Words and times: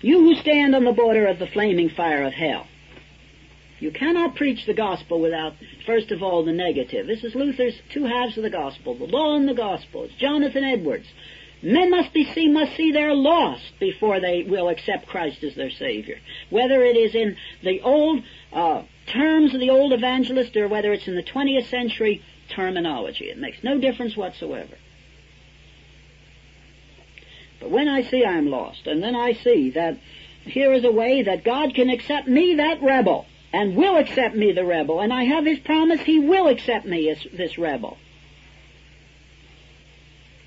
You 0.00 0.20
who 0.20 0.34
stand 0.36 0.74
on 0.74 0.84
the 0.84 0.92
border 0.92 1.26
of 1.26 1.38
the 1.38 1.46
flaming 1.46 1.88
fire 1.88 2.24
of 2.24 2.34
hell. 2.34 2.66
You 3.78 3.90
cannot 3.90 4.36
preach 4.36 4.64
the 4.64 4.74
gospel 4.74 5.20
without, 5.20 5.54
first 5.84 6.10
of 6.10 6.22
all, 6.22 6.44
the 6.44 6.52
negative. 6.52 7.06
This 7.06 7.24
is 7.24 7.34
Luther's 7.34 7.78
two 7.90 8.04
halves 8.04 8.36
of 8.36 8.42
the 8.42 8.50
gospel, 8.50 8.94
the 8.94 9.04
law 9.04 9.36
and 9.36 9.48
the 9.48 9.54
gospel. 9.54 10.04
It's 10.04 10.14
Jonathan 10.14 10.64
Edwards. 10.64 11.06
Men 11.62 11.90
must 11.90 12.12
be 12.12 12.24
seen, 12.24 12.52
must 12.52 12.76
see 12.76 12.92
they're 12.92 13.14
lost 13.14 13.78
before 13.80 14.20
they 14.20 14.42
will 14.42 14.68
accept 14.68 15.06
Christ 15.06 15.42
as 15.42 15.54
their 15.54 15.70
Savior. 15.70 16.18
Whether 16.50 16.84
it 16.84 16.96
is 16.96 17.14
in 17.14 17.36
the 17.62 17.80
old 17.80 18.22
uh, 18.52 18.82
terms 19.06 19.54
of 19.54 19.60
the 19.60 19.70
old 19.70 19.92
evangelist 19.92 20.56
or 20.56 20.68
whether 20.68 20.92
it's 20.92 21.08
in 21.08 21.14
the 21.14 21.22
20th 21.22 21.68
century 21.68 22.22
terminology, 22.48 23.30
it 23.30 23.38
makes 23.38 23.62
no 23.62 23.78
difference 23.78 24.16
whatsoever. 24.16 24.76
But 27.66 27.72
when 27.72 27.88
I 27.88 28.02
see 28.02 28.24
I'm 28.24 28.48
lost, 28.48 28.86
and 28.86 29.02
then 29.02 29.16
I 29.16 29.32
see 29.32 29.70
that 29.70 29.98
here 30.42 30.72
is 30.72 30.84
a 30.84 30.92
way 30.92 31.22
that 31.22 31.42
God 31.42 31.74
can 31.74 31.90
accept 31.90 32.28
me, 32.28 32.54
that 32.54 32.80
rebel, 32.80 33.26
and 33.52 33.74
will 33.74 33.96
accept 33.96 34.36
me, 34.36 34.52
the 34.52 34.64
rebel, 34.64 35.00
and 35.00 35.12
I 35.12 35.24
have 35.24 35.44
His 35.44 35.58
promise 35.58 36.00
He 36.02 36.20
will 36.20 36.46
accept 36.46 36.86
me 36.86 37.10
as 37.10 37.18
this 37.32 37.58
rebel. 37.58 37.98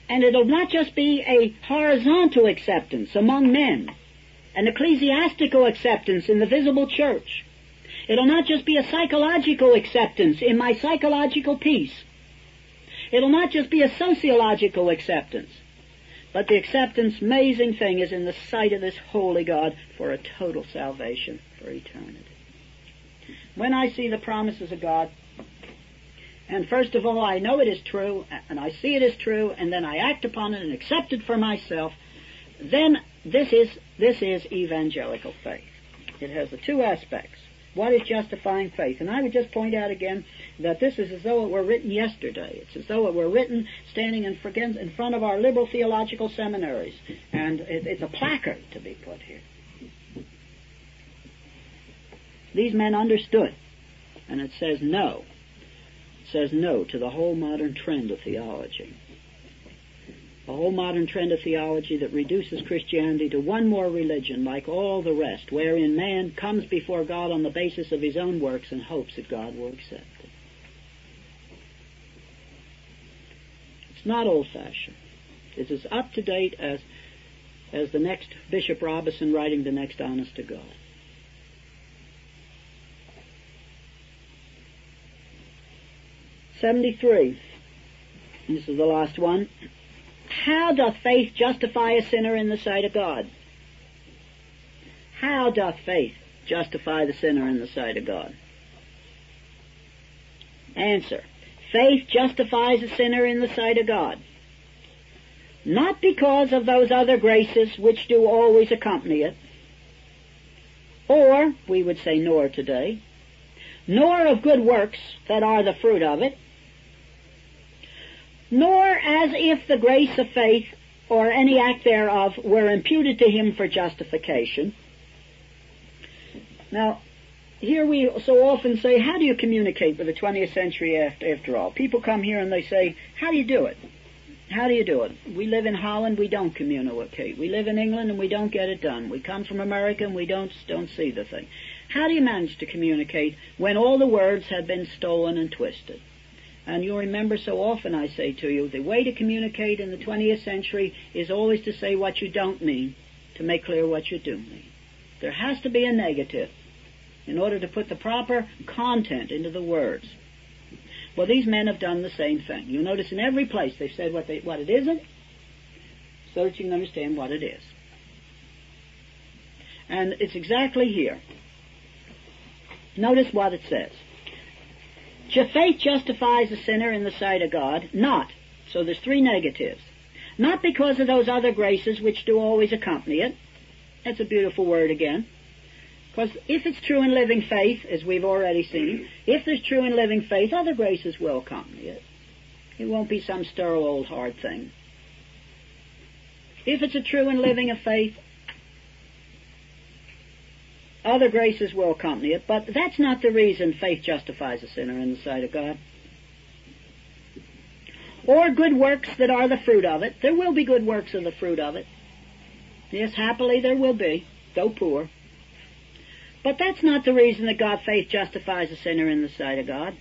And 0.07 0.23
it'll 0.23 0.45
not 0.45 0.69
just 0.69 0.95
be 0.95 1.21
a 1.27 1.53
horizontal 1.67 2.45
acceptance 2.45 3.13
among 3.17 3.51
men, 3.51 3.93
an 4.55 4.69
ecclesiastical 4.69 5.65
acceptance 5.65 6.29
in 6.29 6.39
the 6.39 6.45
visible 6.45 6.87
church. 6.87 7.43
It'll 8.07 8.27
not 8.27 8.45
just 8.45 8.63
be 8.63 8.77
a 8.77 8.89
psychological 8.89 9.73
acceptance 9.73 10.41
in 10.41 10.57
my 10.57 10.71
psychological 10.71 11.57
peace. 11.57 12.05
It'll 13.11 13.27
not 13.27 13.51
just 13.51 13.69
be 13.69 13.81
a 13.81 13.93
sociological 13.97 14.89
acceptance. 14.89 15.49
But 16.31 16.47
the 16.47 16.57
acceptance, 16.57 17.21
amazing 17.21 17.75
thing, 17.75 17.99
is 17.99 18.11
in 18.11 18.25
the 18.25 18.35
sight 18.49 18.73
of 18.73 18.81
this 18.81 18.97
holy 18.97 19.43
God 19.43 19.75
for 19.97 20.11
a 20.11 20.17
total 20.17 20.63
salvation 20.71 21.39
for 21.57 21.69
eternity. 21.69 22.25
When 23.55 23.73
I 23.73 23.89
see 23.89 24.09
the 24.09 24.17
promises 24.17 24.71
of 24.71 24.79
God, 24.79 25.09
and 26.47 26.67
first 26.67 26.95
of 26.95 27.05
all, 27.05 27.23
I 27.23 27.39
know 27.39 27.59
it 27.59 27.67
is 27.67 27.81
true, 27.81 28.25
and 28.49 28.59
I 28.59 28.71
see 28.71 28.95
it 28.95 29.01
is 29.01 29.15
true, 29.17 29.51
and 29.51 29.71
then 29.71 29.85
I 29.85 29.97
act 29.97 30.25
upon 30.25 30.53
it 30.53 30.61
and 30.61 30.73
accept 30.73 31.13
it 31.13 31.23
for 31.23 31.37
myself, 31.37 31.93
then 32.61 32.97
this 33.25 33.51
is, 33.51 33.69
this 33.97 34.21
is 34.21 34.45
evangelical 34.51 35.33
faith. 35.43 35.63
It 36.19 36.29
has 36.31 36.49
the 36.49 36.57
two 36.57 36.81
aspects. 36.81 37.39
What 37.75 37.93
is 37.93 38.01
justifying 38.07 38.71
faith? 38.75 38.97
And 38.99 39.09
I 39.09 39.21
would 39.21 39.31
just 39.31 39.51
point 39.51 39.75
out 39.75 39.91
again 39.91 40.25
that 40.59 40.79
this 40.79 40.97
is 40.97 41.11
as 41.11 41.23
though 41.23 41.45
it 41.45 41.51
were 41.51 41.63
written 41.63 41.91
yesterday. 41.91 42.63
It's 42.63 42.75
as 42.75 42.87
though 42.87 43.07
it 43.07 43.13
were 43.13 43.29
written 43.29 43.67
standing 43.91 44.23
in 44.23 44.37
front 44.95 45.15
of 45.15 45.23
our 45.23 45.39
liberal 45.39 45.67
theological 45.71 46.29
seminaries. 46.29 46.95
And 47.31 47.59
it's 47.61 48.01
a 48.01 48.07
placard 48.07 48.63
to 48.73 48.79
be 48.79 48.97
put 49.05 49.21
here. 49.21 49.41
These 52.55 52.73
men 52.73 52.95
understood. 52.95 53.55
And 54.27 54.41
it 54.41 54.51
says 54.59 54.79
no. 54.81 55.23
It 56.21 56.31
says 56.31 56.49
no 56.51 56.83
to 56.85 56.99
the 56.99 57.09
whole 57.09 57.35
modern 57.35 57.75
trend 57.75 58.11
of 58.11 58.19
theology. 58.23 58.95
A 60.49 60.51
whole 60.51 60.71
modern 60.71 61.05
trend 61.05 61.31
of 61.31 61.41
theology 61.41 61.97
that 61.97 62.11
reduces 62.11 62.63
Christianity 62.65 63.29
to 63.29 63.39
one 63.39 63.67
more 63.67 63.87
religion 63.87 64.43
like 64.43 64.67
all 64.67 65.03
the 65.03 65.13
rest, 65.13 65.51
wherein 65.51 65.95
man 65.95 66.31
comes 66.31 66.65
before 66.65 67.03
God 67.03 67.31
on 67.31 67.43
the 67.43 67.51
basis 67.51 67.91
of 67.91 68.01
his 68.01 68.17
own 68.17 68.39
works 68.39 68.71
and 68.71 68.81
hopes 68.81 69.15
that 69.15 69.29
God 69.29 69.55
will 69.55 69.67
accept 69.67 70.07
it. 70.23 70.29
It's 73.95 74.07
not 74.07 74.25
old-fashioned. 74.25 74.95
It's 75.55 75.69
as 75.69 75.85
up-to-date 75.91 76.55
as, 76.57 76.79
as 77.71 77.91
the 77.91 77.99
next 77.99 78.29
Bishop 78.49 78.81
Robinson 78.81 79.31
writing 79.31 79.63
the 79.63 79.71
next 79.71 80.01
Honest 80.01 80.35
to 80.37 80.41
God. 80.41 80.73
Seventy-three. 86.59 87.39
This 88.47 88.67
is 88.67 88.77
the 88.77 88.85
last 88.85 89.19
one. 89.19 89.47
How 90.29 90.71
doth 90.73 90.97
faith 90.97 91.33
justify 91.35 91.91
a 91.91 92.03
sinner 92.03 92.35
in 92.35 92.49
the 92.49 92.57
sight 92.57 92.85
of 92.85 92.93
God? 92.93 93.29
How 95.19 95.49
doth 95.49 95.79
faith 95.85 96.15
justify 96.45 97.05
the 97.05 97.13
sinner 97.13 97.47
in 97.47 97.59
the 97.59 97.67
sight 97.67 97.97
of 97.97 98.05
God? 98.05 98.35
Answer. 100.75 101.23
Faith 101.71 102.07
justifies 102.09 102.81
a 102.81 102.95
sinner 102.95 103.25
in 103.25 103.41
the 103.41 103.53
sight 103.53 103.77
of 103.77 103.87
God. 103.87 104.19
Not 105.65 106.01
because 106.01 106.53
of 106.53 106.65
those 106.65 106.89
other 106.89 107.17
graces 107.17 107.77
which 107.77 108.07
do 108.07 108.25
always 108.25 108.71
accompany 108.71 109.23
it, 109.23 109.35
or, 111.07 111.53
we 111.67 111.83
would 111.83 111.99
say 111.99 112.19
nor 112.19 112.49
today, 112.49 113.01
nor 113.87 114.27
of 114.27 114.41
good 114.41 114.61
works 114.61 114.99
that 115.27 115.43
are 115.43 115.63
the 115.63 115.73
fruit 115.73 116.03
of 116.03 116.21
it, 116.21 116.37
nor 118.51 118.85
as 118.85 119.31
if 119.33 119.67
the 119.67 119.77
grace 119.77 120.17
of 120.17 120.29
faith 120.29 120.67
or 121.09 121.29
any 121.29 121.59
act 121.59 121.83
thereof 121.83 122.33
were 122.43 122.69
imputed 122.69 123.19
to 123.19 123.29
him 123.29 123.55
for 123.55 123.67
justification. 123.67 124.73
Now, 126.71 127.01
here 127.59 127.85
we 127.85 128.09
so 128.25 128.47
often 128.47 128.77
say, 128.77 128.99
how 128.99 129.17
do 129.17 129.25
you 129.25 129.35
communicate 129.35 129.97
with 129.97 130.07
the 130.07 130.13
20th 130.13 130.53
century 130.53 130.97
after, 130.97 131.33
after 131.33 131.57
all? 131.57 131.71
People 131.71 132.01
come 132.01 132.23
here 132.23 132.39
and 132.39 132.51
they 132.51 132.61
say, 132.63 132.95
how 133.19 133.31
do 133.31 133.37
you 133.37 133.43
do 133.43 133.65
it? 133.65 133.77
How 134.49 134.67
do 134.67 134.73
you 134.73 134.85
do 134.85 135.03
it? 135.03 135.11
We 135.35 135.45
live 135.45 135.65
in 135.65 135.75
Holland, 135.75 136.17
we 136.17 136.27
don't 136.27 136.55
communicate. 136.55 137.37
We 137.37 137.49
live 137.49 137.67
in 137.67 137.77
England 137.77 138.09
and 138.09 138.17
we 138.17 138.27
don't 138.27 138.51
get 138.51 138.69
it 138.69 138.81
done. 138.81 139.09
We 139.09 139.19
come 139.19 139.43
from 139.43 139.59
America 139.59 140.05
and 140.05 140.15
we 140.15 140.25
don't, 140.25 140.51
don't 140.67 140.89
see 140.89 141.11
the 141.11 141.25
thing. 141.25 141.47
How 141.89 142.07
do 142.07 142.13
you 142.13 142.21
manage 142.21 142.57
to 142.59 142.65
communicate 142.65 143.35
when 143.57 143.77
all 143.77 143.99
the 143.99 144.07
words 144.07 144.45
have 144.45 144.65
been 144.65 144.87
stolen 144.97 145.37
and 145.37 145.51
twisted? 145.51 146.01
And 146.69 146.83
you 146.83 146.95
remember 146.95 147.35
so 147.35 147.57
often 147.57 147.95
I 147.95 148.09
say 148.09 148.31
to 148.31 148.47
you, 148.47 148.69
the 148.69 148.79
way 148.81 149.03
to 149.03 149.11
communicate 149.11 149.79
in 149.79 149.89
the 149.89 149.97
20th 149.97 150.43
century 150.45 150.93
is 151.15 151.31
always 151.31 151.65
to 151.65 151.73
say 151.73 151.95
what 151.95 152.21
you 152.21 152.31
don't 152.31 152.63
mean, 152.63 152.95
to 153.37 153.43
make 153.43 153.65
clear 153.65 153.87
what 153.87 154.11
you 154.11 154.19
do 154.19 154.37
mean. 154.37 154.65
There 155.19 155.31
has 155.31 155.59
to 155.61 155.71
be 155.71 155.85
a 155.85 155.91
negative 155.91 156.49
in 157.25 157.39
order 157.39 157.59
to 157.59 157.67
put 157.67 157.89
the 157.89 157.95
proper 157.95 158.47
content 158.67 159.31
into 159.31 159.49
the 159.49 159.63
words. 159.63 160.05
Well, 161.17 161.25
these 161.25 161.47
men 161.47 161.65
have 161.65 161.79
done 161.79 162.03
the 162.03 162.11
same 162.11 162.43
thing. 162.45 162.67
You 162.67 162.83
notice 162.83 163.11
in 163.11 163.19
every 163.19 163.47
place 163.47 163.73
they've 163.79 163.89
said 163.97 164.13
what, 164.13 164.27
they, 164.27 164.37
what 164.41 164.59
it 164.59 164.69
isn't, 164.69 165.01
so 166.35 166.43
that 166.43 166.59
you 166.59 166.65
can 166.65 166.73
understand 166.73 167.17
what 167.17 167.31
it 167.31 167.41
is. 167.41 167.63
And 169.89 170.13
it's 170.19 170.35
exactly 170.35 170.89
here. 170.89 171.19
Notice 172.95 173.33
what 173.33 173.53
it 173.53 173.61
says. 173.67 173.91
Faith 175.33 175.79
justifies 175.79 176.51
a 176.51 176.57
sinner 176.63 176.91
in 176.91 177.03
the 177.03 177.11
sight 177.11 177.41
of 177.41 177.51
God, 177.51 177.89
not. 177.93 178.27
So 178.71 178.83
there's 178.83 178.99
three 178.99 179.21
negatives. 179.21 179.81
Not 180.37 180.61
because 180.61 180.99
of 180.99 181.07
those 181.07 181.27
other 181.27 181.51
graces 181.51 181.99
which 181.99 182.25
do 182.25 182.39
always 182.39 182.71
accompany 182.71 183.17
it. 183.17 183.35
That's 184.05 184.19
a 184.19 184.25
beautiful 184.25 184.65
word 184.65 184.91
again. 184.91 185.27
Because 186.11 186.31
if 186.47 186.65
it's 186.65 186.81
true 186.85 187.03
in 187.03 187.13
living 187.13 187.41
faith, 187.49 187.85
as 187.85 188.03
we've 188.03 188.23
already 188.23 188.63
seen, 188.63 189.07
if 189.27 189.45
there's 189.45 189.61
true 189.61 189.85
in 189.85 189.95
living 189.95 190.21
faith, 190.21 190.53
other 190.53 190.73
graces 190.73 191.19
will 191.19 191.39
accompany 191.39 191.87
it. 191.87 192.01
It 192.77 192.85
won't 192.85 193.09
be 193.09 193.21
some 193.21 193.43
sterile 193.43 193.85
old 193.85 194.07
hard 194.07 194.35
thing. 194.41 194.71
If 196.65 196.81
it's 196.81 196.95
a 196.95 197.01
true 197.01 197.29
in 197.29 197.41
living 197.41 197.69
of 197.69 197.79
faith, 197.79 198.15
other 201.03 201.29
graces 201.29 201.73
will 201.73 201.91
accompany 201.91 202.33
it, 202.33 202.43
but 202.47 202.65
that's 202.73 202.99
not 202.99 203.21
the 203.21 203.31
reason 203.31 203.73
faith 203.73 204.03
justifies 204.03 204.63
a 204.63 204.67
sinner 204.67 204.99
in 204.99 205.13
the 205.13 205.21
sight 205.21 205.43
of 205.43 205.51
God. 205.51 205.77
Or 208.27 208.49
good 208.49 208.75
works 208.75 209.09
that 209.17 209.29
are 209.29 209.47
the 209.47 209.57
fruit 209.57 209.85
of 209.85 210.03
it. 210.03 210.15
There 210.21 210.35
will 210.35 210.53
be 210.53 210.65
good 210.65 210.85
works 210.85 211.13
of 211.13 211.23
the 211.23 211.31
fruit 211.31 211.59
of 211.59 211.75
it. 211.75 211.85
Yes, 212.91 213.13
happily 213.13 213.61
there 213.61 213.77
will 213.77 213.93
be, 213.93 214.27
though 214.55 214.69
poor. 214.69 215.09
But 216.43 216.57
that's 216.59 216.83
not 216.83 217.05
the 217.05 217.13
reason 217.13 217.45
that 217.45 217.57
God 217.57 217.81
faith 217.85 218.09
justifies 218.09 218.71
a 218.71 218.77
sinner 218.77 219.09
in 219.09 219.21
the 219.21 219.29
sight 219.29 219.59
of 219.59 219.67
God. 219.67 219.95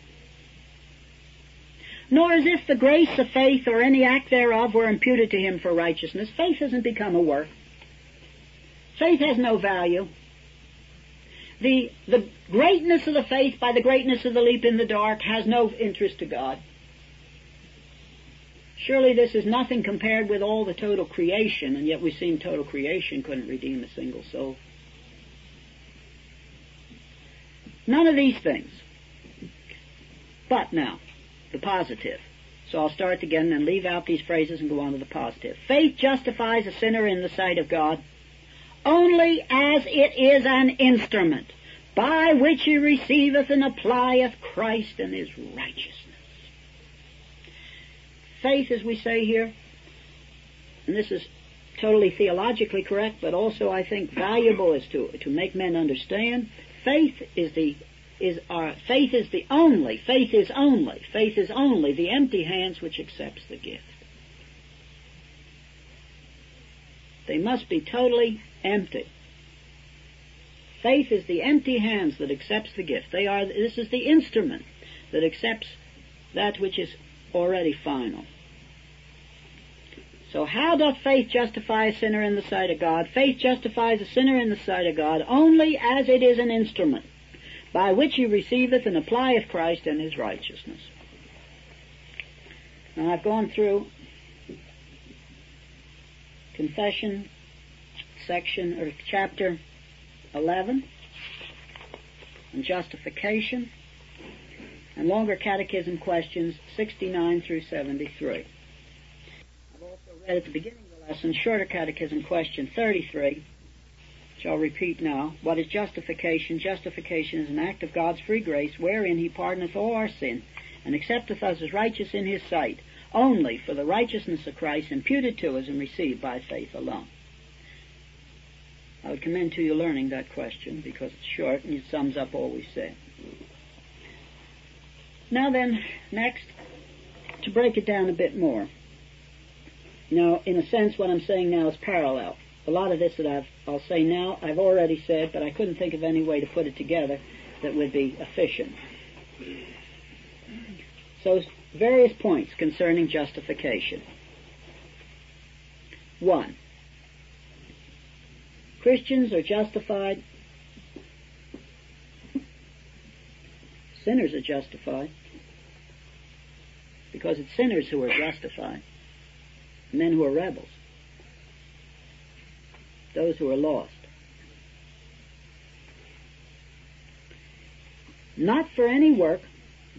Nor 2.10 2.32
as 2.32 2.46
if 2.46 2.66
the 2.66 2.74
grace 2.74 3.18
of 3.18 3.28
faith 3.30 3.68
or 3.68 3.82
any 3.82 4.02
act 4.04 4.30
thereof 4.30 4.74
were 4.74 4.88
imputed 4.88 5.30
to 5.30 5.38
him 5.38 5.60
for 5.60 5.72
righteousness. 5.72 6.28
Faith 6.36 6.58
doesn't 6.58 6.82
become 6.82 7.14
a 7.14 7.20
work. 7.20 7.48
Faith 8.98 9.20
has 9.20 9.38
no 9.38 9.58
value 9.58 10.08
the, 11.60 11.90
the 12.06 12.28
greatness 12.50 13.06
of 13.06 13.14
the 13.14 13.24
faith 13.24 13.58
by 13.60 13.72
the 13.72 13.82
greatness 13.82 14.24
of 14.24 14.34
the 14.34 14.40
leap 14.40 14.64
in 14.64 14.76
the 14.76 14.86
dark 14.86 15.22
has 15.22 15.46
no 15.46 15.70
interest 15.70 16.18
to 16.20 16.26
God. 16.26 16.58
Surely 18.76 19.12
this 19.12 19.34
is 19.34 19.44
nothing 19.44 19.82
compared 19.82 20.28
with 20.28 20.40
all 20.40 20.64
the 20.64 20.74
total 20.74 21.04
creation, 21.04 21.74
and 21.74 21.86
yet 21.86 22.00
we 22.00 22.12
seem 22.12 22.38
total 22.38 22.64
creation 22.64 23.22
couldn't 23.22 23.48
redeem 23.48 23.82
a 23.82 23.88
single 23.88 24.22
soul. 24.22 24.56
None 27.88 28.06
of 28.06 28.14
these 28.14 28.38
things. 28.38 28.70
But 30.48 30.72
now, 30.72 31.00
the 31.52 31.58
positive. 31.58 32.20
So 32.70 32.80
I'll 32.80 32.90
start 32.90 33.22
again 33.22 33.52
and 33.52 33.64
leave 33.64 33.84
out 33.84 34.06
these 34.06 34.20
phrases 34.20 34.60
and 34.60 34.68
go 34.68 34.80
on 34.80 34.92
to 34.92 34.98
the 34.98 35.06
positive. 35.06 35.56
Faith 35.66 35.96
justifies 35.96 36.66
a 36.66 36.72
sinner 36.72 37.06
in 37.06 37.22
the 37.22 37.30
sight 37.30 37.58
of 37.58 37.68
God 37.68 38.02
only 38.88 39.42
as 39.42 39.82
it 39.86 40.18
is 40.18 40.46
an 40.46 40.70
instrument 40.70 41.46
by 41.94 42.32
which 42.32 42.62
he 42.62 42.78
receiveth 42.78 43.50
and 43.50 43.62
applieth 43.62 44.32
Christ 44.54 44.98
and 44.98 45.12
his 45.12 45.28
righteousness. 45.36 45.94
Faith, 48.42 48.70
as 48.70 48.82
we 48.82 48.96
say 48.96 49.24
here, 49.26 49.52
and 50.86 50.96
this 50.96 51.10
is 51.10 51.22
totally 51.80 52.10
theologically 52.10 52.82
correct, 52.82 53.16
but 53.20 53.34
also 53.34 53.70
I 53.70 53.86
think 53.86 54.12
valuable 54.12 54.72
is 54.72 54.84
to, 54.92 55.08
to 55.22 55.30
make 55.30 55.54
men 55.54 55.76
understand, 55.76 56.48
faith 56.84 57.20
is 57.36 57.52
the 57.54 57.76
is 58.20 58.40
our 58.50 58.74
faith 58.88 59.14
is 59.14 59.30
the 59.30 59.46
only 59.48 59.96
faith 60.04 60.34
is 60.34 60.50
only 60.56 61.00
faith 61.12 61.38
is 61.38 61.52
only 61.54 61.92
the 61.92 62.10
empty 62.10 62.42
hands 62.42 62.80
which 62.80 62.98
accepts 62.98 63.42
the 63.48 63.56
gift. 63.56 63.84
They 67.28 67.38
must 67.38 67.68
be 67.68 67.80
totally 67.80 68.40
empty. 68.64 69.06
Faith 70.82 71.12
is 71.12 71.26
the 71.26 71.42
empty 71.42 71.78
hands 71.78 72.18
that 72.18 72.30
accepts 72.30 72.72
the 72.74 72.82
gift. 72.82 73.12
They 73.12 73.26
are 73.26 73.44
this 73.44 73.78
is 73.78 73.90
the 73.90 74.06
instrument 74.06 74.64
that 75.12 75.22
accepts 75.22 75.68
that 76.34 76.58
which 76.58 76.78
is 76.78 76.90
already 77.34 77.72
final. 77.72 78.24
So 80.32 80.44
how 80.44 80.76
doth 80.76 80.98
faith 80.98 81.28
justify 81.30 81.86
a 81.86 81.94
sinner 81.94 82.22
in 82.22 82.34
the 82.34 82.42
sight 82.42 82.70
of 82.70 82.78
God? 82.78 83.08
Faith 83.08 83.38
justifies 83.38 84.00
a 84.00 84.04
sinner 84.04 84.38
in 84.38 84.50
the 84.50 84.58
sight 84.58 84.86
of 84.86 84.96
God 84.96 85.24
only 85.26 85.78
as 85.78 86.08
it 86.08 86.22
is 86.22 86.38
an 86.38 86.50
instrument 86.50 87.06
by 87.72 87.92
which 87.92 88.14
he 88.14 88.26
receiveth 88.26 88.86
and 88.86 88.96
applieth 88.96 89.48
Christ 89.48 89.86
and 89.86 90.00
his 90.00 90.16
righteousness. 90.16 90.80
Now 92.94 93.12
I've 93.12 93.22
gone 93.22 93.50
through 93.50 93.86
confession 96.58 97.28
section 98.26 98.80
or 98.80 98.90
chapter 99.08 99.60
11 100.34 100.82
and 102.52 102.64
justification 102.64 103.70
and 104.96 105.06
longer 105.06 105.36
catechism 105.36 105.98
questions 105.98 106.56
69 106.76 107.42
through 107.46 107.60
73. 107.62 108.44
I've 109.76 109.82
also 109.82 109.96
read 110.26 110.36
at 110.36 110.44
the 110.46 110.52
beginning 110.52 110.80
of 110.80 111.06
the 111.06 111.12
lesson 111.12 111.32
shorter 111.44 111.64
catechism 111.64 112.24
question 112.24 112.68
33 112.74 113.44
shall 114.42 114.56
repeat 114.56 115.00
now. 115.00 115.34
What 115.42 115.58
is 115.60 115.68
justification? 115.68 116.58
Justification 116.58 117.42
is 117.42 117.50
an 117.50 117.60
act 117.60 117.84
of 117.84 117.94
God's 117.94 118.18
free 118.26 118.40
grace 118.40 118.72
wherein 118.80 119.16
He 119.16 119.28
pardoneth 119.28 119.76
all 119.76 119.94
our 119.94 120.08
sin 120.08 120.42
and 120.84 120.96
accepteth 120.96 121.40
us 121.40 121.58
as 121.62 121.72
righteous 121.72 122.08
in 122.12 122.26
His 122.26 122.42
sight, 122.50 122.80
only 123.12 123.60
for 123.64 123.74
the 123.74 123.84
righteousness 123.84 124.46
of 124.46 124.56
Christ 124.56 124.90
imputed 124.90 125.38
to 125.38 125.56
us 125.56 125.66
and 125.68 125.78
received 125.78 126.20
by 126.20 126.40
faith 126.48 126.74
alone. 126.74 127.08
I 129.04 129.10
would 129.10 129.22
commend 129.22 129.52
to 129.52 129.62
you 129.62 129.74
learning 129.74 130.10
that 130.10 130.32
question 130.34 130.80
because 130.82 131.12
it's 131.12 131.24
short 131.24 131.64
and 131.64 131.74
it 131.74 131.84
sums 131.90 132.16
up 132.16 132.34
all 132.34 132.50
we 132.50 132.66
said. 132.74 132.96
Now 135.30 135.50
then, 135.50 135.82
next, 136.10 136.44
to 137.42 137.50
break 137.50 137.76
it 137.76 137.86
down 137.86 138.08
a 138.08 138.12
bit 138.12 138.36
more. 138.36 138.68
Now, 140.10 140.40
in 140.46 140.56
a 140.56 140.66
sense, 140.66 140.98
what 140.98 141.10
I'm 141.10 141.20
saying 141.20 141.50
now 141.50 141.68
is 141.68 141.76
parallel 141.82 142.36
a 142.68 142.70
lot 142.70 142.92
of 142.92 142.98
this 142.98 143.16
that 143.16 143.26
I've, 143.26 143.46
I'll 143.66 143.82
say 143.88 144.04
now, 144.04 144.38
I've 144.42 144.58
already 144.58 145.02
said, 145.06 145.30
but 145.32 145.42
I 145.42 145.50
couldn't 145.50 145.76
think 145.76 145.94
of 145.94 146.02
any 146.02 146.22
way 146.22 146.40
to 146.40 146.46
put 146.46 146.66
it 146.66 146.76
together 146.76 147.18
that 147.62 147.74
would 147.74 147.92
be 147.92 148.14
efficient. 148.20 148.72
So, 151.24 151.40
various 151.76 152.12
points 152.20 152.52
concerning 152.58 153.08
justification. 153.08 154.02
One, 156.20 156.56
Christians 158.82 159.32
are 159.32 159.42
justified, 159.42 160.22
sinners 164.04 164.34
are 164.34 164.40
justified, 164.40 165.10
because 167.12 167.38
it's 167.38 167.54
sinners 167.56 167.88
who 167.88 168.02
are 168.02 168.10
justified, 168.16 168.82
men 169.92 170.12
who 170.12 170.24
are 170.24 170.32
rebels 170.32 170.68
those 173.18 173.36
who 173.36 173.50
are 173.50 173.56
lost. 173.56 173.90
Not 178.36 178.66
for 178.76 178.86
any 178.86 179.12
work 179.12 179.40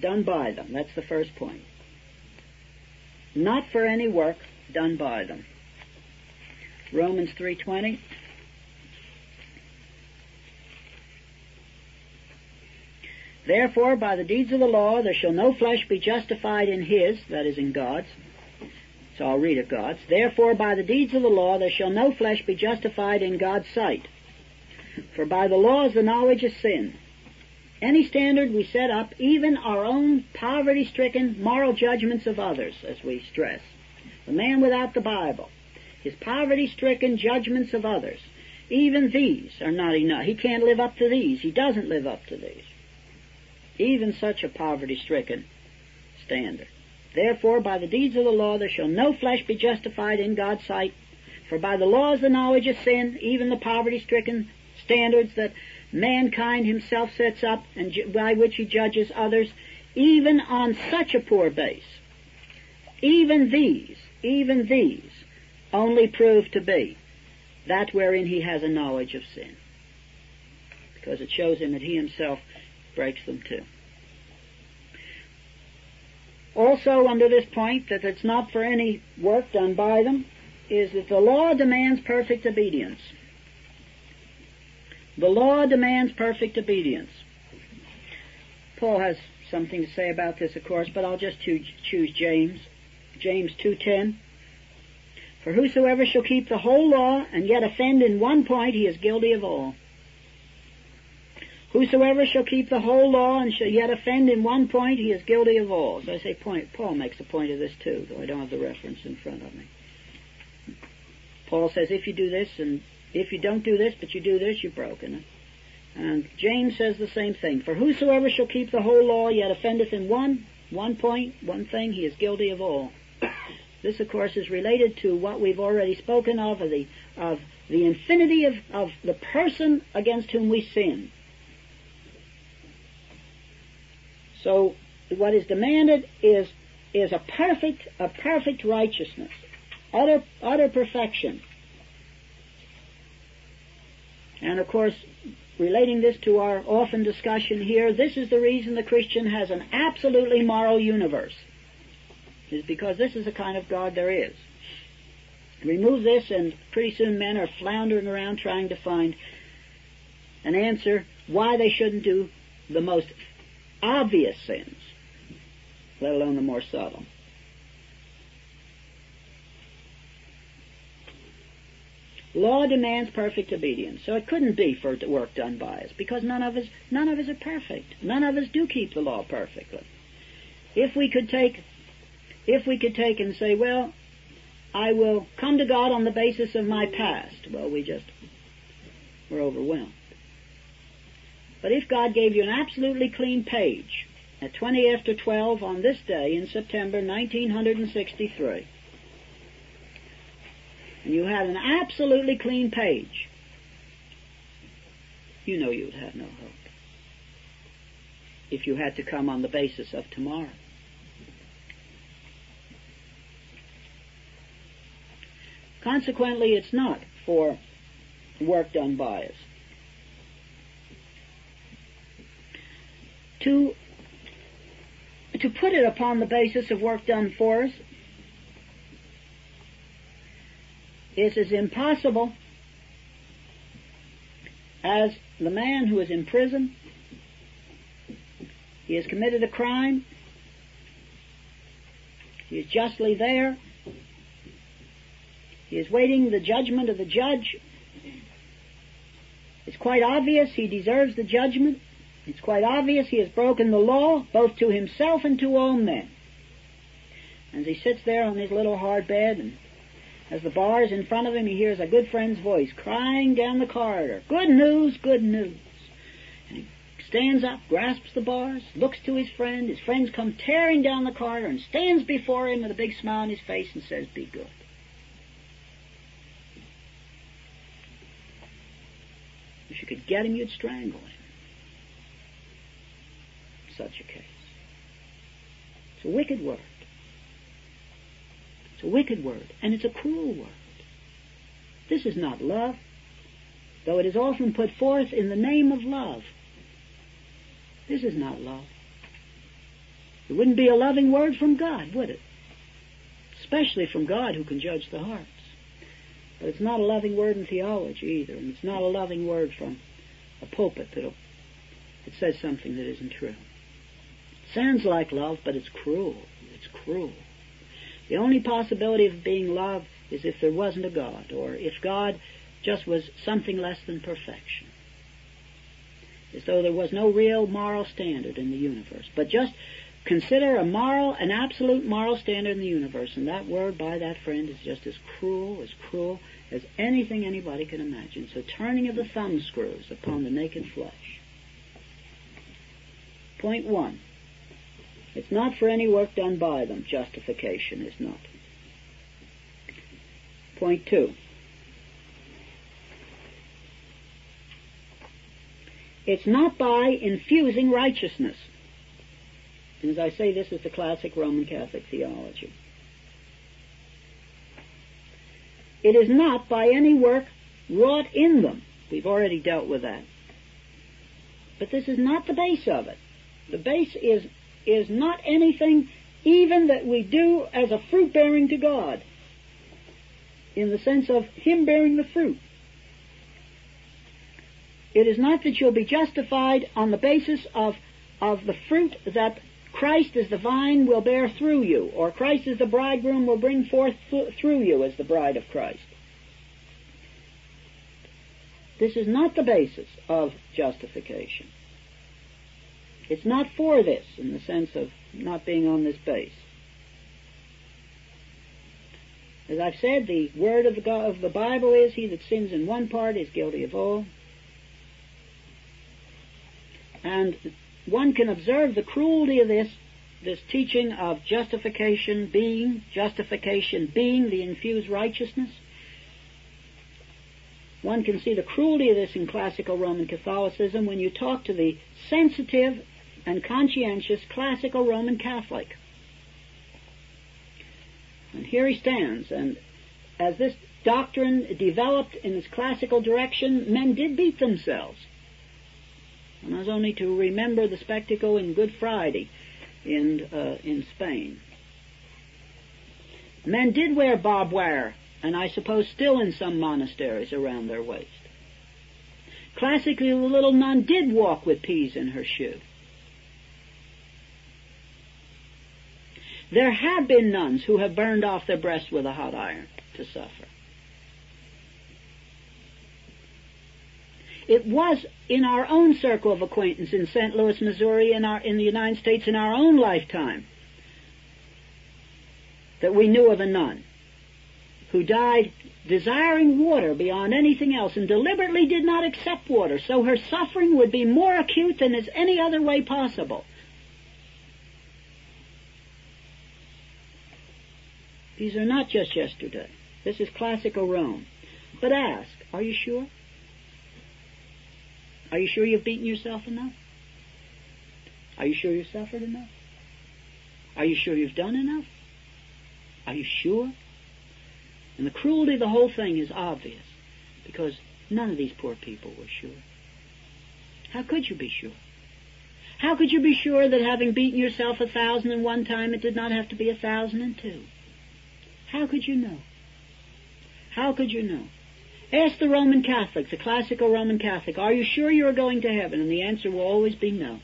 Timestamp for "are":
39.61-39.71, 157.37-157.49, 177.27-177.35, 498.55-498.65, 502.53-502.61, 505.31-505.37, 508.37-508.45, 510.77-510.85, 513.05-513.13, 534.57-534.73, 535.27-535.33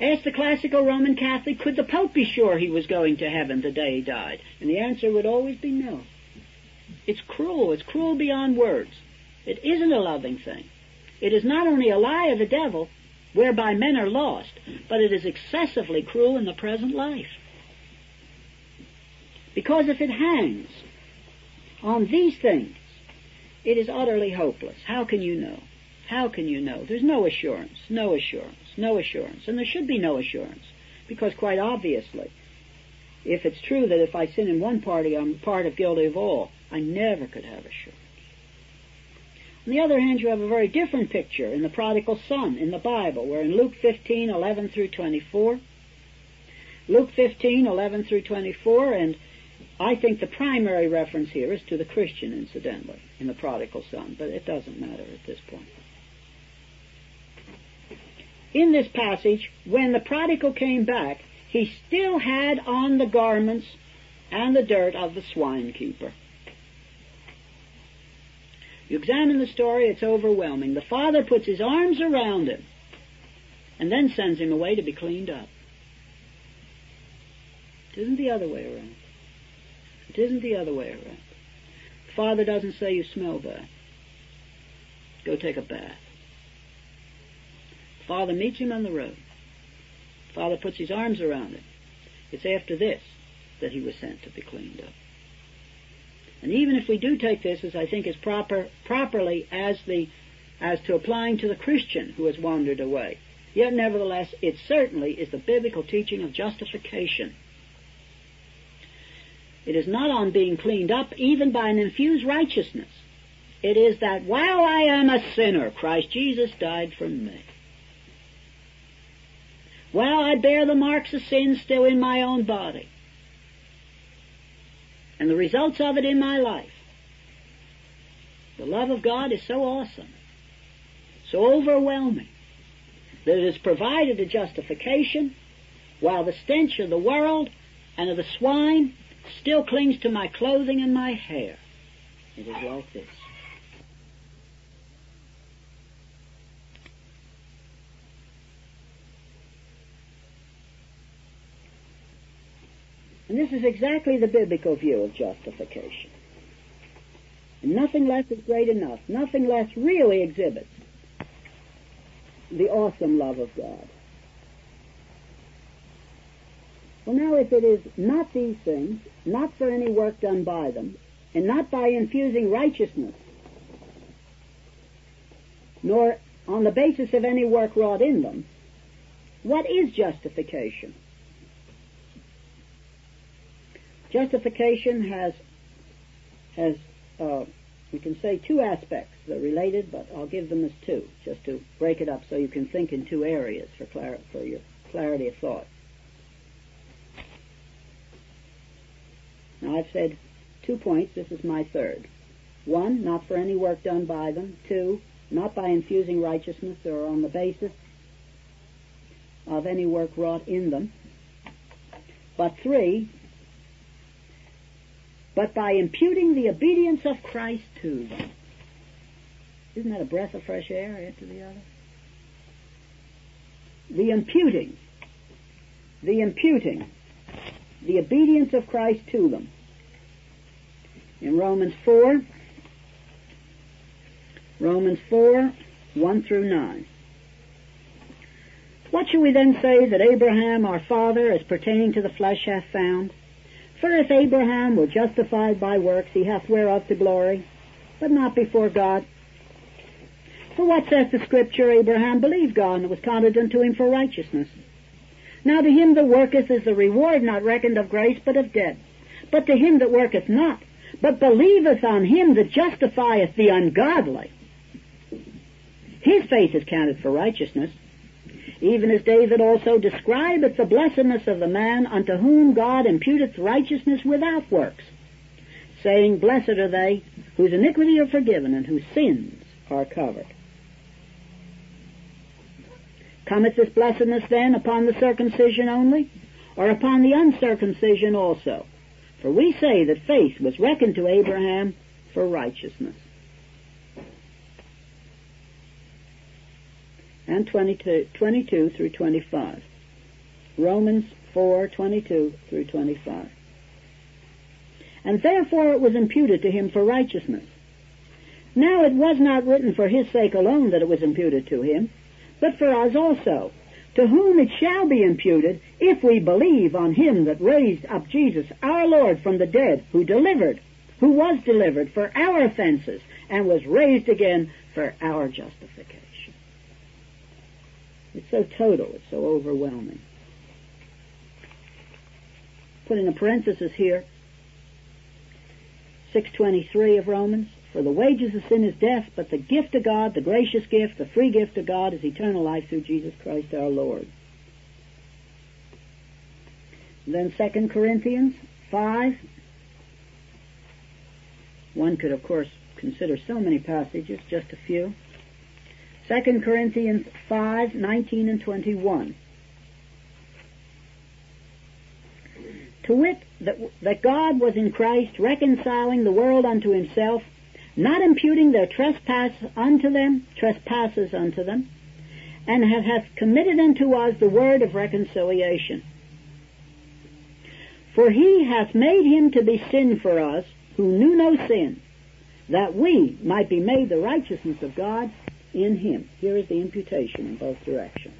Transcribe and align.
Ask 0.00 0.24
the 0.24 0.32
classical 0.32 0.84
Roman 0.84 1.16
Catholic, 1.16 1.60
could 1.60 1.76
the 1.76 1.84
Pope 1.84 2.12
be 2.12 2.24
sure 2.24 2.58
he 2.58 2.70
was 2.70 2.86
going 2.86 3.18
to 3.18 3.30
heaven 3.30 3.62
the 3.62 3.70
day 3.70 3.96
he 3.96 4.02
died? 4.02 4.40
And 4.60 4.68
the 4.68 4.78
answer 4.78 5.10
would 5.10 5.26
always 5.26 5.58
be 5.58 5.70
no. 5.70 6.00
It's 7.06 7.20
cruel. 7.26 7.72
It's 7.72 7.82
cruel 7.82 8.16
beyond 8.16 8.56
words. 8.56 8.90
It 9.46 9.64
isn't 9.64 9.92
a 9.92 10.00
loving 10.00 10.38
thing. 10.38 10.64
It 11.20 11.32
is 11.32 11.44
not 11.44 11.66
only 11.66 11.88
a 11.90 11.98
lie 11.98 12.28
of 12.28 12.38
the 12.38 12.46
devil, 12.46 12.88
whereby 13.32 13.74
men 13.74 13.96
are 13.96 14.08
lost, 14.08 14.52
but 14.88 15.00
it 15.00 15.12
is 15.12 15.24
excessively 15.24 16.02
cruel 16.02 16.36
in 16.36 16.44
the 16.44 16.52
present 16.52 16.94
life. 16.94 17.30
Because 19.54 19.88
if 19.88 20.00
it 20.00 20.10
hangs 20.10 20.68
on 21.82 22.06
these 22.06 22.38
things, 22.38 22.76
it 23.64 23.78
is 23.78 23.88
utterly 23.88 24.32
hopeless. 24.32 24.76
How 24.86 25.04
can 25.04 25.22
you 25.22 25.34
know? 25.36 25.60
How 26.08 26.28
can 26.28 26.48
you 26.48 26.60
know? 26.60 26.84
There's 26.84 27.02
no 27.02 27.26
assurance, 27.26 27.78
no 27.88 28.14
assurance, 28.14 28.56
no 28.76 28.98
assurance. 28.98 29.42
And 29.46 29.56
there 29.56 29.64
should 29.64 29.86
be 29.86 29.98
no 29.98 30.18
assurance. 30.18 30.64
Because 31.08 31.32
quite 31.34 31.58
obviously, 31.58 32.30
if 33.24 33.44
it's 33.44 33.60
true 33.60 33.86
that 33.86 34.02
if 34.02 34.14
I 34.14 34.26
sin 34.26 34.48
in 34.48 34.60
one 34.60 34.80
party, 34.80 35.16
I'm 35.16 35.38
part 35.38 35.66
of 35.66 35.76
guilty 35.76 36.06
of 36.06 36.16
all, 36.16 36.50
I 36.70 36.80
never 36.80 37.26
could 37.26 37.44
have 37.44 37.60
assurance. 37.60 37.98
On 39.64 39.72
the 39.72 39.80
other 39.80 40.00
hand, 40.00 40.20
you 40.20 40.28
have 40.28 40.40
a 40.40 40.48
very 40.48 40.66
different 40.66 41.10
picture 41.10 41.46
in 41.46 41.62
the 41.62 41.68
prodigal 41.68 42.18
son 42.28 42.56
in 42.56 42.72
the 42.72 42.78
Bible, 42.78 43.26
where 43.28 43.42
in 43.42 43.56
Luke 43.56 43.74
15, 43.80 44.28
11 44.28 44.70
through 44.70 44.88
24, 44.88 45.60
Luke 46.88 47.10
15, 47.14 47.66
11 47.68 48.04
through 48.04 48.22
24, 48.22 48.92
and 48.92 49.16
I 49.80 49.96
think 49.96 50.20
the 50.20 50.26
primary 50.26 50.88
reference 50.88 51.30
here 51.30 51.52
is 51.52 51.60
to 51.68 51.76
the 51.76 51.84
Christian, 51.84 52.32
incidentally, 52.32 53.00
in 53.18 53.26
the 53.26 53.34
prodigal 53.34 53.84
son, 53.90 54.16
but 54.18 54.28
it 54.28 54.46
doesn't 54.46 54.80
matter 54.80 55.02
at 55.02 55.26
this 55.26 55.38
point. 55.48 55.68
In 58.54 58.72
this 58.72 58.88
passage, 58.88 59.50
when 59.64 59.92
the 59.92 60.00
prodigal 60.00 60.52
came 60.52 60.84
back, 60.84 61.20
he 61.48 61.72
still 61.86 62.18
had 62.18 62.58
on 62.60 62.98
the 62.98 63.06
garments 63.06 63.66
and 64.30 64.54
the 64.54 64.62
dirt 64.62 64.94
of 64.94 65.14
the 65.14 65.22
swine 65.32 65.72
keeper. 65.72 66.12
You 68.88 68.98
examine 68.98 69.38
the 69.38 69.46
story, 69.46 69.88
it's 69.88 70.02
overwhelming. 70.02 70.74
The 70.74 70.82
father 70.82 71.24
puts 71.24 71.46
his 71.46 71.60
arms 71.60 72.00
around 72.00 72.48
him 72.48 72.64
and 73.78 73.90
then 73.90 74.12
sends 74.14 74.38
him 74.38 74.52
away 74.52 74.74
to 74.74 74.82
be 74.82 74.92
cleaned 74.92 75.30
up. 75.30 75.48
It 77.94 78.00
isn't 78.00 78.16
the 78.16 78.30
other 78.30 78.48
way 78.48 78.72
around. 78.72 78.94
It 80.14 80.20
isn't 80.20 80.42
the 80.42 80.56
other 80.56 80.74
way 80.74 80.90
around. 80.90 81.18
The 82.06 82.12
Father 82.14 82.44
doesn't 82.44 82.74
say 82.74 82.92
you 82.92 83.04
smell 83.04 83.38
bad. 83.38 83.66
Go 85.24 85.36
take 85.36 85.56
a 85.56 85.62
bath. 85.62 85.96
The 88.00 88.06
Father 88.06 88.34
meets 88.34 88.58
him 88.58 88.72
on 88.72 88.82
the 88.82 88.90
road. 88.90 89.16
The 90.28 90.34
Father 90.34 90.56
puts 90.58 90.76
his 90.76 90.90
arms 90.90 91.20
around 91.20 91.52
him. 91.52 91.64
It's 92.30 92.44
after 92.44 92.76
this 92.76 93.02
that 93.60 93.72
he 93.72 93.80
was 93.80 93.94
sent 93.96 94.22
to 94.22 94.30
be 94.30 94.42
cleaned 94.42 94.80
up. 94.80 94.92
And 96.42 96.52
even 96.52 96.74
if 96.76 96.88
we 96.88 96.98
do 96.98 97.16
take 97.16 97.42
this 97.42 97.64
as 97.64 97.74
I 97.74 97.86
think 97.86 98.06
is 98.06 98.16
proper, 98.16 98.68
properly 98.84 99.46
as 99.50 99.78
the, 99.86 100.08
as 100.60 100.80
to 100.86 100.94
applying 100.94 101.38
to 101.38 101.48
the 101.48 101.56
Christian 101.56 102.12
who 102.16 102.26
has 102.26 102.38
wandered 102.38 102.80
away, 102.80 103.18
yet 103.54 103.72
nevertheless 103.72 104.34
it 104.42 104.56
certainly 104.66 105.12
is 105.12 105.30
the 105.30 105.38
biblical 105.38 105.84
teaching 105.84 106.22
of 106.22 106.32
justification 106.32 107.34
it 109.64 109.76
is 109.76 109.86
not 109.86 110.10
on 110.10 110.30
being 110.30 110.56
cleaned 110.56 110.90
up 110.90 111.12
even 111.16 111.52
by 111.52 111.68
an 111.68 111.78
infused 111.78 112.24
righteousness. 112.24 112.88
It 113.62 113.76
is 113.76 114.00
that 114.00 114.24
while 114.24 114.60
I 114.64 114.82
am 114.82 115.08
a 115.08 115.34
sinner, 115.34 115.70
Christ 115.70 116.10
Jesus 116.10 116.50
died 116.58 116.94
for 116.98 117.08
me. 117.08 117.44
While 119.92 120.20
I 120.20 120.36
bear 120.36 120.66
the 120.66 120.74
marks 120.74 121.12
of 121.12 121.22
sin 121.22 121.56
still 121.62 121.84
in 121.84 122.00
my 122.00 122.22
own 122.22 122.44
body, 122.44 122.88
and 125.20 125.30
the 125.30 125.36
results 125.36 125.80
of 125.80 125.96
it 125.96 126.04
in 126.04 126.18
my 126.18 126.38
life, 126.38 126.72
the 128.58 128.64
love 128.66 128.90
of 128.90 129.02
God 129.02 129.30
is 129.30 129.42
so 129.46 129.62
awesome, 129.62 130.08
so 131.30 131.52
overwhelming, 131.52 132.28
that 133.26 133.38
it 133.38 133.44
has 133.44 133.58
provided 133.58 134.18
a 134.18 134.26
justification, 134.26 135.36
while 136.00 136.24
the 136.24 136.32
stench 136.32 136.80
of 136.80 136.90
the 136.90 136.98
world 136.98 137.48
and 137.96 138.10
of 138.10 138.16
the 138.16 138.26
swine 138.38 138.94
still 139.40 139.64
clings 139.64 139.98
to 140.00 140.10
my 140.10 140.28
clothing 140.28 140.80
and 140.80 140.94
my 140.94 141.12
hair. 141.12 141.56
It 142.36 142.48
is 142.48 142.56
like 142.64 142.92
this. 142.92 143.08
And 153.28 153.38
this 153.38 153.52
is 153.52 153.64
exactly 153.64 154.18
the 154.18 154.26
biblical 154.26 154.76
view 154.76 155.04
of 155.04 155.14
justification. 155.14 156.10
Nothing 157.62 158.06
less 158.06 158.24
is 158.30 158.40
great 158.44 158.68
enough. 158.68 159.00
Nothing 159.08 159.48
less 159.48 159.68
really 159.76 160.22
exhibits 160.22 160.66
the 162.50 162.68
awesome 162.68 163.18
love 163.18 163.38
of 163.38 163.48
God. 163.56 163.88
Well, 167.04 167.16
now, 167.16 167.34
if 167.34 167.52
it 167.52 167.64
is 167.64 167.80
not 167.96 168.32
these 168.32 168.56
things, 168.64 169.00
not 169.24 169.52
for 169.58 169.68
any 169.68 169.90
work 169.90 170.20
done 170.20 170.44
by 170.44 170.70
them, 170.70 170.96
and 171.34 171.46
not 171.46 171.70
by 171.70 171.88
infusing 171.88 172.50
righteousness, 172.50 173.14
nor 175.82 176.18
on 176.46 176.64
the 176.64 176.70
basis 176.70 177.12
of 177.12 177.24
any 177.24 177.44
work 177.44 177.74
wrought 177.74 178.02
in 178.02 178.22
them, 178.22 178.46
what 179.42 179.68
is 179.68 179.92
justification? 179.92 180.94
Justification 184.12 185.08
has, 185.08 185.32
has, 186.54 186.76
uh, 187.18 187.44
we 187.92 187.98
can 187.98 188.20
say 188.20 188.36
two 188.36 188.60
aspects. 188.60 189.14
They're 189.26 189.40
related, 189.40 189.90
but 189.90 190.06
I'll 190.14 190.26
give 190.26 190.50
them 190.50 190.64
as 190.64 190.72
two, 190.86 191.08
just 191.24 191.42
to 191.44 191.60
break 191.78 192.00
it 192.00 192.08
up 192.08 192.22
so 192.28 192.36
you 192.36 192.48
can 192.48 192.66
think 192.68 192.92
in 192.92 193.06
two 193.06 193.24
areas 193.24 193.68
for, 193.76 193.86
clar- 193.86 194.18
for 194.30 194.44
your 194.44 194.60
clarity 194.90 195.28
of 195.28 195.36
thought. 195.36 195.66
Now 199.62 199.78
I've 199.78 199.90
said 199.92 200.18
two 200.66 200.76
points. 200.76 201.14
This 201.14 201.30
is 201.30 201.42
my 201.42 201.64
third. 201.72 202.08
One, 202.64 203.04
not 203.04 203.26
for 203.26 203.36
any 203.36 203.56
work 203.56 203.82
done 203.82 204.04
by 204.04 204.32
them. 204.32 204.56
Two, 204.68 205.00
not 205.30 205.54
by 205.54 205.68
infusing 205.68 206.20
righteousness 206.20 206.78
or 206.84 207.06
on 207.06 207.22
the 207.22 207.28
basis 207.28 207.72
of 209.46 209.66
any 209.66 209.86
work 209.86 210.10
wrought 210.16 210.46
in 210.46 210.70
them. 210.70 210.92
But 212.36 212.54
three, 212.62 213.10
but 215.34 215.54
by 215.54 215.72
imputing 215.72 216.34
the 216.34 216.48
obedience 216.50 217.00
of 217.04 217.22
Christ 217.22 217.64
to 217.82 218.06
them. 218.08 218.30
Isn't 219.74 219.90
that 219.90 220.00
a 220.00 220.06
breath 220.06 220.34
of 220.34 220.42
fresh 220.44 220.70
air 220.70 221.08
after 221.08 221.24
the 221.24 221.42
other? 221.42 221.62
The 223.90 224.10
imputing, 224.10 224.76
the 226.02 226.20
imputing, 226.20 226.90
the 227.86 227.98
obedience 227.98 228.52
of 228.54 228.66
Christ 228.66 229.00
to 229.12 229.28
them. 229.28 229.48
In 231.20 231.36
Romans 231.36 231.74
4, 231.84 232.20
Romans 234.60 234.98
4, 235.10 235.52
1 235.94 236.22
through 236.22 236.48
9. 236.48 236.86
What 238.90 239.08
shall 239.08 239.20
we 239.20 239.32
then 239.32 239.58
say 239.62 239.86
that 239.86 240.00
Abraham 240.00 240.66
our 240.66 240.80
father 240.80 241.32
as 241.32 241.42
pertaining 241.44 241.94
to 241.94 242.02
the 242.02 242.10
flesh 242.10 242.44
hath 242.44 242.64
found? 242.72 243.12
For 243.80 243.90
if 243.90 244.10
Abraham 244.10 244.76
were 244.76 244.86
justified 244.86 245.58
by 245.58 245.78
works, 245.78 246.10
he 246.12 246.24
hath 246.24 246.48
whereof 246.48 246.86
to 246.88 246.94
glory, 246.94 247.44
but 247.98 248.10
not 248.10 248.34
before 248.34 248.68
God. 248.68 249.04
For 250.56 250.66
what 250.66 250.88
saith 250.88 251.10
the 251.10 251.18
Scripture? 251.20 251.70
Abraham 251.70 252.20
believed 252.20 252.54
God, 252.54 252.76
and 252.76 252.84
it 252.84 252.90
was 252.90 253.00
counted 253.00 253.36
unto 253.38 253.60
him 253.60 253.74
for 253.74 253.88
righteousness. 253.88 254.48
Now 255.44 255.60
to 255.60 255.70
him 255.70 255.94
that 255.94 256.06
worketh 256.06 256.50
is 256.50 256.64
the 256.64 256.74
reward 256.74 257.22
not 257.22 257.42
reckoned 257.42 257.78
of 257.78 257.88
grace, 257.88 258.20
but 258.24 258.36
of 258.36 258.52
debt. 258.52 258.76
But 259.30 259.46
to 259.46 259.56
him 259.56 259.78
that 259.78 259.90
worketh 259.90 260.28
not, 260.28 260.60
but 261.00 261.18
believeth 261.18 261.82
on 261.84 262.04
him 262.04 262.34
that 262.34 262.50
justifieth 262.50 263.34
the 263.34 263.48
ungodly, 263.48 264.30
his 266.00 266.24
faith 266.24 266.54
is 266.54 266.64
counted 266.64 266.98
for 266.98 267.10
righteousness. 267.10 267.70
Even 268.60 268.90
as 268.90 269.02
David 269.02 269.40
also 269.40 269.78
describeth 269.78 270.56
the 270.56 270.64
blessedness 270.64 271.26
of 271.26 271.40
the 271.40 271.48
man 271.48 271.86
unto 271.86 272.16
whom 272.16 272.54
God 272.54 272.86
imputeth 272.86 273.38
righteousness 273.38 274.04
without 274.04 274.50
works, 274.50 274.84
saying, 275.82 276.18
Blessed 276.18 276.50
are 276.50 276.68
they 276.68 277.02
whose 277.36 277.52
iniquity 277.52 277.98
are 278.00 278.06
forgiven 278.06 278.54
and 278.54 278.66
whose 278.66 278.84
sins 278.94 279.44
are 279.70 279.84
covered. 279.84 280.26
Cometh 283.32 283.56
this 283.56 283.70
blessedness 283.70 284.24
then 284.28 284.54
upon 284.54 284.84
the 284.84 284.92
circumcision 285.00 285.66
only, 285.66 286.10
or 286.54 286.68
upon 286.68 287.00
the 287.00 287.14
uncircumcision 287.14 288.14
also? 288.14 288.66
For 289.22 289.30
we 289.30 289.56
say 289.58 289.84
that 289.84 290.02
faith 290.06 290.38
was 290.38 290.60
reckoned 290.60 290.96
to 290.96 291.06
Abraham 291.06 291.74
for 292.12 292.28
righteousness. 292.28 292.94
And 297.26 297.46
22, 297.46 298.08
22 298.12 298.72
through 298.76 298.90
25. 298.90 299.62
Romans 300.58 301.06
4, 301.32 301.68
22 301.68 302.34
through 302.50 302.66
25. 302.66 303.30
And 305.04 305.22
therefore 305.22 305.72
it 305.72 305.80
was 305.80 305.94
imputed 305.94 306.42
to 306.42 306.50
him 306.50 306.70
for 306.70 306.84
righteousness. 306.84 307.46
Now 308.54 308.84
it 308.84 308.92
was 308.92 309.16
not 309.18 309.46
written 309.46 309.74
for 309.74 309.88
his 309.88 310.10
sake 310.12 310.34
alone 310.34 310.72
that 310.72 310.82
it 310.82 310.88
was 310.88 311.02
imputed 311.02 311.46
to 311.46 311.62
him, 311.62 311.88
but 312.42 312.58
for 312.58 312.74
us 312.74 312.96
also, 312.96 313.52
to 313.94 314.04
whom 314.08 314.40
it 314.40 314.50
shall 314.58 314.84
be 314.84 315.04
imputed 315.04 315.62
if 315.78 316.02
we 316.02 316.18
believe 316.18 316.74
on 316.74 316.92
him 316.92 317.26
that 317.26 317.40
raised 317.40 317.86
up 317.86 318.08
Jesus 318.08 318.46
our 318.60 318.84
Lord 318.84 319.22
from 319.22 319.38
the 319.38 319.46
dead, 319.46 319.86
who 319.92 320.02
delivered, 320.02 320.60
who 320.98 321.12
was 321.12 321.38
delivered 321.44 321.92
for 321.92 322.10
our 322.16 322.42
offenses, 322.42 323.00
and 323.30 323.46
was 323.46 323.64
raised 323.64 324.08
again 324.08 324.52
for 324.74 324.92
our 325.00 325.28
justification. 325.28 326.34
It's 328.12 328.28
so 328.32 328.44
total, 328.58 328.90
it's 328.92 329.08
so 329.08 329.24
overwhelming. 329.24 330.00
Put 332.86 332.98
in 332.98 333.06
a 333.06 333.12
parenthesis 333.12 333.72
here, 333.72 334.04
623 336.12 336.96
of 336.96 337.06
Romans. 337.06 337.48
For 337.72 337.82
the 337.82 337.90
wages 337.90 338.34
of 338.34 338.44
sin 338.48 338.64
is 338.64 338.74
death, 338.74 339.08
but 339.16 339.30
the 339.30 339.38
gift 339.38 339.74
of 339.74 339.84
God, 339.84 340.14
the 340.14 340.20
gracious 340.20 340.66
gift, 340.66 340.98
the 340.98 341.06
free 341.06 341.30
gift 341.30 341.56
of 341.56 341.66
God 341.66 341.94
is 341.94 342.04
eternal 342.04 342.42
life 342.42 342.68
through 342.68 342.82
Jesus 342.82 343.14
Christ 343.22 343.54
our 343.54 343.68
Lord. 343.68 344.06
then 347.06 347.32
2 347.36 347.68
Corinthians 347.68 348.34
5. 348.70 349.16
One 351.74 351.96
could, 351.96 352.12
of 352.12 352.22
course, 352.22 352.48
consider 352.76 353.16
so 353.26 353.40
many 353.40 353.58
passages, 353.58 354.20
just 354.28 354.52
a 354.52 354.56
few. 354.66 354.94
2 356.08 356.42
Corinthians 356.44 357.06
5, 357.28 357.74
19 357.74 358.28
and 358.28 358.40
21. 358.40 359.14
To 362.84 362.94
wit, 362.94 363.22
that, 363.40 363.56
that 363.80 364.02
God 364.02 364.40
was 364.40 364.56
in 364.56 364.72
Christ 364.72 365.18
reconciling 365.18 366.04
the 366.04 366.12
world 366.12 366.44
unto 366.44 366.70
himself, 366.70 367.22
not 367.76 368.02
imputing 368.02 368.52
their 368.52 368.66
trespass 368.66 369.32
unto 369.56 369.90
them, 369.90 370.26
trespasses 370.36 371.14
unto 371.14 371.42
them, 371.44 371.68
and 372.46 372.64
hath 372.64 373.06
committed 373.16 373.58
unto 373.58 373.94
us 373.94 374.14
the 374.18 374.28
word 374.28 374.62
of 374.62 374.74
reconciliation. 374.74 375.82
For 377.94 378.10
he 378.10 378.44
hath 378.44 378.74
made 378.74 379.04
him 379.04 379.30
to 379.32 379.42
be 379.42 379.62
sin 379.70 380.00
for 380.00 380.18
us, 380.18 380.44
who 380.76 380.98
knew 380.98 381.14
no 381.14 381.36
sin, 381.46 381.80
that 382.48 382.74
we 382.74 383.18
might 383.22 383.48
be 383.48 383.60
made 383.60 383.88
the 383.88 383.98
righteousness 383.98 384.62
of 384.62 384.74
God 384.74 385.12
in 385.52 385.76
him. 385.76 386.08
Here 386.18 386.36
is 386.36 386.48
the 386.48 386.60
imputation 386.60 387.26
in 387.26 387.36
both 387.36 387.62
directions. 387.64 388.18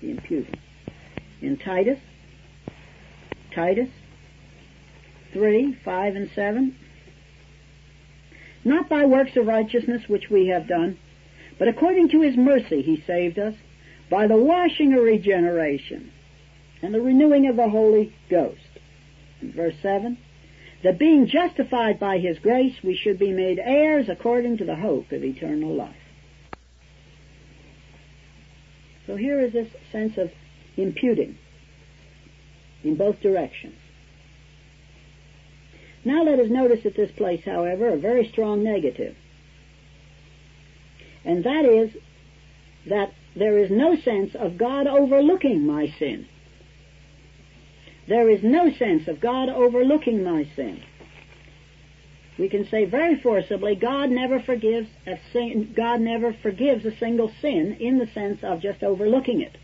The 0.00 0.10
imputing. 0.10 0.58
In 1.40 1.56
Titus, 1.56 1.98
Titus 3.52 3.88
3, 5.32 5.74
5 5.84 6.16
and 6.16 6.30
7, 6.34 6.76
not 8.64 8.88
by 8.88 9.04
works 9.04 9.36
of 9.36 9.46
righteousness 9.46 10.08
which 10.08 10.30
we 10.30 10.48
have 10.48 10.66
done, 10.66 10.98
but 11.58 11.68
according 11.68 12.08
to 12.10 12.22
his 12.22 12.36
mercy 12.36 12.82
he 12.82 13.02
saved 13.06 13.38
us 13.38 13.54
by 14.10 14.26
the 14.26 14.36
washing 14.36 14.92
of 14.94 15.02
regeneration 15.02 16.10
and 16.82 16.94
the 16.94 17.00
renewing 17.00 17.46
of 17.48 17.56
the 17.56 17.68
Holy 17.68 18.14
Ghost. 18.28 18.60
Verse 19.42 19.74
7, 19.82 20.18
that 20.82 20.98
being 20.98 21.26
justified 21.26 21.98
by 21.98 22.18
his 22.18 22.38
grace 22.38 22.76
we 22.82 22.96
should 22.96 23.18
be 23.18 23.32
made 23.32 23.58
heirs 23.58 24.08
according 24.08 24.58
to 24.58 24.64
the 24.64 24.76
hope 24.76 25.12
of 25.12 25.24
eternal 25.24 25.74
life. 25.74 25.96
So 29.06 29.16
here 29.16 29.40
is 29.40 29.52
this 29.52 29.68
sense 29.92 30.16
of 30.16 30.30
imputing 30.76 31.38
in 32.82 32.96
both 32.96 33.20
directions. 33.20 33.76
Now 36.04 36.22
let 36.22 36.38
us 36.38 36.50
notice 36.50 36.84
at 36.84 36.96
this 36.96 37.10
place, 37.12 37.42
however, 37.44 37.88
a 37.88 37.96
very 37.96 38.28
strong 38.28 38.62
negative. 38.62 39.16
And 41.24 41.44
that 41.44 41.64
is 41.64 41.90
that 42.86 43.12
there 43.34 43.58
is 43.58 43.70
no 43.70 43.96
sense 43.96 44.34
of 44.34 44.58
God 44.58 44.86
overlooking 44.86 45.66
my 45.66 45.92
sin. 45.98 46.26
There 48.06 48.28
is 48.28 48.42
no 48.42 48.70
sense 48.72 49.08
of 49.08 49.20
God 49.20 49.48
overlooking 49.48 50.22
my 50.22 50.46
sin. 50.54 50.82
We 52.38 52.48
can 52.48 52.68
say 52.68 52.84
very 52.84 53.16
forcibly, 53.20 53.76
God 53.76 54.10
never 54.10 54.40
forgives 54.40 54.88
a 55.06 55.18
sin, 55.32 55.72
God 55.74 56.00
never 56.00 56.32
forgives 56.32 56.84
a 56.84 56.96
single 56.98 57.30
sin 57.40 57.76
in 57.80 57.98
the 57.98 58.08
sense 58.08 58.42
of 58.42 58.60
just 58.60 58.82
overlooking 58.82 59.40
it. 59.40 59.56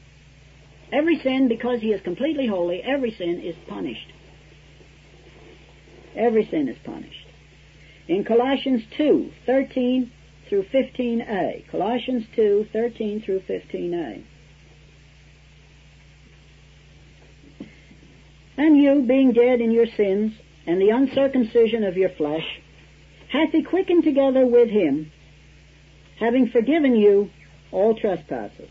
Every 0.93 1.19
sin, 1.19 1.49
because 1.49 1.81
He 1.81 1.93
is 1.93 2.01
completely 2.01 2.47
holy, 2.47 2.81
every 2.83 3.11
sin 3.11 3.41
is 3.41 3.57
punished. 3.69 4.13
Every 6.15 6.47
sin 6.47 6.69
is 6.69 6.79
punished. 6.85 7.27
In 8.09 8.25
Colossians 8.25 8.83
2, 8.97 9.31
13 9.47 10.11
through 10.49 10.65
15a. 10.65 11.69
Colossians 11.71 12.27
2, 12.35 12.69
13 12.73 13.23
through 13.23 13.41
15a. 13.41 14.25
And 18.57 18.77
you, 18.77 19.03
being 19.07 19.33
dead 19.33 19.61
in 19.61 19.71
your 19.71 19.87
sins, 19.87 20.35
and 20.67 20.81
the 20.81 20.91
uncircumcision 20.91 21.85
of 21.85 21.97
your 21.97 22.11
flesh, 22.11 22.61
hath 23.29 23.53
he 23.53 23.63
quickened 23.63 24.05
together 24.05 24.45
with 24.45 24.69
him, 24.69 25.11
having 26.19 26.49
forgiven 26.49 26.97
you 26.97 27.31
all 27.71 27.95
trespasses, 27.95 28.69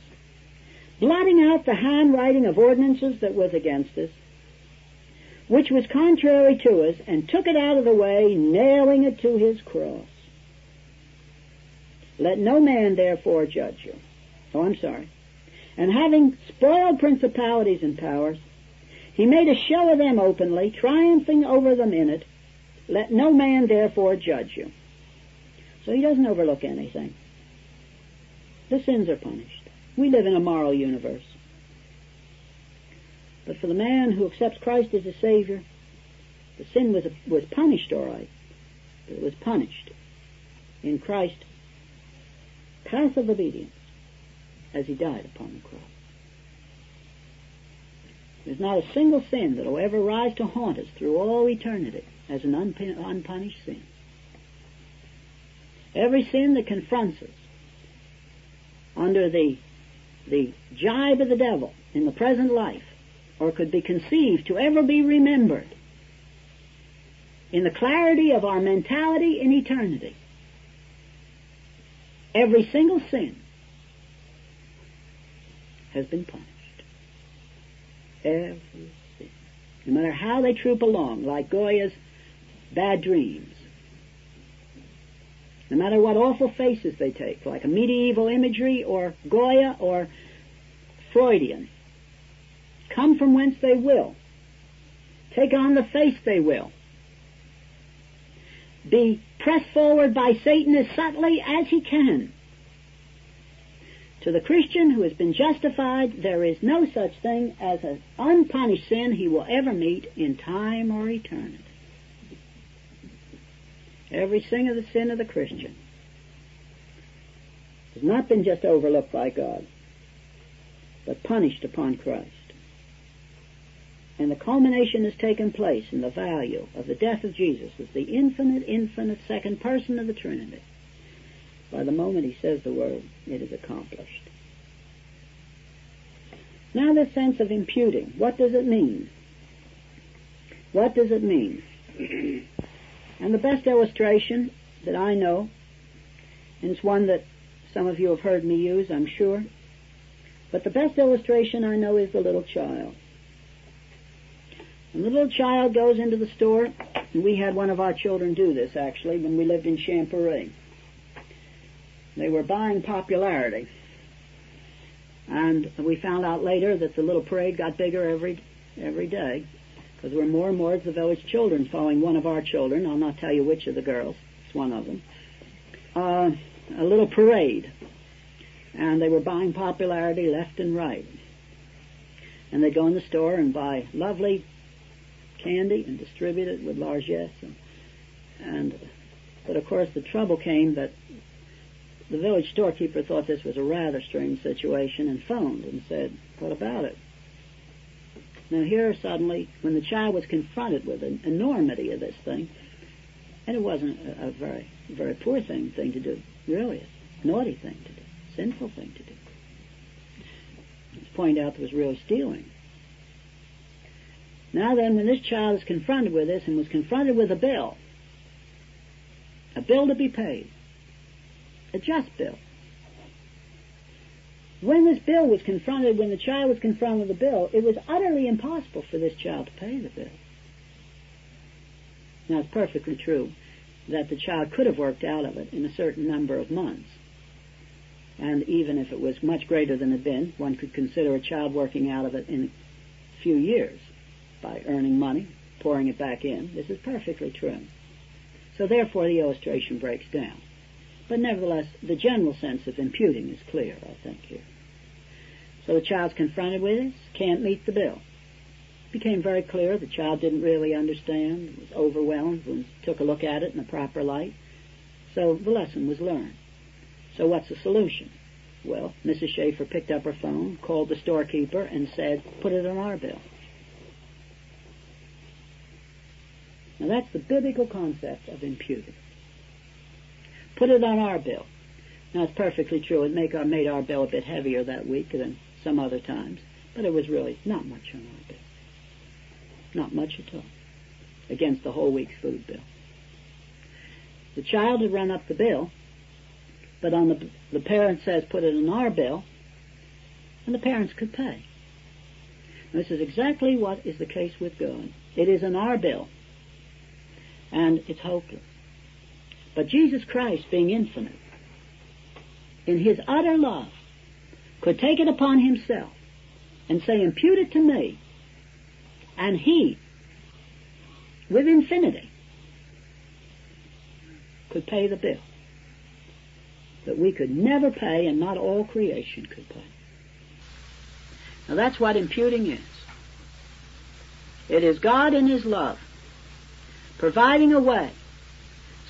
blotting 0.99 1.41
out 1.41 1.65
the 1.65 1.75
handwriting 1.75 2.45
of 2.45 2.57
ordinances 2.57 3.21
that 3.21 3.33
was 3.33 3.53
against 3.53 3.97
us, 3.97 4.09
which 5.49 5.71
was 5.71 5.85
contrary 5.87 6.55
to 6.63 6.83
us, 6.87 6.95
and 7.07 7.27
took 7.27 7.47
it 7.47 7.57
out 7.57 7.77
of 7.77 7.83
the 7.83 7.93
way, 7.93 8.35
nailing 8.35 9.03
it 9.03 9.19
to 9.19 9.35
his 9.35 9.59
cross. 9.61 10.05
Let 12.19 12.37
no 12.37 12.61
man 12.61 12.95
therefore 12.95 13.45
judge 13.47 13.79
you. 13.83 13.95
Oh, 14.53 14.63
I'm 14.63 14.77
sorry. 14.77 15.09
And 15.75 15.91
having 15.91 16.37
spoiled 16.49 16.99
principalities 16.99 17.81
and 17.81 17.97
powers, 17.97 18.37
he 19.13 19.25
made 19.25 19.49
a 19.49 19.55
show 19.55 19.91
of 19.91 19.97
them 19.97 20.19
openly, 20.19 20.69
triumphing 20.71 21.43
over 21.43 21.75
them 21.75 21.93
in 21.93 22.09
it. 22.09 22.25
Let 22.87 23.11
no 23.11 23.33
man 23.33 23.67
therefore 23.67 24.15
judge 24.15 24.55
you. 24.55 24.71
So 25.85 25.93
he 25.93 26.01
doesn't 26.01 26.27
overlook 26.27 26.63
anything. 26.63 27.15
The 28.69 28.83
sins 28.83 29.09
are 29.09 29.15
punished. 29.15 29.67
We 29.97 30.09
live 30.09 30.27
in 30.27 30.35
a 30.35 30.39
moral 30.39 30.73
universe. 30.73 31.28
But 33.49 33.57
for 33.57 33.65
the 33.65 33.73
man 33.73 34.11
who 34.11 34.27
accepts 34.27 34.59
Christ 34.59 34.93
as 34.93 35.07
a 35.07 35.13
Savior, 35.19 35.63
The 36.59 36.65
sin 36.65 36.93
was, 36.93 37.05
was 37.27 37.45
punished, 37.45 37.91
all 37.91 38.05
right, 38.05 38.29
but 39.07 39.17
it 39.17 39.23
was 39.23 39.33
punished 39.33 39.89
in 40.83 40.99
Christ's 40.99 41.45
path 42.85 43.17
of 43.17 43.27
obedience 43.27 43.73
as 44.71 44.85
he 44.85 44.93
died 44.93 45.25
upon 45.33 45.53
the 45.55 45.67
cross. 45.67 45.81
There's 48.45 48.59
not 48.59 48.83
a 48.83 48.93
single 48.93 49.23
sin 49.31 49.55
that 49.55 49.65
will 49.65 49.79
ever 49.79 49.99
rise 49.99 50.35
to 50.35 50.45
haunt 50.45 50.77
us 50.77 50.87
through 50.95 51.17
all 51.17 51.49
eternity 51.49 52.05
as 52.29 52.43
an 52.43 52.53
unpunished 52.53 53.65
sin. 53.65 53.81
Every 55.95 56.23
sin 56.23 56.53
that 56.53 56.67
confronts 56.67 57.23
us 57.23 57.29
under 58.95 59.27
the, 59.27 59.57
the 60.27 60.53
jibe 60.75 61.19
of 61.19 61.29
the 61.29 61.35
devil 61.35 61.73
in 61.95 62.05
the 62.05 62.11
present 62.11 62.53
life, 62.53 62.83
or 63.39 63.51
could 63.51 63.71
be 63.71 63.81
conceived 63.81 64.47
to 64.47 64.57
ever 64.57 64.83
be 64.83 65.01
remembered 65.01 65.75
in 67.51 67.63
the 67.63 67.71
clarity 67.71 68.31
of 68.31 68.45
our 68.45 68.59
mentality 68.59 69.39
in 69.41 69.51
eternity, 69.51 70.15
every 72.35 72.69
single 72.71 73.01
sin 73.09 73.35
has 75.93 76.05
been 76.05 76.25
punished. 76.25 76.47
Every 78.23 78.91
sin. 79.17 79.29
No 79.85 79.93
matter 79.93 80.11
how 80.11 80.41
they 80.41 80.53
troop 80.53 80.81
along, 80.81 81.25
like 81.25 81.49
Goya's 81.49 81.93
bad 82.75 83.01
dreams. 83.01 83.55
No 85.71 85.77
matter 85.77 85.99
what 85.99 86.17
awful 86.17 86.51
faces 86.55 86.95
they 86.99 87.11
take, 87.11 87.45
like 87.45 87.63
a 87.63 87.67
medieval 87.67 88.27
imagery 88.27 88.83
or 88.83 89.15
Goya 89.27 89.75
or 89.79 90.07
Freudian. 91.13 91.69
Come 92.99 93.17
from 93.17 93.33
whence 93.33 93.55
they 93.61 93.75
will. 93.75 94.13
Take 95.33 95.53
on 95.53 95.73
the 95.73 95.83
face 95.83 96.17
they 96.25 96.41
will. 96.41 96.69
Be 98.89 99.23
pressed 99.39 99.69
forward 99.73 100.13
by 100.13 100.33
Satan 100.43 100.75
as 100.75 100.93
subtly 100.97 101.41
as 101.41 101.69
he 101.69 101.79
can. 101.79 102.33
To 104.23 104.33
the 104.33 104.41
Christian 104.41 104.91
who 104.91 105.03
has 105.03 105.13
been 105.13 105.33
justified, 105.33 106.21
there 106.21 106.43
is 106.43 106.57
no 106.61 106.85
such 106.93 107.13
thing 107.21 107.55
as 107.61 107.85
an 107.85 108.03
unpunished 108.17 108.89
sin 108.89 109.13
he 109.13 109.29
will 109.29 109.47
ever 109.49 109.71
meet 109.71 110.11
in 110.17 110.35
time 110.35 110.91
or 110.91 111.07
eternity. 111.07 111.63
Every 114.11 114.41
sin 114.41 114.67
of 114.67 114.75
the 114.75 114.91
sin 114.91 115.09
of 115.09 115.17
the 115.17 115.23
Christian 115.23 115.73
has 117.93 118.03
not 118.03 118.27
been 118.27 118.43
just 118.43 118.65
overlooked 118.65 119.13
by 119.13 119.29
God, 119.29 119.65
but 121.05 121.23
punished 121.23 121.63
upon 121.63 121.95
Christ. 121.95 122.31
And 124.19 124.29
the 124.29 124.35
culmination 124.35 125.05
has 125.05 125.15
taken 125.15 125.53
place 125.53 125.85
in 125.93 126.01
the 126.01 126.09
value 126.09 126.67
of 126.75 126.87
the 126.87 126.95
death 126.95 127.23
of 127.23 127.33
Jesus 127.33 127.71
as 127.79 127.87
the 127.93 128.03
infinite, 128.03 128.63
infinite 128.67 129.19
second 129.25 129.61
person 129.61 129.97
of 129.97 130.07
the 130.07 130.13
Trinity. 130.13 130.61
By 131.71 131.83
the 131.83 131.93
moment 131.93 132.25
he 132.25 132.37
says 132.41 132.61
the 132.63 132.73
word, 132.73 133.03
it 133.25 133.41
is 133.41 133.53
accomplished. 133.53 134.29
Now 136.73 136.93
this 136.93 137.13
sense 137.13 137.39
of 137.39 137.49
imputing, 137.49 138.13
what 138.17 138.37
does 138.37 138.53
it 138.53 138.65
mean? 138.65 139.09
What 140.73 140.93
does 140.93 141.11
it 141.11 141.23
mean? 141.23 141.63
and 143.19 143.33
the 143.33 143.39
best 143.39 143.65
illustration 143.67 144.51
that 144.85 144.95
I 144.95 145.13
know, 145.13 145.49
and 146.61 146.71
it's 146.71 146.83
one 146.83 147.07
that 147.07 147.23
some 147.73 147.87
of 147.87 147.99
you 147.99 148.09
have 148.09 148.19
heard 148.19 148.43
me 148.43 148.55
use, 148.57 148.91
I'm 148.91 149.07
sure, 149.07 149.45
but 150.51 150.63
the 150.63 150.69
best 150.69 150.97
illustration 150.97 151.63
I 151.63 151.77
know 151.77 151.97
is 151.97 152.11
the 152.11 152.21
little 152.21 152.43
child. 152.43 152.95
And 154.93 155.05
the 155.05 155.09
little 155.09 155.29
child 155.29 155.73
goes 155.73 155.99
into 155.99 156.17
the 156.17 156.29
store, 156.35 156.67
and 157.13 157.23
we 157.23 157.35
had 157.35 157.53
one 157.53 157.69
of 157.69 157.79
our 157.79 157.93
children 157.93 158.33
do 158.33 158.53
this 158.53 158.75
actually 158.75 159.19
when 159.19 159.37
we 159.37 159.45
lived 159.45 159.65
in 159.65 159.77
Champery. 159.77 160.53
They 162.17 162.29
were 162.29 162.43
buying 162.43 162.81
popularity. 162.81 163.67
And 165.27 165.71
we 165.77 165.95
found 165.95 166.25
out 166.25 166.43
later 166.43 166.75
that 166.77 166.95
the 166.95 167.03
little 167.03 167.21
parade 167.21 167.57
got 167.57 167.77
bigger 167.77 168.09
every 168.09 168.43
every 168.77 169.07
day 169.07 169.45
because 169.95 170.11
there 170.11 170.19
were 170.19 170.27
more 170.27 170.49
and 170.49 170.57
more 170.57 170.73
of 170.73 170.83
the 170.83 170.91
village 170.91 171.23
children 171.27 171.67
following 171.71 172.01
one 172.01 172.15
of 172.15 172.25
our 172.25 172.41
children. 172.41 172.87
I'll 172.87 172.97
not 172.97 173.17
tell 173.17 173.31
you 173.31 173.43
which 173.43 173.67
of 173.67 173.75
the 173.75 173.81
girls. 173.81 174.15
It's 174.45 174.55
one 174.55 174.73
of 174.73 174.85
them. 174.85 175.03
Uh, 175.95 176.31
a 176.77 176.83
little 176.83 177.07
parade, 177.07 177.71
and 178.73 179.01
they 179.01 179.09
were 179.09 179.19
buying 179.19 179.53
popularity 179.53 180.27
left 180.27 180.59
and 180.59 180.75
right. 180.75 181.05
And 182.51 182.63
they 182.63 182.71
go 182.71 182.87
in 182.87 182.95
the 182.95 183.01
store 183.01 183.35
and 183.35 183.53
buy 183.53 183.87
lovely 183.93 184.45
candy 185.43 185.83
and 185.87 185.97
distribute 185.97 186.47
it 186.47 186.63
with 186.63 186.77
largesse. 186.77 187.31
And, 187.41 187.55
and 188.39 188.89
but 189.45 189.55
of 189.55 189.65
course 189.65 189.89
the 189.93 190.01
trouble 190.01 190.37
came 190.37 190.75
that 190.75 190.91
the 192.09 192.17
village 192.17 192.49
storekeeper 192.51 193.03
thought 193.03 193.27
this 193.27 193.43
was 193.43 193.57
a 193.57 193.63
rather 193.63 194.01
strange 194.01 194.41
situation 194.41 195.07
and 195.07 195.23
phoned 195.23 195.63
and 195.63 195.83
said, 195.87 196.17
"What 196.39 196.51
about 196.51 196.85
it?" 196.85 196.97
Now 198.49 198.63
here 198.63 198.95
suddenly, 198.95 199.47
when 199.61 199.75
the 199.75 199.81
child 199.81 200.15
was 200.15 200.25
confronted 200.25 200.85
with 200.85 201.01
the 201.01 201.19
enormity 201.23 201.91
of 201.91 201.99
this 201.99 202.15
thing, 202.25 202.49
and 203.45 203.55
it 203.55 203.61
wasn't 203.61 203.99
a, 204.07 204.27
a 204.27 204.31
very, 204.31 204.67
very 204.89 205.13
poor 205.13 205.41
thing 205.41 205.71
thing 205.71 205.91
to 205.93 205.99
do, 205.99 206.21
really, 206.47 206.83
a 207.23 207.27
naughty 207.27 207.55
thing 207.55 207.77
to 207.85 207.91
do, 207.91 208.01
sinful 208.35 208.69
thing 208.69 208.91
to 208.95 209.03
do. 209.03 209.13
Point 211.15 211.37
out 211.37 211.53
there 211.53 211.63
was 211.63 211.73
real 211.73 211.95
stealing. 212.05 212.45
Now 214.51 214.75
then, 214.75 214.95
when 214.95 215.05
this 215.05 215.21
child 215.21 215.57
is 215.57 215.63
confronted 215.63 216.13
with 216.13 216.27
this 216.27 216.43
and 216.47 216.57
was 216.57 216.67
confronted 216.67 217.15
with 217.15 217.31
a 217.31 217.35
bill, 217.35 217.77
a 219.55 219.61
bill 219.61 219.87
to 219.87 219.95
be 219.95 220.09
paid, 220.09 220.49
a 221.73 221.79
just 221.79 222.09
bill. 222.17 222.37
When 224.61 224.85
this 224.85 224.99
bill 224.99 225.27
was 225.27 225.41
confronted, 225.43 225.97
when 225.97 226.09
the 226.09 226.17
child 226.17 226.49
was 226.49 226.59
confronted 226.59 227.07
with 227.07 227.19
the 227.19 227.25
bill, 227.25 227.49
it 227.53 227.63
was 227.63 227.77
utterly 227.87 228.27
impossible 228.27 228.83
for 228.89 228.97
this 228.97 229.13
child 229.15 229.45
to 229.47 229.51
pay 229.53 229.79
the 229.79 229.89
bill. 229.89 230.11
Now 232.27 232.39
it's 232.39 232.49
perfectly 232.51 232.95
true 232.95 233.31
that 233.87 234.09
the 234.09 234.17
child 234.17 234.51
could 234.51 234.65
have 234.65 234.77
worked 234.77 235.03
out 235.03 235.25
of 235.25 235.37
it 235.37 235.53
in 235.53 235.65
a 235.65 235.73
certain 235.73 236.07
number 236.07 236.37
of 236.37 236.51
months. 236.51 236.89
And 238.17 238.43
even 238.43 238.77
if 238.77 238.91
it 238.91 238.99
was 238.99 239.23
much 239.23 239.47
greater 239.47 239.77
than 239.77 239.89
it 239.91 239.97
had 239.97 240.03
been, 240.03 240.33
one 240.37 240.55
could 240.55 240.73
consider 240.73 241.15
a 241.15 241.21
child 241.21 241.53
working 241.53 241.89
out 241.89 242.05
of 242.05 242.15
it 242.15 242.27
in 242.27 242.51
a 243.17 243.21
few 243.23 243.35
years 243.37 243.79
by 244.41 244.61
earning 244.67 244.97
money, 244.97 245.27
pouring 245.61 245.87
it 245.87 245.97
back 245.97 246.25
in. 246.25 246.51
This 246.55 246.69
is 246.69 246.79
perfectly 246.83 247.31
true. 247.31 247.61
So 248.57 248.67
therefore 248.67 249.07
the 249.07 249.19
illustration 249.19 249.79
breaks 249.79 250.05
down. 250.11 250.41
But 251.07 251.19
nevertheless, 251.19 251.65
the 251.81 251.95
general 251.95 252.35
sense 252.39 252.67
of 252.67 252.77
imputing 252.77 253.29
is 253.29 253.39
clear, 253.49 253.77
I 253.81 253.97
think, 254.03 254.19
here. 254.21 254.43
So 255.65 255.73
the 255.73 255.81
child's 255.81 256.13
confronted 256.13 256.61
with 256.61 256.77
this, 256.77 256.93
can't 257.17 257.41
meet 257.41 257.65
the 257.65 257.71
bill. 257.71 257.99
It 258.87 258.93
became 258.93 259.21
very 259.21 259.41
clear 259.41 259.77
the 259.77 259.87
child 259.87 260.21
didn't 260.21 260.41
really 260.41 260.73
understand, 260.73 261.57
was 261.57 261.71
overwhelmed 261.75 262.45
when 262.45 262.65
took 262.83 262.99
a 262.99 263.03
look 263.03 263.23
at 263.23 263.43
it 263.43 263.51
in 263.51 263.57
the 263.57 263.69
proper 263.69 264.03
light. 264.03 264.33
So 265.15 265.37
the 265.43 265.51
lesson 265.51 265.87
was 265.87 265.99
learned. 265.99 266.35
So 267.17 267.27
what's 267.27 267.49
the 267.49 267.55
solution? 267.63 268.11
Well, 268.65 268.93
Mrs. 269.05 269.29
Schaeffer 269.29 269.65
picked 269.65 269.91
up 269.91 270.03
her 270.03 270.15
phone, 270.21 270.57
called 270.61 270.89
the 270.89 270.95
storekeeper, 270.95 271.61
and 271.61 271.87
said, 271.95 272.23
put 272.41 272.51
it 272.51 272.65
on 272.65 272.77
our 272.77 272.97
bill. 272.97 273.19
Now 276.79 276.87
that's 276.87 277.11
the 277.13 277.19
biblical 277.19 277.67
concept 277.67 278.27
of 278.29 278.43
imputing. 278.43 278.95
Put 280.55 280.69
it 280.69 280.83
on 280.83 280.99
our 280.99 281.19
bill. 281.19 281.45
Now 282.13 282.23
it's 282.23 282.33
perfectly 282.37 282.79
true. 282.79 283.03
It 283.03 283.13
make 283.13 283.35
our, 283.35 283.45
made 283.45 283.67
our 283.67 283.81
bill 283.81 284.03
a 284.03 284.07
bit 284.07 284.23
heavier 284.23 284.63
that 284.63 284.87
week 284.87 285.11
than 285.11 285.37
some 285.63 285.79
other 285.79 285.99
times, 285.99 286.39
but 286.75 286.85
it 286.85 286.93
was 286.93 287.09
really 287.09 287.39
not 287.45 287.65
much 287.65 287.93
on 287.93 288.01
our 288.01 288.27
bill. 288.27 288.37
Not 289.73 289.93
much 289.93 290.19
at 290.19 290.33
all. 290.33 290.45
Against 291.29 291.63
the 291.63 291.71
whole 291.71 291.91
week's 291.91 292.15
food 292.21 292.47
bill. 292.47 292.61
The 294.35 294.41
child 294.41 294.81
had 294.81 294.93
run 294.93 295.11
up 295.11 295.27
the 295.27 295.35
bill, 295.35 295.69
but 296.81 296.93
on 296.93 297.09
the, 297.09 297.29
the 297.51 297.59
parent 297.59 298.01
says 298.03 298.23
put 298.29 298.43
it 298.43 298.55
on 298.55 298.69
our 298.69 298.89
bill, 298.89 299.23
and 300.45 300.55
the 300.55 300.59
parents 300.59 300.93
could 300.97 301.13
pay. 301.13 301.43
And 302.71 302.81
this 302.81 302.89
is 302.89 303.01
exactly 303.01 303.57
what 303.57 303.85
is 303.85 303.99
the 303.99 304.05
case 304.05 304.33
with 304.39 304.57
God. 304.57 304.93
It 305.15 305.27
is 305.27 305.43
on 305.43 305.55
our 305.55 305.77
bill, 305.77 306.07
and 307.51 307.83
it's 307.87 307.99
hopeless. 307.99 308.41
But 309.55 309.67
Jesus 309.67 310.03
Christ, 310.05 310.45
being 310.51 310.69
infinite, 310.69 311.15
in 312.65 312.77
his 312.77 312.99
utter 313.07 313.37
love, 313.37 313.71
could 314.61 314.79
take 314.79 314.99
it 314.99 315.07
upon 315.07 315.39
himself 315.39 315.91
and 316.67 316.83
say, 316.83 317.01
impute 317.01 317.39
it 317.39 317.51
to 317.53 317.59
me. 317.59 317.99
And 319.17 319.37
he, 319.37 319.77
with 321.29 321.47
infinity, 321.47 322.09
could 324.49 324.67
pay 324.67 324.87
the 324.87 324.95
bill 324.95 325.19
that 326.85 326.97
we 326.97 327.11
could 327.11 327.35
never 327.35 327.71
pay 327.71 328.07
and 328.07 328.19
not 328.19 328.37
all 328.37 328.65
creation 328.65 329.25
could 329.25 329.47
pay. 329.49 329.63
Now 331.47 331.55
that's 331.55 331.79
what 331.79 331.95
imputing 331.95 332.47
is. 332.47 332.59
It 334.47 334.63
is 334.63 334.79
God 334.79 335.13
in 335.13 335.27
His 335.27 335.45
love 335.45 335.79
providing 336.99 337.53
a 337.53 337.59
way 337.59 337.91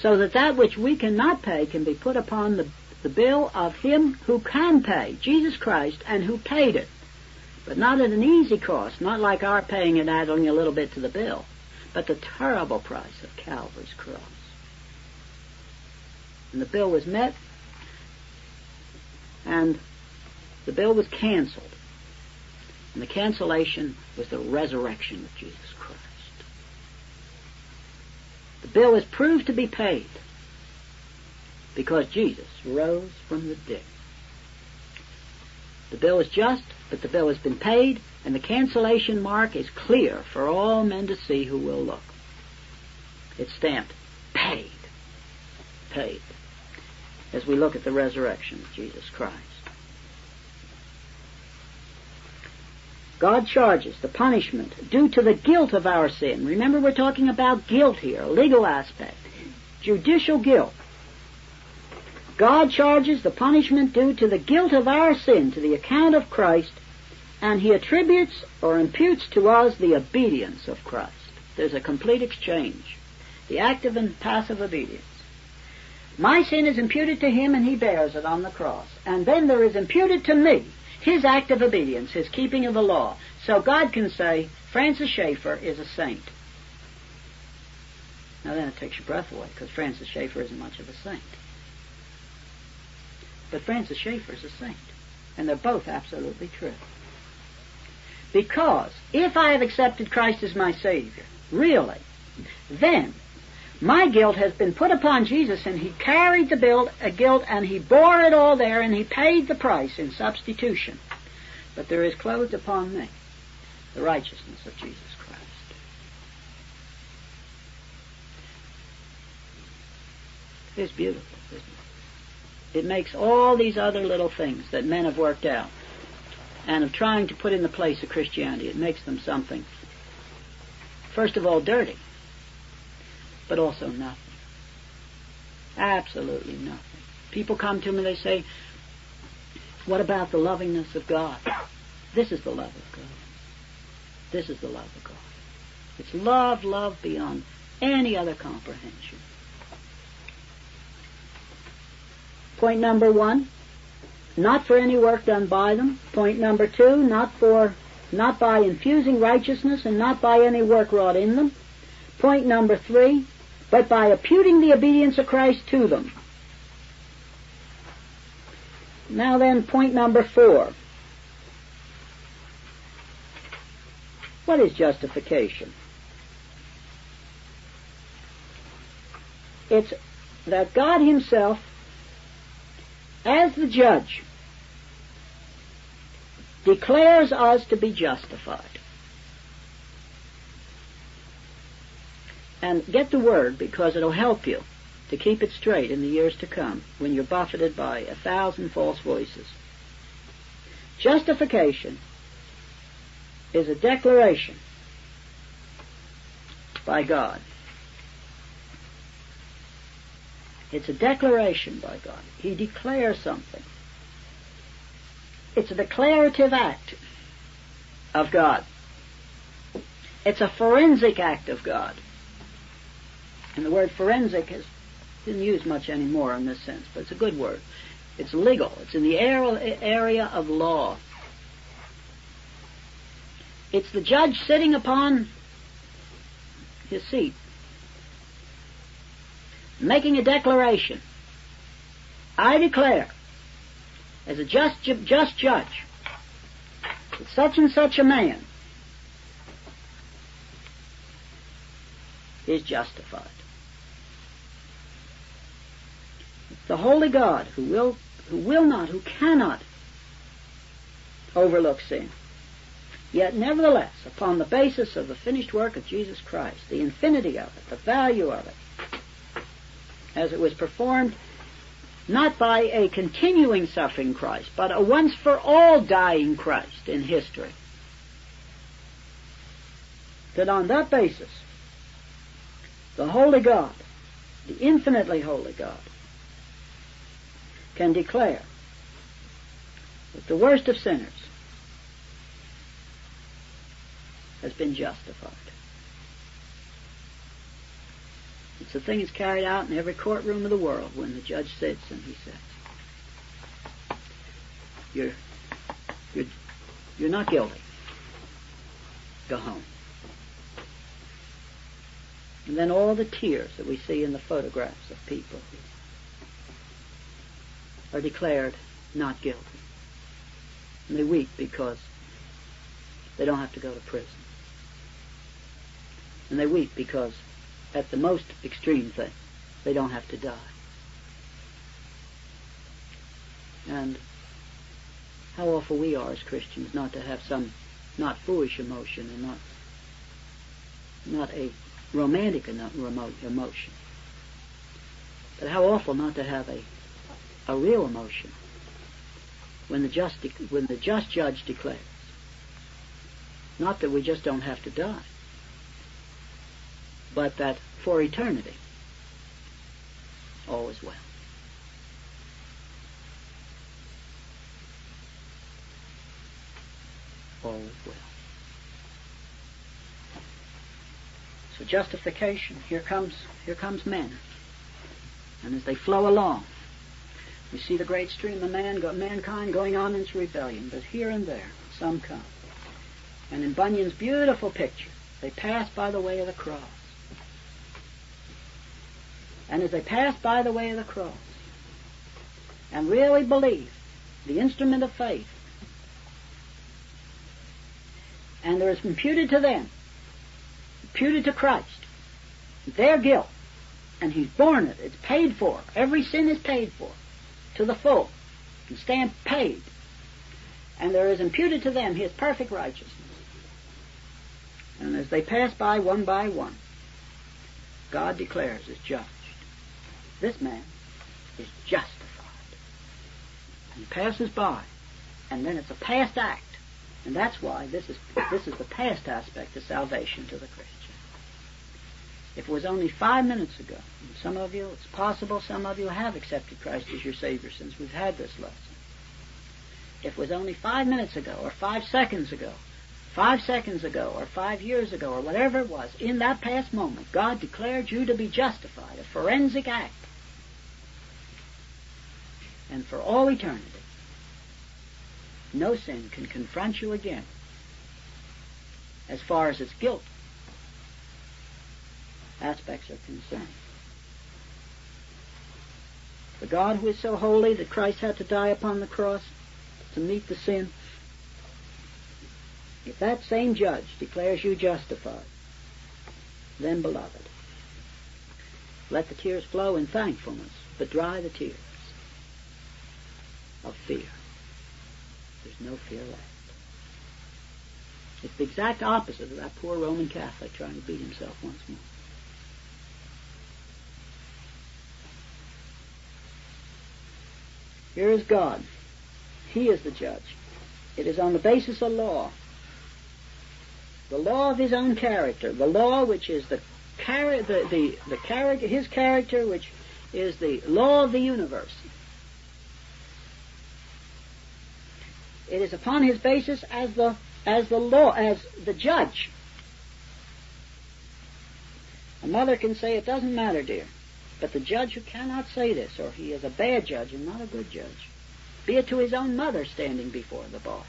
so 0.02 0.18
that 0.18 0.34
that 0.34 0.56
which 0.56 0.78
we 0.78 0.96
cannot 0.96 1.42
pay 1.42 1.66
can 1.66 1.84
be 1.84 1.94
put 1.94 2.18
upon 2.18 2.58
the, 2.58 2.68
the 3.04 3.10
bill 3.10 3.52
of 3.54 3.76
him 3.78 4.14
who 4.26 4.40
can 4.40 4.84
pay, 4.84 5.16
Jesus 5.22 5.58
Christ, 5.58 6.00
and 6.08 6.24
who 6.24 6.38
paid 6.38 6.76
it. 6.76 6.88
But 7.66 7.78
not 7.78 8.02
at 8.02 8.12
an 8.12 8.24
easy 8.24 8.58
cost, 8.58 9.00
not 9.00 9.20
like 9.20 9.44
our 9.44 9.62
paying 9.62 9.98
it 9.98 10.08
adding 10.08 10.48
a 10.48 10.54
little 10.54 10.74
bit 10.74 10.94
to 10.94 11.00
the 11.00 11.10
bill, 11.10 11.46
but 11.94 12.08
the 12.08 12.16
terrible 12.16 12.80
price 12.80 13.24
of 13.24 13.36
Calvary's 13.36 13.94
cross. 13.96 14.22
And 16.52 16.62
the 16.62 16.66
bill 16.66 16.90
was 16.90 17.06
met, 17.06 17.36
and 19.46 19.78
the 20.66 20.72
bill 20.72 20.94
was 20.94 21.08
canceled. 21.10 21.70
And 22.94 23.04
the 23.04 23.08
cancellation 23.08 23.98
was 24.18 24.30
the 24.30 24.40
resurrection 24.40 25.26
of 25.26 25.36
Jesus. 25.36 25.69
The 28.62 28.68
bill 28.68 28.96
is 28.96 29.06
proved 29.06 29.48
to 29.48 29.54
be 29.54 29.68
paid 29.68 30.08
because 31.76 32.08
Jesus 32.08 32.48
rose 32.66 33.12
from 33.28 33.48
the 33.48 33.56
dead. 33.56 33.82
The 35.92 35.98
bill 35.98 36.20
is 36.20 36.30
just, 36.30 36.64
but 36.90 37.02
the 37.02 37.08
bill 37.08 37.30
has 37.30 37.38
been 37.38 37.58
paid, 37.58 38.00
and 38.26 38.36
the 38.36 38.40
cancellation 38.40 39.22
mark 39.22 39.56
is 39.56 39.70
clear 39.70 40.24
for 40.32 40.48
all 40.48 40.84
men 40.84 41.08
to 41.08 41.16
see 41.16 41.46
who 41.46 41.58
will 41.58 41.82
look. 41.82 42.04
It's 43.38 43.54
stamped, 43.54 43.94
paid, 44.34 44.72
paid, 45.90 46.22
as 47.34 47.48
we 47.48 47.56
look 47.56 47.76
at 47.76 47.84
the 47.84 47.92
resurrection 47.92 48.60
of 48.60 48.74
Jesus 48.74 49.10
Christ. 49.10 49.49
God 53.20 53.48
charges 53.48 54.00
the 54.02 54.08
punishment 54.08 54.90
due 54.90 55.10
to 55.10 55.22
the 55.22 55.34
guilt 55.34 55.74
of 55.74 55.86
our 55.86 56.08
sin. 56.08 56.46
Remember 56.46 56.80
we're 56.80 56.94
talking 56.94 57.28
about 57.28 57.68
guilt 57.68 57.98
here, 57.98 58.22
a 58.22 58.30
legal 58.30 58.66
aspect. 58.66 59.18
Judicial 59.82 60.38
guilt. 60.38 60.74
God 62.38 62.72
charges 62.72 63.22
the 63.22 63.32
punishment 63.32 63.92
due 63.92 64.14
to 64.14 64.28
the 64.30 64.38
guilt 64.38 64.72
of 64.72 64.88
our 64.88 65.14
sin 65.14 65.52
to 65.52 65.60
the 65.60 65.74
account 65.74 66.16
of 66.16 66.30
Christ, 66.30 66.72
and 67.42 67.62
He 67.62 67.74
attributes 67.74 68.46
or 68.62 68.80
imputes 68.80 69.28
to 69.32 69.50
us 69.50 69.76
the 69.76 69.96
obedience 69.96 70.70
of 70.70 70.82
Christ. 70.86 71.12
There's 71.58 71.74
a 71.74 71.82
complete 71.82 72.22
exchange. 72.22 72.98
The 73.50 73.60
active 73.60 73.98
and 73.98 74.18
passive 74.22 74.62
obedience. 74.62 75.04
My 76.18 76.44
sin 76.44 76.66
is 76.66 76.78
imputed 76.78 77.20
to 77.20 77.30
Him 77.30 77.54
and 77.54 77.66
He 77.66 77.76
bears 77.76 78.16
it 78.16 78.24
on 78.24 78.44
the 78.44 78.50
cross. 78.50 78.88
And 79.06 79.26
then 79.26 79.48
there 79.48 79.64
is 79.64 79.76
imputed 79.76 80.24
to 80.26 80.36
me 80.36 80.66
his 81.02 81.24
act 81.26 81.52
of 81.52 81.62
obedience, 81.62 82.12
his 82.12 82.30
keeping 82.30 82.66
of 82.66 82.74
the 82.74 82.82
law. 82.82 83.18
So 83.46 83.62
God 83.62 83.94
can 83.94 84.10
say, 84.10 84.50
Francis 84.72 85.10
Schaeffer 85.10 85.56
is 85.56 85.80
a 85.80 85.86
saint. 85.86 86.24
Now 88.44 88.54
then 88.56 88.68
it 88.68 88.78
takes 88.78 88.98
your 88.98 89.08
breath 89.08 89.32
away, 89.32 89.48
because 89.54 89.70
Francis 89.70 90.08
Schaeffer 90.08 90.42
isn't 90.42 90.60
much 90.60 90.80
of 90.80 90.90
a 90.90 90.94
saint. 90.94 91.22
But 93.52 93.62
Francis 93.62 93.98
Schaeffer 93.98 94.34
is 94.34 94.44
a 94.44 94.50
saint. 94.50 94.78
And 95.38 95.48
they're 95.48 95.56
both 95.56 95.88
absolutely 95.88 96.50
true. 96.50 96.74
Because 98.34 98.92
if 99.14 99.38
I 99.38 99.52
have 99.54 99.62
accepted 99.62 100.12
Christ 100.12 100.44
as 100.44 100.56
my 100.56 100.72
Savior, 100.72 101.24
really, 101.52 101.98
then 102.70 103.14
my 103.82 104.10
guilt 104.10 104.36
has 104.36 104.52
been 104.54 104.74
put 104.74 104.92
upon 104.92 105.26
Jesus 105.26 105.66
and 105.66 105.80
he 105.80 105.92
carried 105.92 106.50
the 106.50 106.90
a 107.02 107.08
uh, 107.08 107.10
guilt 107.10 107.44
and 107.48 107.66
he 107.66 107.80
bore 107.80 108.22
it 108.22 108.34
all 108.34 108.58
there 108.58 108.82
and 108.82 108.94
he 108.94 109.06
paid 109.06 109.48
the 109.48 109.56
price 109.56 109.98
in 109.98 110.12
substitution. 110.12 111.00
But 111.76 111.88
there 111.88 112.04
is 112.04 112.14
clothed 112.16 112.54
upon 112.54 112.98
me 112.98 113.10
the 113.96 114.02
righteousness 114.02 114.66
of 114.66 114.76
Jesus 114.76 115.16
Christ. 115.18 115.42
It's 120.76 120.92
beautiful, 120.92 121.38
isn't 121.48 121.64
it? 122.74 122.80
It 122.80 122.86
makes 122.86 123.16
all 123.16 123.56
these 123.56 123.78
other 123.78 124.02
little 124.02 124.30
things 124.30 124.70
that 124.72 124.84
men 124.84 125.06
have 125.06 125.18
worked 125.18 125.46
out 125.46 125.70
and 126.68 126.84
of 126.84 126.92
trying 126.92 127.28
to 127.28 127.36
put 127.36 127.54
in 127.54 127.64
the 127.64 127.70
place 127.70 128.04
of 128.04 128.10
Christianity, 128.10 128.68
it 128.68 128.76
makes 128.76 129.02
them 129.04 129.20
something, 129.20 129.64
first 131.16 131.38
of 131.38 131.46
all, 131.46 131.62
dirty 131.62 131.98
but 133.50 133.60
also 133.60 133.90
nothing. 133.90 134.34
Absolutely 135.78 136.54
nothing. 136.54 137.02
People 137.32 137.58
come 137.58 137.82
to 137.82 137.92
me, 137.92 137.98
and 137.98 138.08
they 138.08 138.16
say, 138.16 138.46
what 139.86 140.00
about 140.00 140.32
the 140.32 140.38
lovingness 140.38 140.96
of 140.96 141.06
God? 141.08 141.38
This 142.16 142.32
is 142.32 142.44
the 142.44 142.50
love 142.50 142.76
of 142.76 142.92
God. 142.92 143.06
This 144.32 144.50
is 144.50 144.60
the 144.62 144.68
love 144.68 144.90
of 144.96 145.04
God. 145.04 145.14
It's 146.00 146.12
love, 146.16 146.64
love 146.64 146.98
beyond 147.04 147.44
any 147.84 148.18
other 148.18 148.34
comprehension. 148.34 149.20
Point 152.58 152.80
number 152.80 153.12
one, 153.12 153.48
not 154.36 154.66
for 154.66 154.78
any 154.78 154.98
work 154.98 155.26
done 155.26 155.46
by 155.46 155.76
them. 155.76 156.00
Point 156.14 156.40
number 156.40 156.66
two, 156.66 156.98
not 156.98 157.32
for, 157.34 157.76
not 158.12 158.40
by 158.40 158.60
infusing 158.60 159.20
righteousness 159.20 159.86
and 159.86 160.00
not 160.00 160.20
by 160.20 160.42
any 160.42 160.64
work 160.64 160.92
wrought 160.92 161.16
in 161.16 161.36
them. 161.36 161.52
Point 162.18 162.46
number 162.46 162.76
three, 162.76 163.26
but 163.72 163.88
by 163.88 164.12
imputing 164.12 164.62
the 164.62 164.74
obedience 164.74 165.18
of 165.18 165.28
Christ 165.28 165.68
to 165.68 165.88
them. 165.88 166.12
Now 169.10 169.38
then, 169.38 169.64
point 169.64 169.94
number 169.94 170.24
four. 170.24 170.74
What 174.46 174.60
is 174.60 174.74
justification? 174.74 175.74
It's 179.70 179.94
that 180.48 180.74
God 180.74 181.00
Himself, 181.00 181.60
as 183.26 183.54
the 183.56 183.68
judge, 183.68 184.24
declares 186.66 187.32
us 187.32 187.66
to 187.66 187.78
be 187.78 187.92
justified. 187.92 188.79
And 192.62 192.86
get 192.86 193.12
the 193.12 193.20
word 193.20 193.58
because 193.58 193.96
it'll 193.96 194.12
help 194.12 194.46
you 194.46 194.64
to 195.10 195.18
keep 195.18 195.42
it 195.42 195.52
straight 195.52 195.92
in 195.92 196.02
the 196.02 196.08
years 196.08 196.36
to 196.38 196.48
come 196.48 196.84
when 196.98 197.14
you're 197.14 197.24
buffeted 197.24 197.76
by 197.76 198.00
a 198.00 198.16
thousand 198.16 198.70
false 198.70 199.00
voices. 199.00 199.48
Justification 201.00 201.98
is 203.54 203.70
a 203.70 203.76
declaration 203.76 204.56
by 206.86 207.04
God. 207.04 207.40
It's 210.72 210.90
a 210.90 210.94
declaration 210.94 211.80
by 211.80 211.98
God. 212.04 212.20
He 212.38 212.54
declares 212.54 213.20
something. 213.20 213.64
It's 215.56 215.72
a 215.72 215.76
declarative 215.76 216.54
act 216.54 216.94
of 218.14 218.30
God. 218.30 218.64
It's 220.26 220.42
a 220.42 220.48
forensic 220.48 221.20
act 221.20 221.50
of 221.50 221.64
God. 221.64 221.96
And 223.60 223.66
the 223.66 223.72
word 223.72 223.92
forensic 223.92 224.54
is, 224.54 224.64
isn't 225.26 225.44
used 225.44 225.66
much 225.66 225.90
anymore 225.90 226.34
in 226.34 226.46
this 226.46 226.62
sense, 226.62 226.86
but 226.94 227.02
it's 227.02 227.12
a 227.12 227.16
good 227.16 227.38
word. 227.38 227.60
It's 228.18 228.34
legal. 228.34 228.72
It's 228.84 228.96
in 228.96 229.04
the 229.04 229.20
area 229.20 230.28
of 230.28 230.48
law. 230.48 230.96
It's 233.74 233.92
the 233.92 234.00
judge 234.00 234.40
sitting 234.48 234.76
upon 234.76 235.28
his 236.90 237.04
seat, 237.04 237.34
making 239.82 240.18
a 240.18 240.24
declaration. 240.24 241.02
I 242.38 242.60
declare, 242.60 243.10
as 244.26 244.40
a 244.40 244.46
just, 244.46 244.82
just 244.84 245.38
judge, 245.38 245.84
that 247.18 247.28
such 247.36 247.58
and 247.58 247.70
such 247.70 248.00
a 248.00 248.06
man 248.06 248.40
is 252.48 252.64
justified. 252.64 253.28
The 256.68 256.78
holy 256.78 257.10
God 257.10 257.48
who 257.56 257.64
will, 257.64 257.98
who 258.30 258.38
will 258.38 258.66
not, 258.66 258.90
who 258.90 259.00
cannot 259.00 259.62
overlook 261.36 261.80
sin. 261.82 262.10
Yet 263.12 263.34
nevertheless, 263.34 263.94
upon 264.06 264.38
the 264.38 264.46
basis 264.46 264.96
of 264.96 265.08
the 265.08 265.16
finished 265.16 265.54
work 265.54 265.76
of 265.76 265.86
Jesus 265.86 266.22
Christ, 266.22 266.70
the 266.70 266.82
infinity 266.82 267.38
of 267.40 267.48
it, 267.58 267.70
the 267.70 267.76
value 267.76 268.30
of 268.30 268.46
it, 268.48 269.02
as 270.16 270.32
it 270.32 270.40
was 270.40 270.54
performed 270.54 271.16
not 272.10 272.40
by 272.40 272.62
a 272.62 272.90
continuing 272.90 273.68
suffering 273.68 274.14
Christ, 274.16 274.50
but 274.56 274.72
a 274.72 274.82
once 274.82 275.14
for 275.14 275.38
all 275.40 275.80
dying 275.80 276.36
Christ 276.36 276.90
in 276.90 277.04
history. 277.04 277.52
That 280.36 280.50
on 280.50 280.68
that 280.68 280.90
basis, 280.90 281.30
the 282.96 283.08
Holy 283.08 283.40
God, 283.40 283.74
the 284.48 284.58
infinitely 284.58 285.22
holy 285.22 285.54
God, 285.54 285.78
can 287.80 287.94
declare 287.94 288.42
that 290.14 290.28
the 290.28 290.36
worst 290.36 290.68
of 290.68 290.78
sinners 290.78 291.14
has 294.42 294.52
been 294.52 294.76
justified. 294.76 295.32
It's 298.60 298.74
The 298.74 298.82
thing 298.82 299.00
that's 299.00 299.12
carried 299.12 299.46
out 299.46 299.70
in 299.70 299.78
every 299.78 299.94
courtroom 299.94 300.44
of 300.44 300.50
the 300.50 300.58
world 300.58 300.92
when 300.94 301.16
the 301.16 301.22
judge 301.22 301.54
sits 301.58 301.80
and 301.90 302.04
he 302.04 302.18
says, 302.26 303.98
"You're, 304.94 305.14
you're, 306.14 306.26
you're 306.98 307.10
not 307.10 307.28
guilty. 307.28 307.62
Go 309.30 309.38
home." 309.38 309.64
And 312.46 312.58
then 312.58 312.72
all 312.72 312.94
the 312.94 313.06
tears 313.06 313.52
that 313.56 313.66
we 313.66 313.78
see 313.78 314.04
in 314.04 314.12
the 314.12 314.20
photographs 314.20 314.92
of 314.92 314.98
people 315.06 315.40
are 317.94 318.02
declared 318.02 318.54
not 318.94 319.22
guilty. 319.22 319.60
And 320.88 320.98
they 320.98 321.04
weep 321.04 321.30
because 321.38 321.78
they 323.18 323.26
don't 323.26 323.38
have 323.38 323.54
to 323.54 323.60
go 323.60 323.74
to 323.74 323.80
prison. 323.82 324.08
And 326.30 326.40
they 326.40 326.48
weep 326.48 326.74
because 326.76 327.14
at 327.74 327.92
the 327.92 327.98
most 327.98 328.26
extreme 328.44 328.90
thing, 328.92 329.12
they 329.64 329.74
don't 329.74 329.92
have 329.92 330.08
to 330.10 330.18
die. 330.18 330.36
And 333.70 333.98
how 335.38 335.48
awful 335.48 335.78
we 335.78 335.96
are 335.96 336.12
as 336.12 336.24
Christians 336.24 336.74
not 336.74 336.94
to 336.94 337.02
have 337.02 337.22
some 337.22 337.54
not 337.98 338.18
foolish 338.18 338.60
emotion 338.60 339.10
and 339.10 339.22
not 339.22 339.38
not 341.06 341.34
a 341.34 341.52
romantic 341.94 342.48
emotion. 342.48 343.74
But 345.40 345.50
how 345.50 345.66
awful 345.66 345.94
not 345.94 346.16
to 346.16 346.24
have 346.24 346.50
a 346.50 346.62
a 347.50 347.58
real 347.58 347.84
emotion 347.84 348.32
when 349.70 349.82
the 349.82 349.90
just 349.90 350.18
when 350.52 350.68
the 350.68 350.78
just 350.78 351.10
judge 351.10 351.44
declares. 351.46 351.80
Not 353.58 353.80
that 353.80 353.90
we 353.90 354.04
just 354.04 354.24
don't 354.24 354.42
have 354.42 354.62
to 354.64 354.70
die, 354.70 355.02
but 357.16 357.38
that 357.38 357.58
for 357.84 358.02
eternity, 358.02 358.54
all 360.48 360.70
is 360.70 360.82
well. 360.84 360.94
All 367.44 367.56
is 367.56 367.72
well. 367.86 367.96
So 371.58 371.66
justification, 371.66 372.58
here 372.70 372.82
comes 372.82 373.16
here 373.46 373.56
comes 373.56 373.88
men. 373.88 374.12
And 375.44 375.56
as 375.56 375.64
they 375.64 375.76
flow 375.76 376.08
along, 376.08 376.44
we 377.52 377.60
see 377.60 377.78
the 377.78 377.86
great 377.86 378.10
stream 378.10 378.44
of 378.44 378.52
man, 378.52 378.82
mankind 378.98 379.54
going 379.54 379.76
on 379.76 379.96
in 379.96 380.02
its 380.02 380.14
rebellion, 380.14 380.70
but 380.72 380.84
here 380.84 381.10
and 381.10 381.26
there 381.26 381.48
some 381.78 382.00
come. 382.00 382.24
And 383.32 383.44
in 383.44 383.54
Bunyan's 383.54 383.94
beautiful 383.94 384.50
picture, 384.50 384.90
they 385.22 385.32
pass 385.32 385.70
by 385.70 385.92
the 385.92 386.02
way 386.02 386.20
of 386.20 386.28
the 386.28 386.34
cross. 386.34 386.62
And 389.50 389.64
as 389.64 389.72
they 389.72 389.82
pass 389.82 390.16
by 390.22 390.44
the 390.44 390.52
way 390.52 390.70
of 390.70 390.78
the 390.78 390.84
cross 390.84 391.14
and 392.72 392.90
really 392.90 393.24
believe 393.24 393.72
the 394.28 394.40
instrument 394.40 394.84
of 394.84 394.92
faith, 394.92 395.28
and 398.44 398.62
there 398.62 398.70
is 398.70 398.84
imputed 398.86 399.32
to 399.32 399.40
them, 399.40 399.70
imputed 400.84 401.26
to 401.26 401.34
Christ, 401.34 401.68
their 402.68 402.98
guilt, 403.00 403.28
and 404.02 404.14
He's 404.14 404.28
borne 404.28 404.68
it, 404.68 404.78
it's 404.80 404.96
paid 405.02 405.36
for, 405.36 405.60
every 405.76 406.04
sin 406.04 406.30
is 406.30 406.40
paid 406.40 406.72
for, 406.74 406.92
to 407.60 407.66
the 407.66 407.76
full, 407.76 408.10
and 408.70 408.78
stand 408.78 409.12
paid, 409.26 409.62
and 410.80 410.96
there 410.96 411.10
is 411.10 411.20
imputed 411.20 411.62
to 411.62 411.72
them 411.72 411.94
His 411.94 412.10
perfect 412.14 412.52
righteousness. 412.52 412.94
And 414.80 414.96
as 414.96 415.10
they 415.10 415.22
pass 415.22 415.54
by 415.54 415.80
one 415.80 416.06
by 416.06 416.30
one, 416.30 416.56
God 417.92 418.18
declares 418.18 418.70
as 418.70 418.78
judged. 418.78 419.10
This 420.22 420.40
man 420.40 420.64
is 421.38 421.48
justified. 421.66 421.98
He 423.76 423.84
passes 423.84 424.30
by, 424.30 424.62
and 425.30 425.46
then 425.46 425.58
it's 425.58 425.70
a 425.70 425.76
past 425.76 426.18
act. 426.18 426.44
And 427.04 427.14
that's 427.14 427.42
why 427.42 427.68
this 427.68 427.90
is 427.90 427.98
this 428.32 428.48
is 428.48 428.56
the 428.56 428.64
past 428.64 429.10
aspect 429.10 429.58
of 429.58 429.64
salvation 429.64 430.28
to 430.28 430.38
the 430.38 430.48
Christian. 430.48 430.79
If 432.40 432.48
it 432.48 432.54
was 432.54 432.64
only 432.64 432.88
five 432.88 433.26
minutes 433.26 433.60
ago, 433.60 433.76
some 434.24 434.38
of 434.38 434.56
you, 434.56 434.70
it's 434.70 434.88
possible 434.94 435.42
some 435.42 435.66
of 435.66 435.78
you 435.78 435.90
have 435.90 436.16
accepted 436.16 436.62
Christ 436.62 436.88
as 436.96 437.04
your 437.04 437.14
Savior 437.14 437.52
since 437.52 437.78
we've 437.78 437.92
had 437.92 438.18
this 438.18 438.40
lesson. 438.40 438.56
If 440.04 440.14
it 440.14 440.18
was 440.18 440.32
only 440.32 440.54
five 440.54 440.88
minutes 440.88 441.18
ago, 441.18 441.36
or 441.44 441.52
five 441.52 441.84
seconds 441.84 442.32
ago, 442.32 442.54
five 443.14 443.42
seconds 443.42 443.84
ago 443.84 444.14
or 444.16 444.26
five 444.26 444.62
years 444.62 444.94
ago 444.94 445.12
or 445.12 445.20
whatever 445.20 445.60
it 445.60 445.70
was, 445.70 445.94
in 446.00 446.20
that 446.20 446.40
past 446.40 446.72
moment, 446.72 447.12
God 447.12 447.42
declared 447.42 447.92
you 447.92 448.06
to 448.06 448.16
be 448.16 448.30
justified, 448.30 448.98
a 449.00 449.04
forensic 449.04 449.68
act. 449.68 449.92
And 452.72 452.86
for 452.86 453.02
all 453.02 453.30
eternity, 453.30 453.66
no 455.52 455.76
sin 455.76 456.10
can 456.10 456.26
confront 456.26 456.82
you 456.82 456.94
again 456.94 457.26
as 459.10 459.22
far 459.22 459.50
as 459.50 459.60
its 459.60 459.74
guilt 459.74 460.04
aspects 462.42 462.90
are 462.90 462.98
concerned. 463.06 463.48
The 466.40 466.48
God 466.48 466.78
who 466.78 466.88
is 466.88 467.00
so 467.00 467.16
holy 467.16 467.54
that 467.56 467.70
Christ 467.70 468.00
had 468.00 468.18
to 468.18 468.24
die 468.24 468.48
upon 468.48 468.80
the 468.80 468.88
cross 468.88 469.24
to 469.94 470.00
meet 470.00 470.28
the 470.28 470.36
sin 470.36 470.70
if 472.86 472.98
that 473.00 473.24
same 473.24 473.54
judge 473.54 473.86
declares 474.00 474.44
you 474.44 474.56
justified, 474.56 475.26
then, 476.60 476.82
beloved, 476.82 477.30
let 478.90 479.10
the 479.10 479.16
tears 479.16 479.44
flow 479.44 479.76
in 479.76 479.86
thankfulness, 479.86 480.52
but 480.78 480.90
dry 480.90 481.22
the 481.22 481.30
tears 481.30 481.56
of 483.64 483.76
fear. 483.76 484.10
There's 485.44 485.72
no 485.72 485.78
fear 485.78 486.02
left. 486.02 486.24
It's 488.24 488.36
the 488.36 488.44
exact 488.44 488.82
opposite 488.82 489.32
of 489.32 489.38
that 489.38 489.56
poor 489.58 489.78
Roman 489.78 490.10
Catholic 490.10 490.54
trying 490.54 490.76
to 490.76 490.82
beat 490.82 491.00
himself 491.00 491.38
once 491.44 491.62
more. 491.68 491.78
Here 498.00 498.12
is 498.12 498.24
God. 498.24 498.64
He 499.54 499.68
is 499.68 499.82
the 499.82 499.92
judge. 499.92 500.38
It 500.96 501.06
is 501.06 501.20
on 501.20 501.34
the 501.34 501.40
basis 501.40 501.82
of 501.82 501.92
law 501.92 502.32
the 504.10 504.18
law 504.18 504.52
of 504.52 504.58
his 504.58 504.72
own 504.72 504.96
character, 504.96 505.52
the 505.52 505.68
law 505.68 506.06
which 506.06 506.30
is 506.30 506.48
the, 506.48 506.62
the, 507.06 507.68
the, 507.70 507.98
the 508.08 508.18
character, 508.24 508.68
his 508.68 508.88
character, 508.88 509.46
which 509.46 509.70
is 510.14 510.38
the 510.38 510.62
law 510.66 511.04
of 511.04 511.12
the 511.12 511.20
universe. 511.20 511.76
It 515.52 515.62
is 515.62 515.74
upon 515.74 516.04
his 516.04 516.20
basis 516.20 516.64
as 516.72 516.94
the 516.94 517.18
as 517.46 517.68
the 517.68 517.80
law 517.80 518.12
as 518.12 518.42
the 518.64 518.74
judge. 518.74 519.30
A 522.24 522.28
mother 522.28 522.56
can 522.56 522.76
say 522.76 522.96
it 522.96 523.06
doesn't 523.06 523.36
matter, 523.36 523.62
dear, 523.62 523.88
but 524.40 524.54
the 524.54 524.60
judge 524.60 524.94
who 524.94 525.02
cannot 525.02 525.48
say 525.48 525.74
this, 525.74 526.00
or 526.00 526.12
he 526.12 526.32
is 526.32 526.44
a 526.44 526.50
bad 526.50 526.86
judge 526.86 527.14
and 527.14 527.26
not 527.26 527.42
a 527.42 527.46
good 527.46 527.70
judge, 527.70 528.10
be 528.66 528.78
it 528.78 528.88
to 528.88 528.98
his 528.98 529.14
own 529.14 529.36
mother 529.36 529.66
standing 529.66 530.10
before 530.10 530.46
the 530.52 530.60
bar 530.60 530.84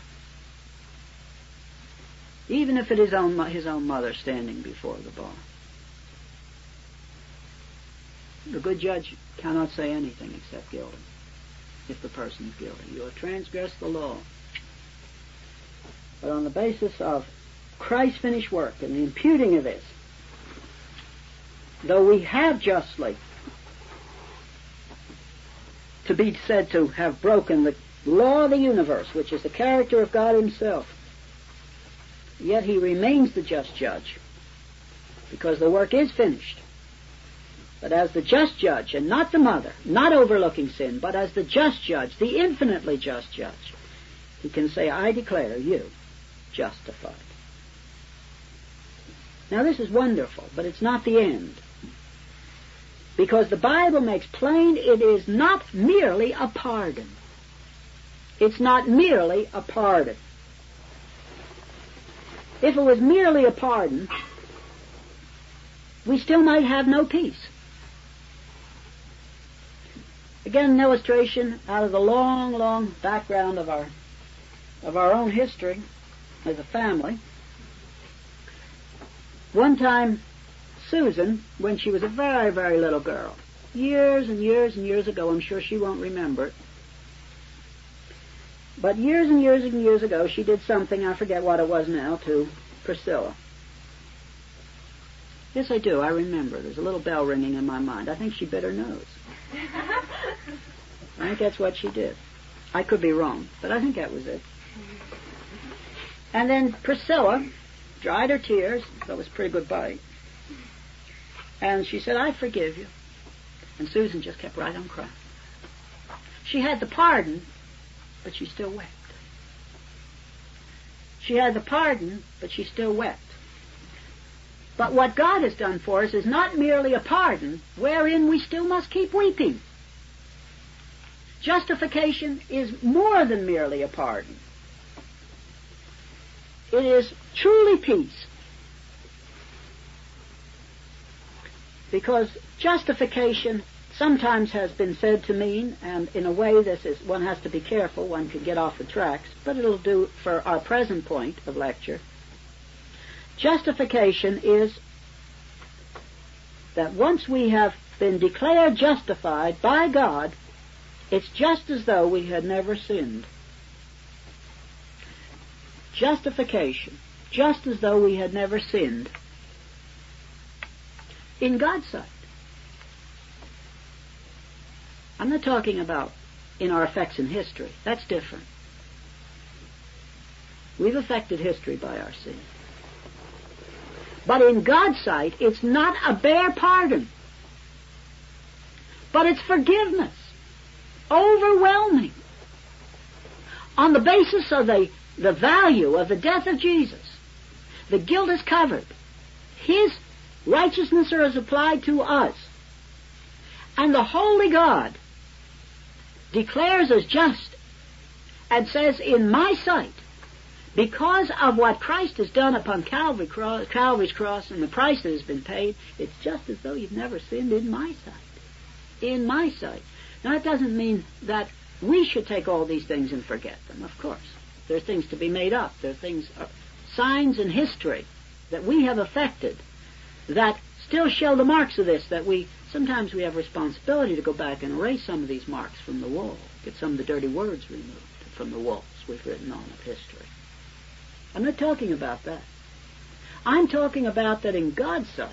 even 2.51 2.77
if 2.77 2.91
it 2.91 2.99
is 2.99 3.15
own, 3.15 3.39
his 3.47 3.67
own 3.67 3.87
mother 3.87 4.13
standing 4.13 4.61
before 4.61 4.97
the 4.97 5.11
bar. 5.11 5.31
The 8.51 8.59
good 8.59 8.81
judge 8.81 9.15
cannot 9.37 9.71
say 9.71 9.93
anything 9.93 10.35
except 10.35 10.71
guilty, 10.73 10.97
if 11.89 12.03
the 12.03 12.09
person 12.09 12.47
is 12.47 12.55
guilty. 12.55 12.93
You 12.93 13.03
have 13.03 13.15
transgressed 13.15 13.79
the 13.79 13.87
law. 13.87 14.17
But 16.21 16.33
on 16.33 16.43
the 16.43 16.51
basis 16.51 17.01
of 17.01 17.27
Christ's 17.79 18.19
finished 18.19 18.51
work 18.51 18.83
and 18.83 18.97
the 18.97 19.05
imputing 19.05 19.57
of 19.57 19.63
this, 19.63 19.85
though 21.85 22.05
we 22.05 22.23
have 22.23 22.59
justly 22.61 23.17
to 26.11 26.17
be 26.17 26.37
said 26.45 26.69
to 26.69 26.89
have 26.89 27.23
broken 27.23 27.63
the 27.63 27.75
law 28.05 28.43
of 28.43 28.51
the 28.51 28.59
universe, 28.59 29.07
which 29.15 29.33
is 29.33 29.45
the 29.45 29.49
character 29.49 30.03
of 30.03 30.11
God 30.11 30.35
Himself, 30.35 30.93
yet 32.41 32.65
he 32.65 32.79
remains 32.79 33.33
the 33.33 33.43
just 33.43 33.77
judge 33.77 34.19
because 35.31 35.61
the 35.61 35.71
work 35.71 35.95
is 35.95 36.11
finished. 36.11 36.59
But 37.81 37.93
as 37.93 38.11
the 38.11 38.23
just 38.23 38.59
judge, 38.59 38.93
and 38.95 39.09
not 39.09 39.31
the 39.31 39.39
mother, 39.39 39.73
not 39.85 40.13
overlooking 40.13 40.71
sin, 40.71 40.99
but 40.99 41.15
as 41.15 41.33
the 41.33 41.45
just 41.45 41.81
judge, 41.81 42.17
the 42.17 42.39
infinitely 42.39 42.99
just 42.99 43.33
judge, 43.33 43.73
he 44.43 44.49
can 44.49 44.69
say, 44.69 44.91
I 44.91 45.13
declare 45.13 45.57
you 45.59 45.89
justified. 46.53 47.15
Now 49.49 49.63
this 49.63 49.79
is 49.79 49.89
wonderful, 49.89 50.49
but 50.57 50.65
it's 50.65 50.83
not 50.83 51.05
the 51.05 51.21
end. 51.21 51.55
Because 53.21 53.51
the 53.51 53.57
Bible 53.59 54.01
makes 54.01 54.25
plain 54.25 54.79
it 54.79 55.03
is 55.03 55.29
not 55.29 55.75
merely 55.75 56.33
a 56.33 56.49
pardon. 56.49 57.07
It's 58.39 58.59
not 58.59 58.89
merely 58.89 59.47
a 59.53 59.61
pardon. 59.61 60.17
If 62.63 62.79
it 62.79 62.81
was 62.81 62.99
merely 62.99 63.45
a 63.45 63.51
pardon, 63.51 64.09
we 66.07 66.17
still 66.17 66.41
might 66.41 66.65
have 66.65 66.89
no 66.89 67.05
peace. 67.05 67.47
Again, 70.47 70.71
an 70.71 70.81
illustration 70.81 71.61
out 71.69 71.85
of 71.85 71.93
the 71.93 72.01
long, 72.01 72.55
long 72.55 72.95
background 73.03 73.59
of 73.59 73.69
our 73.69 73.87
of 74.83 74.97
our 74.97 75.13
own 75.13 75.31
history 75.31 75.83
as 76.47 76.59
a 76.59 76.65
family. 76.65 77.19
One 79.53 79.77
time, 79.77 80.23
Susan, 80.91 81.45
when 81.59 81.79
she 81.79 81.91
was 81.91 82.03
a 82.03 82.09
very, 82.09 82.51
very 82.51 82.79
little 82.79 83.01
girl, 83.01 83.37
years 83.73 84.29
and 84.29 84.43
years 84.43 84.77
and 84.77 84.85
years 84.85 85.07
ago, 85.09 85.31
I'm 85.31 85.41
sure 85.41 85.61
she 85.61 85.79
won't 85.79 86.01
remember 86.01 86.47
it, 86.47 86.55
but 88.81 88.97
years 88.97 89.29
and 89.29 89.43
years 89.43 89.63
and 89.65 89.83
years 89.83 90.03
ago, 90.03 90.27
she 90.27 90.43
did 90.43 90.63
something, 90.63 91.07
I 91.07 91.15
forget 91.15 91.43
what 91.43 91.61
it 91.61 91.69
was 91.69 91.87
now, 91.87 92.17
to 92.25 92.49
Priscilla. 92.85 93.35
Yes, 95.55 95.71
I 95.71 95.79
do. 95.79 96.01
I 96.01 96.09
remember. 96.09 96.61
There's 96.61 96.79
a 96.79 96.83
little 96.83 97.01
bell 97.01 97.27
ringing 97.27 97.55
in 97.55 97.67
my 97.67 97.79
mind. 97.81 98.09
I 98.09 98.15
think 98.15 98.35
she 98.35 98.47
bit 98.47 98.63
her 98.63 98.73
nose. 98.73 99.05
I 101.19 101.27
think 101.27 101.39
that's 101.39 101.59
what 101.59 101.77
she 101.77 101.91
did. 101.91 102.17
I 102.73 102.85
could 102.85 103.01
be 103.01 103.13
wrong, 103.13 103.49
but 103.61 103.73
I 103.73 103.81
think 103.81 103.97
that 103.97 104.13
was 104.13 104.27
it. 104.27 104.41
And 106.33 106.49
then 106.49 106.73
Priscilla 106.73 107.45
dried 108.01 108.31
her 108.31 108.39
tears. 108.39 108.85
That 109.09 109.17
was 109.17 109.27
a 109.27 109.31
pretty 109.31 109.51
good 109.51 109.69
bite. 109.69 110.01
And 111.61 111.87
she 111.87 112.01
said, 112.01 112.17
I 112.17 112.33
forgive 112.33 112.79
you. 112.79 112.87
And 113.79 113.89
Susan 113.89 114.23
just 114.23 114.39
kept 114.39 114.57
right 114.57 114.75
on 114.75 114.89
crying. 114.89 115.11
She 116.45 116.61
had 116.61 116.81
the 116.81 116.87
pardon, 116.87 117.43
but 118.25 118.35
she 118.35 118.47
still 118.47 118.71
wept. 118.71 118.89
She 121.21 121.37
had 121.37 121.55
the 121.55 121.61
pardon, 121.61 122.23
but 122.41 122.51
she 122.51 122.65
still 122.65 122.95
wept. 122.95 123.21
But 124.77 124.93
what 124.93 125.15
God 125.15 125.43
has 125.43 125.55
done 125.55 125.79
for 125.79 126.03
us 126.03 126.15
is 126.15 126.25
not 126.25 126.57
merely 126.57 126.95
a 126.95 127.01
pardon, 127.01 127.61
wherein 127.77 128.29
we 128.29 128.39
still 128.39 128.65
must 128.65 128.91
keep 128.91 129.13
weeping. 129.13 129.61
Justification 131.43 132.41
is 132.49 132.83
more 132.83 133.25
than 133.25 133.47
merely 133.47 133.83
a 133.83 133.89
pardon. 133.89 134.37
It 136.73 136.85
is 136.85 137.13
truly 137.35 137.79
peace. 137.79 138.27
Because 141.91 142.29
justification 142.59 143.63
sometimes 143.97 144.53
has 144.53 144.71
been 144.73 144.95
said 144.97 145.25
to 145.25 145.35
mean, 145.35 145.77
and 145.83 146.09
in 146.15 146.27
a 146.27 146.33
way 146.33 146.63
this 146.63 146.85
is, 146.85 147.01
one 147.03 147.23
has 147.23 147.41
to 147.41 147.49
be 147.49 147.61
careful, 147.61 148.07
one 148.07 148.29
can 148.29 148.43
get 148.45 148.57
off 148.57 148.79
the 148.79 148.85
tracks, 148.85 149.29
but 149.45 149.57
it'll 149.57 149.79
do 149.79 150.07
for 150.23 150.41
our 150.47 150.61
present 150.61 151.05
point 151.05 151.39
of 151.47 151.57
lecture. 151.57 152.01
Justification 153.37 154.41
is 154.45 154.79
that 156.75 156.93
once 156.93 157.29
we 157.29 157.51
have 157.51 157.75
been 157.99 158.19
declared 158.19 158.77
justified 158.77 159.61
by 159.61 159.89
God, 159.89 160.33
it's 161.11 161.29
just 161.31 161.69
as 161.71 161.85
though 161.85 162.07
we 162.07 162.27
had 162.27 162.45
never 162.45 162.77
sinned. 162.77 163.27
Justification, 165.93 166.99
just 167.31 167.67
as 167.67 167.81
though 167.81 168.03
we 168.03 168.17
had 168.17 168.33
never 168.33 168.61
sinned. 168.61 169.11
In 171.41 171.59
God's 171.59 171.87
sight. 171.87 172.05
I'm 175.19 175.31
not 175.31 175.43
talking 175.43 175.81
about 175.81 176.13
in 176.59 176.71
our 176.71 176.85
effects 176.85 177.19
in 177.19 177.27
history. 177.27 177.71
That's 177.85 178.05
different. 178.07 178.45
We've 180.79 180.97
affected 180.97 181.41
history 181.41 181.77
by 181.77 181.99
our 181.99 182.13
sin. 182.13 182.39
But 184.27 184.43
in 184.43 184.63
God's 184.63 185.01
sight, 185.01 185.35
it's 185.41 185.63
not 185.63 185.97
a 186.07 186.15
bare 186.15 186.53
pardon. 186.53 187.09
But 189.13 189.27
it's 189.27 189.41
forgiveness. 189.41 190.15
Overwhelming. 191.11 192.13
On 193.77 193.93
the 193.93 194.01
basis 194.01 194.53
of 194.53 194.67
the, 194.67 194.91
the 195.19 195.33
value 195.33 195.97
of 195.97 196.09
the 196.09 196.17
death 196.17 196.47
of 196.47 196.59
Jesus. 196.59 197.01
The 197.89 197.99
guilt 197.99 198.31
is 198.31 198.43
covered. 198.43 198.87
His 199.63 199.93
righteousness 200.47 201.13
is 201.13 201.37
applied 201.37 201.83
to 201.85 202.03
us. 202.03 202.35
And 203.77 203.95
the 203.95 204.05
Holy 204.05 204.51
God 204.51 204.95
declares 206.33 206.91
us 206.91 207.05
just 207.05 207.57
and 208.51 208.69
says, 208.69 209.01
in 209.01 209.31
my 209.31 209.55
sight, 209.65 209.93
because 210.75 211.31
of 211.41 211.57
what 211.57 211.81
Christ 211.81 212.17
has 212.19 212.31
done 212.31 212.55
upon 212.55 212.83
Calvary 212.83 213.27
cross, 213.27 213.67
Calvary's 213.69 214.13
cross 214.13 214.51
and 214.51 214.63
the 214.63 214.69
price 214.69 215.03
that 215.03 215.13
has 215.13 215.23
been 215.23 215.43
paid, 215.43 215.75
it's 215.99 216.13
just 216.21 216.49
as 216.49 216.59
though 216.61 216.75
you've 216.75 216.93
never 216.93 217.19
sinned 217.19 217.53
in 217.53 217.71
my 217.71 217.95
sight. 218.05 218.15
In 219.01 219.27
my 219.27 219.51
sight. 219.51 219.83
Now, 220.23 220.33
that 220.33 220.45
doesn't 220.45 220.77
mean 220.77 221.05
that 221.23 221.49
we 221.81 222.05
should 222.05 222.27
take 222.27 222.47
all 222.47 222.65
these 222.65 222.85
things 222.85 223.13
and 223.13 223.25
forget 223.25 223.57
them, 223.69 223.83
of 223.83 223.97
course. 223.99 224.19
There 224.69 224.77
are 224.77 224.81
things 224.81 225.07
to 225.09 225.17
be 225.17 225.29
made 225.29 225.53
up. 225.53 225.75
There 225.81 225.91
are 225.91 225.95
things, 225.95 226.29
uh, 226.39 226.47
signs 226.95 227.39
in 227.39 227.51
history 227.51 228.05
that 228.51 228.65
we 228.65 228.85
have 228.85 228.99
affected 228.99 229.57
that 230.35 230.59
still 230.87 231.09
show 231.09 231.37
the 231.37 231.45
marks 231.45 231.79
of 231.79 231.87
this, 231.87 232.07
that 232.09 232.27
we 232.27 232.49
Sometimes 232.73 233.13
we 233.13 233.23
have 233.23 233.35
responsibility 233.35 234.15
to 234.15 234.23
go 234.23 234.33
back 234.33 234.63
and 234.63 234.79
erase 234.79 235.03
some 235.03 235.23
of 235.23 235.29
these 235.29 235.49
marks 235.49 235.81
from 235.81 236.01
the 236.01 236.07
wall, 236.07 236.37
get 236.65 236.77
some 236.77 236.93
of 236.93 236.99
the 236.99 237.05
dirty 237.05 237.27
words 237.27 237.69
removed 237.69 237.99
from 238.37 238.53
the 238.53 238.59
walls 238.61 238.85
we've 239.09 239.25
written 239.27 239.51
on 239.51 239.59
of 239.59 239.81
history. 239.83 240.27
I'm 241.35 241.45
not 241.45 241.59
talking 241.59 241.93
about 241.93 242.23
that. 242.25 242.43
I'm 243.45 243.67
talking 243.67 244.07
about 244.07 244.43
that 244.43 244.55
in 244.55 244.71
God's 244.71 245.09
sight. 245.11 245.31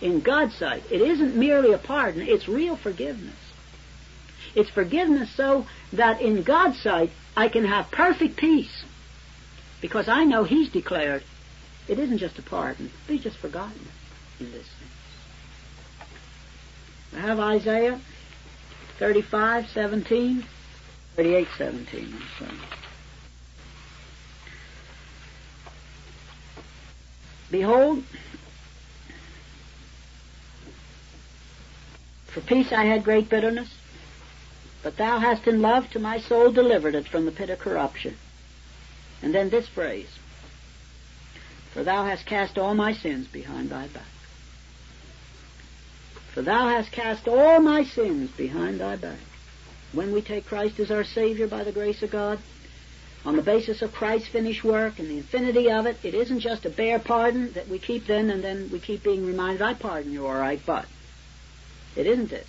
In 0.00 0.20
God's 0.20 0.54
sight, 0.54 0.84
it 0.90 1.00
isn't 1.00 1.34
merely 1.34 1.72
a 1.72 1.78
pardon, 1.78 2.22
it's 2.22 2.46
real 2.46 2.76
forgiveness. 2.76 3.34
It's 4.54 4.70
forgiveness 4.70 5.30
so 5.30 5.66
that 5.94 6.20
in 6.20 6.44
God's 6.44 6.80
sight 6.80 7.10
I 7.36 7.48
can 7.48 7.64
have 7.64 7.90
perfect 7.90 8.36
peace. 8.36 8.84
Because 9.80 10.08
I 10.08 10.24
know 10.24 10.44
He's 10.44 10.68
declared 10.68 11.24
it 11.88 11.98
isn't 11.98 12.18
just 12.18 12.38
a 12.38 12.42
pardon, 12.42 12.90
He's 13.06 13.22
just 13.22 13.36
forgotten 13.36 13.88
in 14.40 14.50
this 14.52 14.66
thing. 14.66 14.88
I 17.16 17.20
have 17.20 17.38
Isaiah 17.38 18.00
35, 18.98 19.68
17, 19.68 20.44
38, 21.16 21.48
17. 21.56 22.22
So. 22.38 22.46
Behold, 27.50 28.02
for 32.26 32.40
peace 32.40 32.72
I 32.72 32.84
had 32.84 33.04
great 33.04 33.28
bitterness, 33.28 33.68
but 34.82 34.96
thou 34.96 35.18
hast 35.18 35.46
in 35.46 35.62
love 35.62 35.88
to 35.90 35.98
my 35.98 36.18
soul 36.18 36.50
delivered 36.50 36.94
it 36.94 37.06
from 37.06 37.26
the 37.26 37.32
pit 37.32 37.50
of 37.50 37.58
corruption. 37.58 38.16
And 39.22 39.34
then 39.34 39.50
this 39.50 39.68
phrase, 39.68 40.08
for 41.74 41.82
thou 41.82 42.04
hast 42.04 42.24
cast 42.24 42.56
all 42.56 42.72
my 42.72 42.92
sins 42.92 43.26
behind 43.26 43.68
thy 43.68 43.88
back. 43.88 44.06
For 46.32 46.40
thou 46.40 46.68
hast 46.68 46.92
cast 46.92 47.26
all 47.26 47.60
my 47.60 47.82
sins 47.82 48.30
behind 48.30 48.78
thy 48.78 48.94
back. 48.94 49.18
When 49.92 50.12
we 50.12 50.22
take 50.22 50.46
Christ 50.46 50.78
as 50.78 50.92
our 50.92 51.02
Savior 51.02 51.48
by 51.48 51.64
the 51.64 51.72
grace 51.72 52.02
of 52.04 52.12
God, 52.12 52.38
on 53.24 53.34
the 53.34 53.42
basis 53.42 53.82
of 53.82 53.92
Christ's 53.92 54.28
finished 54.28 54.62
work 54.62 55.00
and 55.00 55.08
the 55.08 55.16
infinity 55.16 55.68
of 55.68 55.86
it, 55.86 55.96
it 56.04 56.14
isn't 56.14 56.40
just 56.40 56.64
a 56.64 56.70
bare 56.70 57.00
pardon 57.00 57.52
that 57.54 57.68
we 57.68 57.80
keep 57.80 58.06
then 58.06 58.30
and 58.30 58.44
then 58.44 58.70
we 58.70 58.78
keep 58.78 59.02
being 59.02 59.26
reminded, 59.26 59.60
I 59.60 59.74
pardon 59.74 60.12
you, 60.12 60.26
all 60.28 60.34
right, 60.34 60.60
but. 60.64 60.86
It 61.96 62.06
isn't 62.06 62.30
this. 62.30 62.48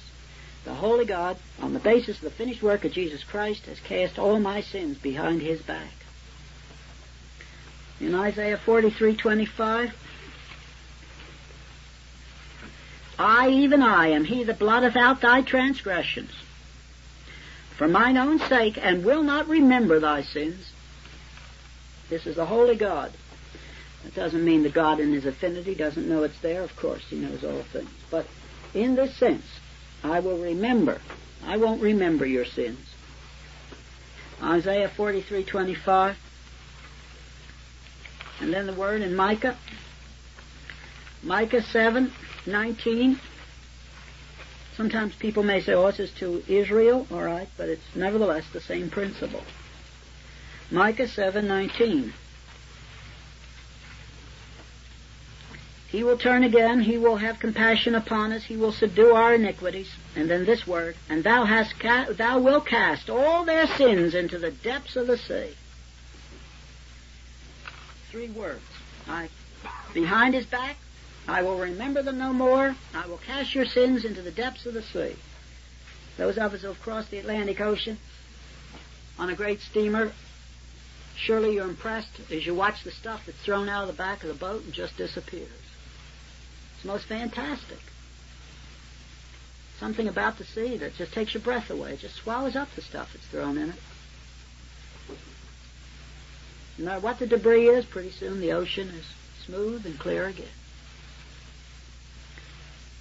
The 0.66 0.74
Holy 0.76 1.06
God, 1.06 1.38
on 1.62 1.74
the 1.74 1.80
basis 1.80 2.18
of 2.18 2.24
the 2.24 2.30
finished 2.30 2.62
work 2.62 2.86
of 2.86 2.92
Jesus 2.92 3.24
Christ, 3.24 3.66
has 3.66 3.80
cast 3.80 4.20
all 4.20 4.40
my 4.40 4.62
sins 4.62 5.00
behind 5.00 5.42
his 5.42 5.62
back. 5.62 6.05
In 8.00 8.14
Isaiah 8.14 8.58
43:25, 8.58 9.92
I, 13.18 13.50
even 13.50 13.82
I, 13.82 14.08
am 14.08 14.26
he 14.26 14.44
that 14.44 14.60
blotteth 14.60 14.98
out 14.98 15.22
thy 15.22 15.42
transgressions 15.42 16.32
for 17.78 17.88
mine 17.88 18.18
own 18.18 18.40
sake, 18.40 18.78
and 18.82 19.04
will 19.04 19.24
not 19.24 19.48
remember 19.48 20.00
thy 20.00 20.22
sins. 20.22 20.72
This 22.10 22.26
is 22.26 22.36
the 22.36 22.46
holy 22.46 22.76
God. 22.76 23.12
That 24.04 24.16
doesn't 24.16 24.46
mean 24.46 24.64
the 24.64 24.70
God 24.70 25.00
in 25.00 25.12
his 25.12 25.26
affinity 25.26 25.76
doesn't 25.76 26.08
know 26.08 26.24
it's 26.24 26.40
there. 26.40 26.62
Of 26.62 26.76
course, 26.76 27.04
he 27.10 27.18
knows 27.18 27.44
all 27.44 27.64
things. 27.64 27.90
But 28.10 28.28
in 28.74 28.96
this 28.96 29.16
sense, 29.16 29.46
I 30.04 30.20
will 30.20 30.38
remember. 30.38 31.02
I 31.46 31.58
won't 31.58 31.82
remember 31.82 32.26
your 32.26 32.46
sins. 32.46 32.80
Isaiah 34.42 34.90
43:25. 34.90 36.16
And 38.42 38.54
then 38.54 38.68
the 38.68 38.74
word 38.74 39.02
in 39.02 39.16
Micah. 39.16 39.58
Micah 41.24 41.62
7, 41.62 42.12
19. 42.46 43.20
Sometimes 44.76 45.16
people 45.16 45.44
may 45.44 45.62
say, 45.62 45.74
oh, 45.74 45.90
this 45.90 46.00
is 46.00 46.12
to 46.20 46.44
Israel, 46.48 47.08
all 47.12 47.24
right, 47.24 47.48
but 47.58 47.70
it's 47.70 47.96
nevertheless 47.96 48.44
the 48.52 48.60
same 48.60 48.90
principle. 48.90 49.42
Micah 50.72 51.08
7:19. 51.08 52.12
He 55.90 56.04
will 56.04 56.18
turn 56.18 56.44
again. 56.44 56.82
He 56.82 56.98
will 56.98 57.16
have 57.16 57.40
compassion 57.40 57.96
upon 57.96 58.34
us. 58.34 58.44
He 58.44 58.58
will 58.58 58.74
subdue 58.74 59.14
our 59.14 59.36
iniquities. 59.36 59.90
And 60.16 60.30
then 60.30 60.44
this 60.44 60.68
word, 60.68 60.98
and 61.08 61.24
thou 61.24 61.46
hast 61.46 61.80
ca- 61.80 62.08
thou 62.10 62.40
wilt 62.40 62.66
cast 62.66 63.10
all 63.10 63.46
their 63.46 63.68
sins 63.68 64.14
into 64.16 64.38
the 64.40 64.52
depths 64.52 64.96
of 64.96 65.08
the 65.08 65.18
sea. 65.18 65.56
Three 68.16 68.30
words. 68.30 68.64
I, 69.10 69.28
behind 69.94 70.36
his 70.36 70.46
back, 70.46 70.78
I 71.28 71.42
will 71.44 71.60
remember 71.60 72.02
them 72.02 72.18
no 72.18 72.32
more. 72.32 72.74
I 72.94 73.08
will 73.08 73.18
cast 73.18 73.54
your 73.54 73.66
sins 73.66 74.06
into 74.06 74.22
the 74.22 74.32
depths 74.32 74.66
of 74.66 74.74
the 74.74 74.84
sea. 74.84 75.18
Those 76.16 76.38
of 76.38 76.54
us 76.54 76.62
who 76.62 76.70
have 76.70 76.80
crossed 76.80 77.12
the 77.12 77.18
Atlantic 77.18 77.60
Ocean 77.60 77.98
on 79.20 79.30
a 79.30 79.36
great 79.36 79.60
steamer, 79.60 80.14
surely 81.18 81.56
you're 81.56 81.68
impressed 81.68 82.22
as 82.32 82.46
you 82.46 82.56
watch 82.56 82.86
the 82.86 82.92
stuff 82.92 83.26
that's 83.26 83.38
thrown 83.40 83.68
out 83.68 83.82
of 83.82 83.88
the 83.88 84.02
back 84.02 84.24
of 84.24 84.30
the 84.30 84.34
boat 84.34 84.64
and 84.64 84.72
just 84.72 84.96
disappears. 84.96 85.50
It's 86.78 86.86
most 86.86 87.08
fantastic. 87.08 87.80
Something 89.78 90.08
about 90.08 90.38
the 90.38 90.46
sea 90.46 90.78
that 90.78 90.96
just 90.96 91.12
takes 91.12 91.34
your 91.34 91.44
breath 91.44 91.70
away. 91.70 91.96
It 91.96 92.00
just 92.00 92.16
swallows 92.16 92.56
up 92.56 92.74
the 92.76 92.82
stuff 92.82 93.12
that's 93.12 93.28
thrown 93.28 93.58
in 93.58 93.72
it. 93.72 93.80
No 96.78 96.86
matter 96.86 97.00
what 97.00 97.20
the 97.20 97.28
debris 97.28 97.70
is, 97.70 97.86
pretty 97.86 98.12
soon 98.12 98.42
the 98.42 98.52
ocean 98.52 98.90
is 98.90 99.06
smooth 99.46 99.86
and 99.86 99.98
clear 99.98 100.26
again. 100.26 100.48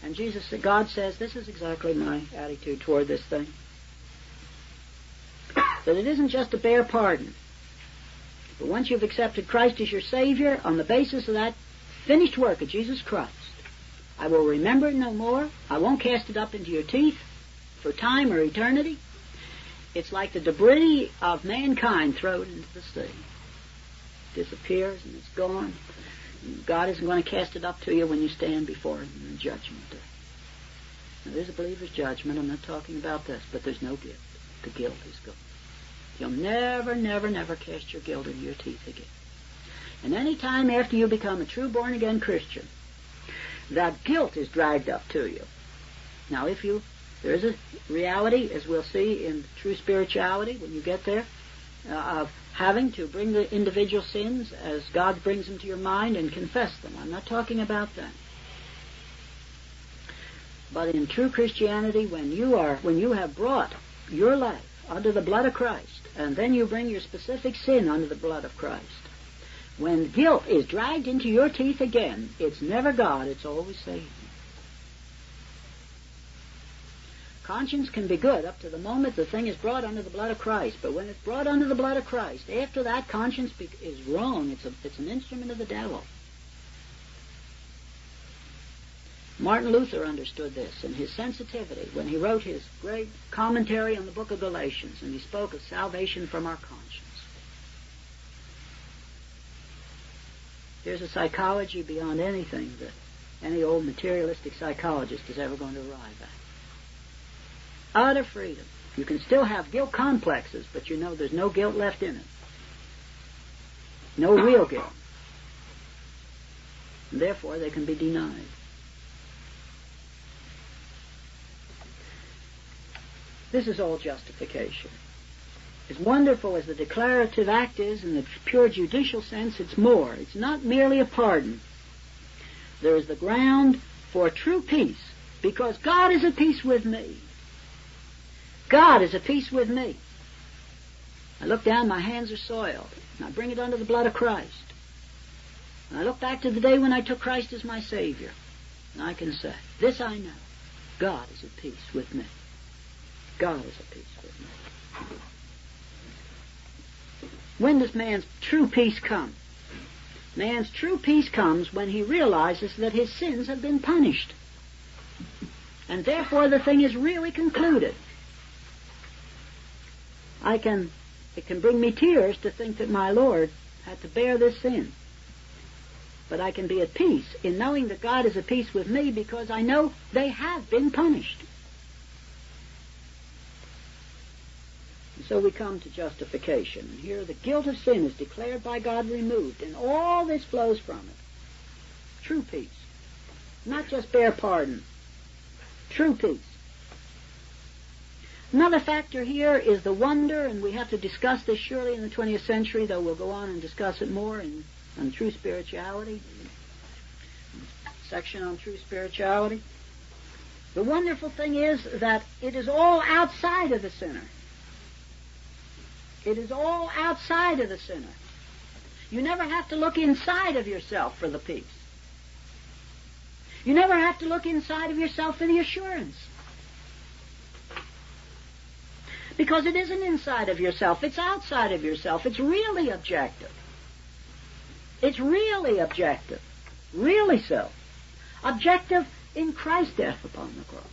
And 0.03 0.15
Jesus, 0.15 0.53
God 0.61 0.89
says, 0.89 1.19
this 1.19 1.35
is 1.35 1.49
exactly 1.49 1.95
my 1.95 2.21
attitude 2.37 2.81
toward 2.81 3.09
this 3.09 3.23
thing. 3.23 3.47
That 5.55 5.97
it 5.97 6.07
isn't 6.07 6.29
just 6.29 6.55
a 6.55 6.59
bare 6.59 6.85
pardon. 6.85 7.35
But 8.59 8.69
once 8.69 8.91
you've 8.91 9.03
accepted 9.03 9.49
Christ 9.49 9.81
as 9.81 9.91
your 9.91 10.03
Savior, 10.03 10.61
on 10.63 10.77
the 10.77 10.85
basis 10.85 11.27
of 11.27 11.35
that 11.35 11.55
finished 12.05 12.39
work 12.39 12.63
of 12.63 12.69
Jesus 12.69 13.03
Christ, 13.03 13.33
I 14.19 14.29
will 14.29 14.47
remember 14.47 14.89
it 14.89 14.95
no 14.95 15.13
more. 15.13 15.49
I 15.69 15.79
won't 15.79 16.01
cast 16.01 16.31
it 16.31 16.37
up 16.37 16.55
into 16.55 16.71
your 16.71 16.85
teeth 16.85 17.19
for 17.83 17.91
time 17.93 18.33
or 18.33 18.41
eternity. 18.41 18.99
It's 19.95 20.13
like 20.13 20.33
the 20.33 20.41
debris 20.41 21.11
of 21.21 21.45
mankind 21.45 22.17
thrown 22.17 22.47
into 22.47 22.75
the 22.75 22.83
sea. 22.83 23.15
Disappears 24.35 25.05
and 25.05 25.15
it's 25.15 25.29
gone. 25.29 25.73
God 26.67 26.89
isn't 26.91 27.05
going 27.05 27.23
to 27.23 27.29
cast 27.29 27.57
it 27.57 27.65
up 27.65 27.81
to 27.83 27.95
you 27.95 28.07
when 28.07 28.21
you 28.21 28.29
stand 28.29 28.67
before 28.67 28.99
Him 28.99 29.11
in 29.31 29.39
judgment. 29.39 29.83
Now, 31.25 31.33
there's 31.33 31.49
a 31.49 31.53
believer's 31.53 31.91
judgment. 31.91 32.39
I'm 32.39 32.49
not 32.49 32.63
talking 32.63 32.97
about 32.97 33.27
this, 33.27 33.43
but 33.51 33.63
there's 33.63 33.81
no 33.81 33.97
guilt. 33.97 34.17
The 34.63 34.71
guilt 34.71 34.97
is 35.09 35.19
gone. 35.21 35.35
You'll 36.19 36.31
never, 36.31 36.95
never, 36.95 37.31
never 37.31 37.57
cast 37.57 37.93
your 37.93 38.03
guilt 38.03 38.27
into 38.27 38.41
your 38.41 38.55
teeth 38.55 38.87
again. 38.87 39.07
And 40.05 40.15
any 40.15 40.37
time 40.37 40.71
after 40.71 40.97
you 40.97 41.07
become 41.07 41.41
a 41.41 41.47
true 41.47 41.69
born 41.69 41.95
again 41.95 42.21
Christian, 42.21 42.69
that 43.71 44.05
guilt 44.05 44.37
is 44.37 44.49
dragged 44.49 44.89
up 44.89 45.09
to 45.09 45.27
you. 45.27 45.43
Now, 46.29 46.47
if 46.47 46.63
you, 46.63 46.83
there 47.23 47.35
is 47.35 47.45
a 47.45 47.55
reality, 47.89 48.51
as 48.53 48.67
we'll 48.67 48.83
see 48.83 49.27
in 49.27 49.45
true 49.57 49.75
spirituality 49.75 50.57
when 50.59 50.73
you 50.73 50.83
get 50.83 51.05
there, 51.05 51.25
uh, 51.89 51.95
of 51.95 52.33
having 52.55 52.93
to 52.93 53.07
bring 53.09 53.33
the 53.33 53.53
individual 53.53 54.03
sins 54.03 54.53
as 54.53 54.83
God 54.93 55.23
brings 55.25 55.47
them 55.47 55.59
to 55.59 55.67
your 55.67 55.77
mind 55.77 56.17
and 56.17 56.33
confess 56.33 56.77
them. 56.79 56.95
I'm 57.01 57.11
not 57.11 57.27
talking 57.27 57.61
about 57.61 57.95
that. 57.97 58.13
But 60.73 60.95
in 60.95 61.07
true 61.07 61.31
Christianity, 61.31 62.07
when 62.07 62.31
you 62.33 62.57
are, 62.57 62.77
when 62.77 62.99
you 62.99 63.13
have 63.13 63.35
brought 63.35 63.73
your 64.09 64.37
life 64.37 64.65
under 64.89 65.11
the 65.11 65.21
blood 65.21 65.47
of 65.47 65.55
Christ, 65.55 66.09
and 66.17 66.37
then 66.37 66.55
you 66.55 66.67
bring 66.67 66.89
your 66.89 67.01
specific 67.01 67.57
sin 67.57 67.89
under 67.89 68.07
the 68.07 68.15
blood 68.15 68.45
of 68.45 68.57
Christ, 68.57 68.85
when 69.77 70.11
guilt 70.11 70.47
is 70.47 70.67
dragged 70.67 71.09
into 71.09 71.29
your 71.29 71.49
teeth 71.49 71.81
again, 71.81 72.31
it's 72.39 72.63
never 72.63 72.93
God, 72.93 73.27
it's 73.27 73.45
always 73.45 73.79
Satan. 73.79 74.07
Conscience 77.45 77.91
can 77.91 78.07
be 78.07 78.17
good 78.17 78.47
up 78.47 78.59
to 78.61 78.71
the 78.71 78.79
moment 78.79 79.17
the 79.17 79.27
thing 79.27 79.47
is 79.47 79.57
brought 79.57 79.85
under 79.85 80.01
the 80.01 80.09
blood 80.09 80.31
of 80.31 80.39
Christ, 80.39 80.79
but 80.81 80.95
when 80.95 81.09
it's 81.09 81.21
brought 81.21 81.47
under 81.47 81.69
the 81.69 81.75
blood 81.75 81.99
of 81.99 82.07
Christ, 82.07 82.49
after 82.49 82.83
that 82.83 83.07
conscience 83.07 83.53
is 83.83 84.03
wrong. 84.05 84.51
It's, 84.51 84.65
a, 84.65 84.73
it's 84.83 84.99
an 84.99 85.09
instrument 85.09 85.51
of 85.51 85.59
the 85.59 85.67
devil. 85.67 86.03
Martin 89.39 89.73
Luther 89.73 90.07
understood 90.07 90.55
this 90.55 90.85
in 90.85 90.95
his 90.95 91.13
sensitivity 91.13 91.91
when 91.93 92.09
he 92.09 92.17
wrote 92.17 92.45
his 92.45 92.63
great 92.81 93.09
commentary 93.31 93.95
on 93.95 94.07
the 94.07 94.13
book 94.13 94.31
of 94.31 94.41
Galatians, 94.41 95.03
and 95.03 95.13
he 95.13 95.19
spoke 95.19 95.53
of 95.53 95.61
salvation 95.61 96.27
from 96.27 96.47
our 96.47 96.57
conscience. 96.57 97.05
There's 100.83 101.03
a 101.03 101.09
psychology 101.09 101.83
beyond 101.83 102.21
anything 102.21 102.73
that 102.79 102.93
any 103.47 103.63
old 103.63 103.85
materialistic 103.85 104.55
psychologist 104.55 105.29
is 105.29 105.39
ever 105.39 105.57
going 105.57 105.75
to 105.75 105.81
arrive 105.81 106.23
at 106.23 106.44
utter 107.95 108.25
freedom. 108.25 108.65
You 108.97 109.05
can 109.05 109.21
still 109.21 109.45
have 109.45 109.71
guilt 109.71 109.93
complexes, 109.93 110.67
but 110.73 110.89
you 110.89 110.97
know 110.97 111.15
there's 111.15 111.33
no 111.33 111.49
guilt 111.49 111.75
left 111.75 112.03
in 112.03 112.17
it. 112.17 112.25
No 114.17 114.35
real 114.35 114.67
guilt. 114.67 114.93
And 117.11 117.21
therefore, 117.21 117.59
they 117.59 117.71
can 117.71 117.85
be 117.85 117.95
denied. 117.95 118.45
This 123.51 123.69
is 123.69 123.79
all 123.79 123.99
justification. 123.99 124.91
As 125.91 125.99
wonderful 125.99 126.57
as 126.57 126.67
the 126.67 126.75
declarative 126.75 127.49
act 127.49 127.79
is 127.79 128.05
in 128.05 128.15
the 128.15 128.25
pure 128.45 128.69
judicial 128.69 129.23
sense, 129.23 129.61
it's 129.61 129.77
more. 129.77 130.15
It's 130.15 130.35
not 130.35 130.65
merely 130.65 130.99
a 130.99 131.05
pardon. 131.05 131.61
There 132.81 132.97
is 132.97 133.07
the 133.07 133.17
ground 133.17 133.81
for 134.11 134.31
true 134.31 134.63
peace, 134.63 135.03
because 135.43 135.77
God 135.79 136.13
is 136.13 136.25
at 136.25 136.37
peace 136.37 136.65
with 136.65 136.85
me. 136.85 137.17
God 138.69 139.03
is 139.03 139.15
at 139.15 139.25
peace 139.25 139.51
with 139.53 139.69
me. 139.69 139.97
I 141.41 141.47
look 141.47 141.65
down, 141.65 141.89
my 141.89 142.01
hands 142.01 142.33
are 142.33 142.37
soiled, 142.37 142.89
and 143.19 143.27
I 143.27 143.31
bring 143.31 143.51
it 143.51 143.59
under 143.59 143.77
the 143.77 143.85
blood 143.85 144.07
of 144.07 144.15
Christ. 144.15 144.65
And 145.91 145.99
I 145.99 146.03
look 146.03 146.21
back 146.21 146.43
to 146.43 146.51
the 146.51 146.61
day 146.61 146.79
when 146.79 146.93
I 146.93 147.01
took 147.01 147.21
Christ 147.21 147.53
as 147.53 147.65
my 147.65 147.81
Savior, 147.81 148.31
and 148.95 149.03
I 149.03 149.15
can 149.15 149.33
say, 149.33 149.55
this 149.81 150.01
I 150.01 150.19
know, 150.19 150.31
God 150.99 151.27
is 151.35 151.45
at 151.45 151.57
peace 151.57 151.93
with 151.93 152.15
me. 152.15 152.25
God 153.39 153.65
is 153.65 153.79
at 153.79 153.91
peace 153.91 154.05
with 154.23 154.41
me. 154.41 154.47
When 157.59 157.79
does 157.79 157.95
man's 157.95 158.27
true 158.41 158.67
peace 158.67 158.99
come? 158.99 159.35
Man's 160.37 160.71
true 160.71 160.99
peace 160.99 161.29
comes 161.29 161.73
when 161.73 161.89
he 161.89 162.03
realizes 162.03 162.77
that 162.77 162.93
his 162.93 163.13
sins 163.13 163.47
have 163.47 163.63
been 163.63 163.79
punished. 163.79 164.33
And 165.89 166.05
therefore 166.05 166.49
the 166.49 166.59
thing 166.59 166.81
is 166.81 166.97
really 166.97 167.31
concluded. 167.31 167.95
I 170.45 170.59
can, 170.59 170.93
it 171.37 171.47
can 171.47 171.61
bring 171.61 171.81
me 171.81 171.91
tears 171.91 172.37
to 172.39 172.51
think 172.51 172.77
that 172.79 172.91
my 172.91 173.11
Lord 173.11 173.51
had 173.85 174.01
to 174.03 174.09
bear 174.09 174.37
this 174.37 174.61
sin. 174.61 174.93
But 176.29 176.39
I 176.39 176.53
can 176.53 176.67
be 176.67 176.83
at 176.83 176.95
peace 176.95 177.35
in 177.43 177.59
knowing 177.59 177.89
that 177.89 178.01
God 178.01 178.27
is 178.27 178.37
at 178.37 178.47
peace 178.47 178.73
with 178.75 178.87
me 178.87 179.11
because 179.11 179.51
I 179.51 179.63
know 179.63 179.93
they 180.13 180.29
have 180.29 180.69
been 180.69 180.91
punished. 180.91 181.43
And 185.17 185.25
so 185.25 185.39
we 185.39 185.51
come 185.51 185.81
to 185.81 185.89
justification. 185.89 186.99
Here 187.01 187.25
the 187.25 187.35
guilt 187.35 187.67
of 187.67 187.79
sin 187.79 188.05
is 188.05 188.15
declared 188.15 188.63
by 188.63 188.81
God 188.81 189.09
removed, 189.09 189.63
and 189.63 189.75
all 189.75 190.27
this 190.27 190.45
flows 190.45 190.79
from 190.79 190.99
it. 190.99 192.23
True 192.23 192.43
peace. 192.43 192.69
Not 193.65 193.89
just 193.89 194.13
bare 194.13 194.33
pardon. 194.33 194.83
True 195.91 196.15
peace. 196.15 196.54
Another 198.55 198.79
factor 198.79 199.25
here 199.25 199.57
is 199.57 199.83
the 199.83 199.93
wonder, 199.93 200.47
and 200.47 200.63
we 200.63 200.71
have 200.71 200.89
to 200.91 200.97
discuss 200.97 201.43
this 201.43 201.59
surely 201.59 201.97
in 201.97 202.03
the 202.03 202.09
20th 202.09 202.47
century, 202.47 202.87
though 202.87 203.01
we'll 203.01 203.17
go 203.17 203.31
on 203.31 203.49
and 203.49 203.61
discuss 203.61 204.01
it 204.01 204.09
more 204.09 204.39
in, 204.39 204.63
on 204.97 205.11
true 205.11 205.33
spirituality. 205.33 206.23
Section 208.09 208.45
on 208.45 208.57
true 208.57 208.77
spirituality. 208.77 209.61
The 210.75 210.85
wonderful 210.85 211.31
thing 211.31 211.57
is 211.57 211.83
that 211.95 212.23
it 212.41 212.55
is 212.55 212.69
all 212.69 213.03
outside 213.05 213.73
of 213.73 213.83
the 213.83 213.91
sinner. 213.91 214.23
It 216.25 216.39
is 216.39 216.53
all 216.53 216.93
outside 216.97 217.59
of 217.59 217.69
the 217.69 217.79
sinner. 217.79 218.15
You 219.11 219.21
never 219.21 219.43
have 219.43 219.69
to 219.71 219.77
look 219.77 219.99
inside 219.99 220.55
of 220.55 220.69
yourself 220.69 221.19
for 221.19 221.27
the 221.29 221.41
peace. 221.41 221.65
You 223.65 223.75
never 223.75 223.95
have 223.95 224.21
to 224.21 224.27
look 224.27 224.47
inside 224.47 224.93
of 224.93 224.99
yourself 224.99 225.39
for 225.39 225.47
the 225.49 225.59
assurance. 225.59 226.15
Because 229.37 229.67
it 229.67 229.75
isn't 229.75 230.03
inside 230.03 230.49
of 230.49 230.61
yourself, 230.61 231.03
it's 231.03 231.19
outside 231.19 231.73
of 231.73 231.83
yourself. 231.83 232.25
It's 232.25 232.39
really 232.39 232.91
objective. 232.91 233.51
It's 235.03 235.19
really 235.19 235.79
objective. 235.79 236.41
Really 236.93 237.41
so. 237.41 237.69
Objective 238.45 239.07
in 239.35 239.53
Christ's 239.53 239.97
death 239.97 240.25
upon 240.25 240.55
the 240.57 240.65
cross. 240.65 240.85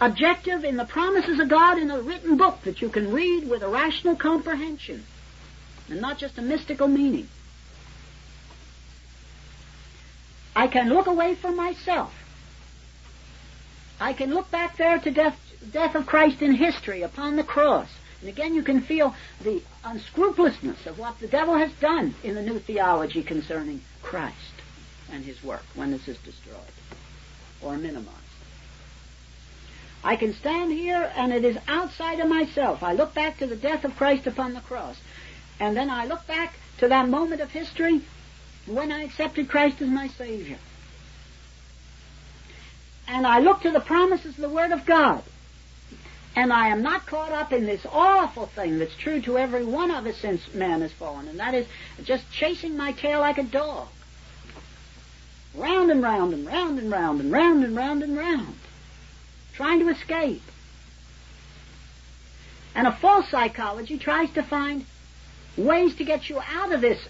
Objective 0.00 0.64
in 0.64 0.76
the 0.76 0.84
promises 0.86 1.38
of 1.38 1.48
God 1.48 1.78
in 1.78 1.90
a 1.90 2.00
written 2.00 2.36
book 2.36 2.62
that 2.62 2.80
you 2.80 2.88
can 2.88 3.12
read 3.12 3.48
with 3.48 3.62
a 3.62 3.68
rational 3.68 4.16
comprehension 4.16 5.04
and 5.90 6.00
not 6.00 6.18
just 6.18 6.38
a 6.38 6.42
mystical 6.42 6.88
meaning. 6.88 7.28
I 10.56 10.66
can 10.68 10.88
look 10.88 11.06
away 11.06 11.34
from 11.34 11.56
myself. 11.56 12.12
I 14.00 14.14
can 14.14 14.32
look 14.32 14.50
back 14.50 14.78
there 14.78 14.98
to 14.98 15.10
death, 15.10 15.38
death 15.66 15.94
of 15.94 16.06
Christ 16.06 16.42
in 16.42 16.54
history 16.54 17.02
upon 17.02 17.36
the 17.36 17.44
cross. 17.44 17.88
And 18.20 18.28
again, 18.28 18.54
you 18.54 18.62
can 18.62 18.80
feel 18.80 19.14
the 19.42 19.62
unscrupulousness 19.84 20.86
of 20.86 20.98
what 20.98 21.18
the 21.20 21.26
devil 21.26 21.54
has 21.54 21.72
done 21.80 22.14
in 22.22 22.34
the 22.34 22.42
new 22.42 22.58
theology 22.58 23.22
concerning 23.22 23.80
Christ 24.02 24.36
and 25.12 25.24
his 25.24 25.42
work 25.42 25.64
when 25.74 25.90
this 25.90 26.06
is 26.06 26.18
destroyed 26.18 26.60
or 27.62 27.76
minimized. 27.76 28.16
I 30.02 30.16
can 30.16 30.32
stand 30.34 30.72
here 30.72 31.12
and 31.14 31.32
it 31.32 31.44
is 31.44 31.58
outside 31.68 32.20
of 32.20 32.28
myself. 32.28 32.82
I 32.82 32.94
look 32.94 33.14
back 33.14 33.38
to 33.38 33.46
the 33.46 33.56
death 33.56 33.84
of 33.84 33.96
Christ 33.96 34.26
upon 34.26 34.54
the 34.54 34.60
cross. 34.60 34.96
And 35.58 35.76
then 35.76 35.90
I 35.90 36.06
look 36.06 36.26
back 36.26 36.54
to 36.78 36.88
that 36.88 37.08
moment 37.08 37.42
of 37.42 37.50
history 37.50 38.00
when 38.66 38.90
I 38.92 39.04
accepted 39.04 39.48
Christ 39.48 39.82
as 39.82 39.88
my 39.88 40.08
Savior. 40.08 40.58
And 43.06 43.26
I 43.26 43.40
look 43.40 43.62
to 43.62 43.70
the 43.70 43.80
promises 43.80 44.36
of 44.36 44.42
the 44.42 44.48
Word 44.48 44.72
of 44.72 44.86
God. 44.86 45.22
And 46.36 46.52
I 46.52 46.68
am 46.68 46.82
not 46.82 47.06
caught 47.06 47.32
up 47.32 47.52
in 47.52 47.66
this 47.66 47.84
awful 47.90 48.46
thing 48.46 48.78
that's 48.78 48.94
true 48.94 49.20
to 49.22 49.36
every 49.36 49.64
one 49.64 49.90
of 49.90 50.06
us 50.06 50.16
since 50.16 50.54
man 50.54 50.80
has 50.80 50.92
fallen, 50.92 51.26
and 51.28 51.40
that 51.40 51.54
is 51.54 51.66
just 52.04 52.30
chasing 52.30 52.76
my 52.76 52.92
tail 52.92 53.20
like 53.20 53.38
a 53.38 53.42
dog. 53.42 53.88
Round 55.54 55.90
and 55.90 56.02
round 56.02 56.32
and 56.32 56.46
round 56.46 56.78
and 56.78 56.90
round 56.92 57.20
and 57.20 57.32
round 57.32 57.64
and 57.64 57.76
round 57.76 58.02
and 58.04 58.16
round. 58.16 58.54
Trying 59.54 59.80
to 59.80 59.88
escape. 59.88 60.42
And 62.74 62.86
a 62.86 62.92
false 62.92 63.28
psychology 63.28 63.98
tries 63.98 64.30
to 64.32 64.42
find 64.44 64.86
ways 65.56 65.96
to 65.96 66.04
get 66.04 66.28
you 66.28 66.40
out 66.40 66.72
of 66.72 66.80
this 66.80 67.00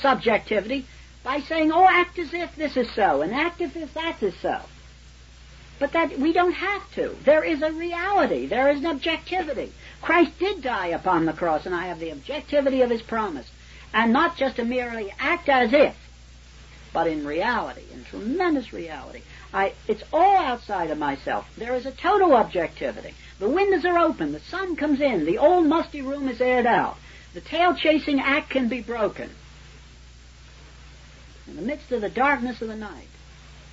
subjectivity 0.00 0.86
by 1.22 1.40
saying, 1.40 1.70
oh, 1.70 1.86
act 1.88 2.18
as 2.18 2.34
if 2.34 2.56
this 2.56 2.76
is 2.76 2.90
so, 2.90 3.22
and 3.22 3.32
act 3.32 3.60
as 3.60 3.76
if 3.76 3.94
that 3.94 4.20
is 4.22 4.34
so. 4.42 4.60
But 5.78 5.92
that 5.92 6.18
we 6.18 6.32
don't 6.32 6.52
have 6.52 6.90
to. 6.94 7.16
There 7.24 7.44
is 7.44 7.60
a 7.62 7.70
reality. 7.70 8.46
There 8.46 8.70
is 8.70 8.78
an 8.78 8.86
objectivity. 8.86 9.72
Christ 10.00 10.38
did 10.38 10.62
die 10.62 10.88
upon 10.88 11.26
the 11.26 11.32
cross, 11.32 11.66
and 11.66 11.74
I 11.74 11.86
have 11.86 12.00
the 12.00 12.12
objectivity 12.12 12.80
of 12.82 12.90
his 12.90 13.02
promise. 13.02 13.50
And 13.92 14.12
not 14.12 14.36
just 14.36 14.56
to 14.56 14.64
merely 14.64 15.12
act 15.18 15.48
as 15.48 15.72
if, 15.72 15.94
but 16.92 17.06
in 17.06 17.26
reality, 17.26 17.82
in 17.92 18.04
tremendous 18.04 18.72
reality. 18.72 19.22
I, 19.52 19.74
it's 19.86 20.02
all 20.12 20.38
outside 20.38 20.90
of 20.90 20.98
myself. 20.98 21.46
There 21.56 21.74
is 21.74 21.84
a 21.84 21.92
total 21.92 22.34
objectivity. 22.34 23.14
The 23.38 23.48
windows 23.48 23.84
are 23.84 23.98
open. 23.98 24.32
The 24.32 24.40
sun 24.40 24.76
comes 24.76 25.00
in. 25.00 25.26
The 25.26 25.38
old 25.38 25.66
musty 25.66 26.00
room 26.00 26.28
is 26.28 26.40
aired 26.40 26.66
out. 26.66 26.96
The 27.34 27.42
tail 27.42 27.74
chasing 27.74 28.18
act 28.18 28.48
can 28.50 28.68
be 28.68 28.80
broken. 28.80 29.30
In 31.46 31.56
the 31.56 31.62
midst 31.62 31.92
of 31.92 32.00
the 32.00 32.08
darkness 32.08 32.62
of 32.62 32.68
the 32.68 32.76
night, 32.76 33.08